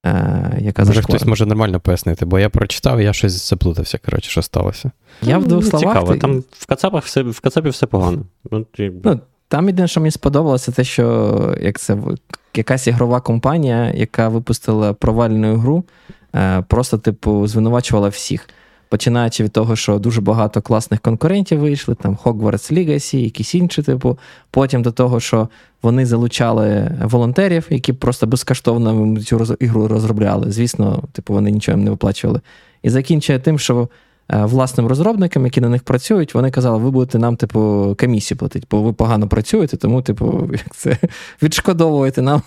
[0.07, 4.43] е, яка Може хтось може нормально пояснити, бо я прочитав, я щось заплутався, коротше, що
[4.43, 4.91] сталося.
[5.23, 5.99] Я в двох словах...
[5.99, 8.23] Цікаво, там в Кацапах все в Кацапі все погано.
[8.51, 8.67] Ну,
[9.05, 11.97] ну, Там єдине, що мені сподобалося, те, що як це
[12.55, 15.85] якась ігрова компанія, яка випустила провальну гру,
[16.35, 18.49] е, просто, типу, звинувачувала всіх.
[18.89, 24.19] Починаючи від того, що дуже багато класних конкурентів вийшли, там Hogwarts Legacy, якісь інші, типу,
[24.51, 25.49] потім до того, що
[25.83, 30.53] вони залучали волонтерів, які просто безкоштовно цю ігру розробляли.
[30.53, 32.41] Звісно, типу, вони нічого їм не виплачували.
[32.83, 33.89] І закінчує тим, що
[34.28, 38.82] власним розробникам, які на них працюють, вони казали, ви будете нам, типу, комісію платити, бо
[38.82, 40.99] ви погано працюєте, тому, типу, як це
[41.43, 42.43] відшкодовуєте нам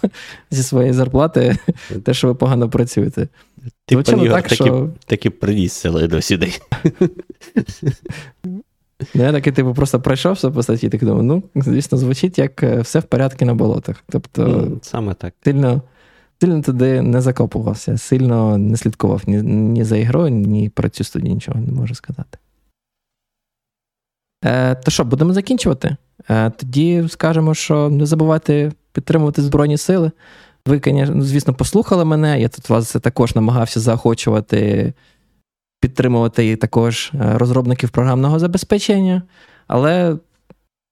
[0.52, 1.58] зі своєї зарплати
[2.04, 3.28] те, що ви погано працюєте.
[3.86, 4.90] Ти Звичайно, так, таки, що...
[5.06, 6.52] таки приніс сили до сюди.
[9.14, 12.82] Ну, я такий, типу, просто пройшовся по статті, так думаю, ну, звісно, звучить як е,
[12.82, 14.04] все в порядку на болотах.
[14.10, 15.34] Тобто, Саме так.
[15.44, 15.82] Сильно
[16.46, 21.34] сильно туди не закопувався, сильно не слідкував ні, ні за ігрою, ні про цю студію
[21.34, 22.38] нічого не можу сказати.
[24.46, 25.96] Е, То що, будемо закінчувати?
[26.30, 30.12] Е, Тоді скажемо, що не забувайте підтримувати Збройні Сили.
[30.66, 30.82] Ви,
[31.20, 32.42] звісно, послухали мене.
[32.42, 34.94] Я тут вас також намагався заохочувати,
[35.80, 39.22] підтримувати також е, розробників програмного забезпечення.
[39.68, 40.18] Але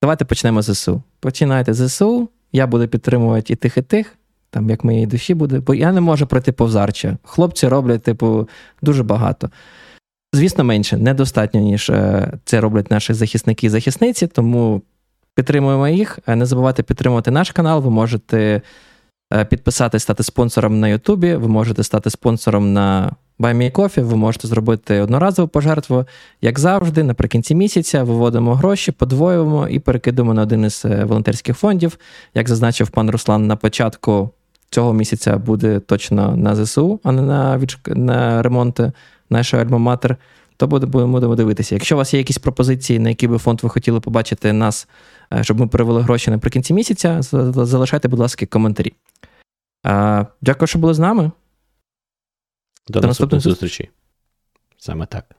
[0.02, 1.04] давайте почнемо з ЗСУ.
[1.20, 2.30] Починайте з ЗСУ.
[2.52, 4.18] Я буду підтримувати і тих, і тих
[4.54, 7.18] там як моєї душі буде, бо я не можу пройти повзарче.
[7.24, 8.50] Хлопці роблять, типу,
[8.82, 9.50] дуже багато.
[10.34, 14.82] Звісно, менше, недостатньо, ніж е, це роблять наші захисники і захисниці, тому
[15.36, 16.20] підтримуємо їх.
[16.28, 17.82] Е, не забувайте підтримувати наш канал.
[17.82, 18.62] Ви можете
[19.34, 25.02] е, підписатись, стати спонсором на Ютубі, ви можете стати спонсором на Coffee, ви можете зробити
[25.02, 26.06] одноразову пожертву.
[26.42, 31.98] Як завжди, наприкінці місяця виводимо гроші, подвоюємо і перекидуємо на один із волонтерських фондів.
[32.34, 34.30] Як зазначив пан Руслан на початку
[34.74, 38.80] цього місяця буде точно на ЗСУ, а не на на ремонт
[39.30, 40.16] нашої альма-матер,
[40.58, 41.76] то будемо дивитися.
[41.76, 44.88] Якщо у вас є якісь пропозиції, на які би фонд ви хотіли побачити нас,
[45.34, 48.94] е, щоб ми перевели гроші наприкінці місяця, залишайте, будь ласка, коментарі.
[50.42, 51.32] Дякую, що були з нами.
[52.88, 53.90] До, До наступної зустрічі.
[54.78, 55.36] Саме так.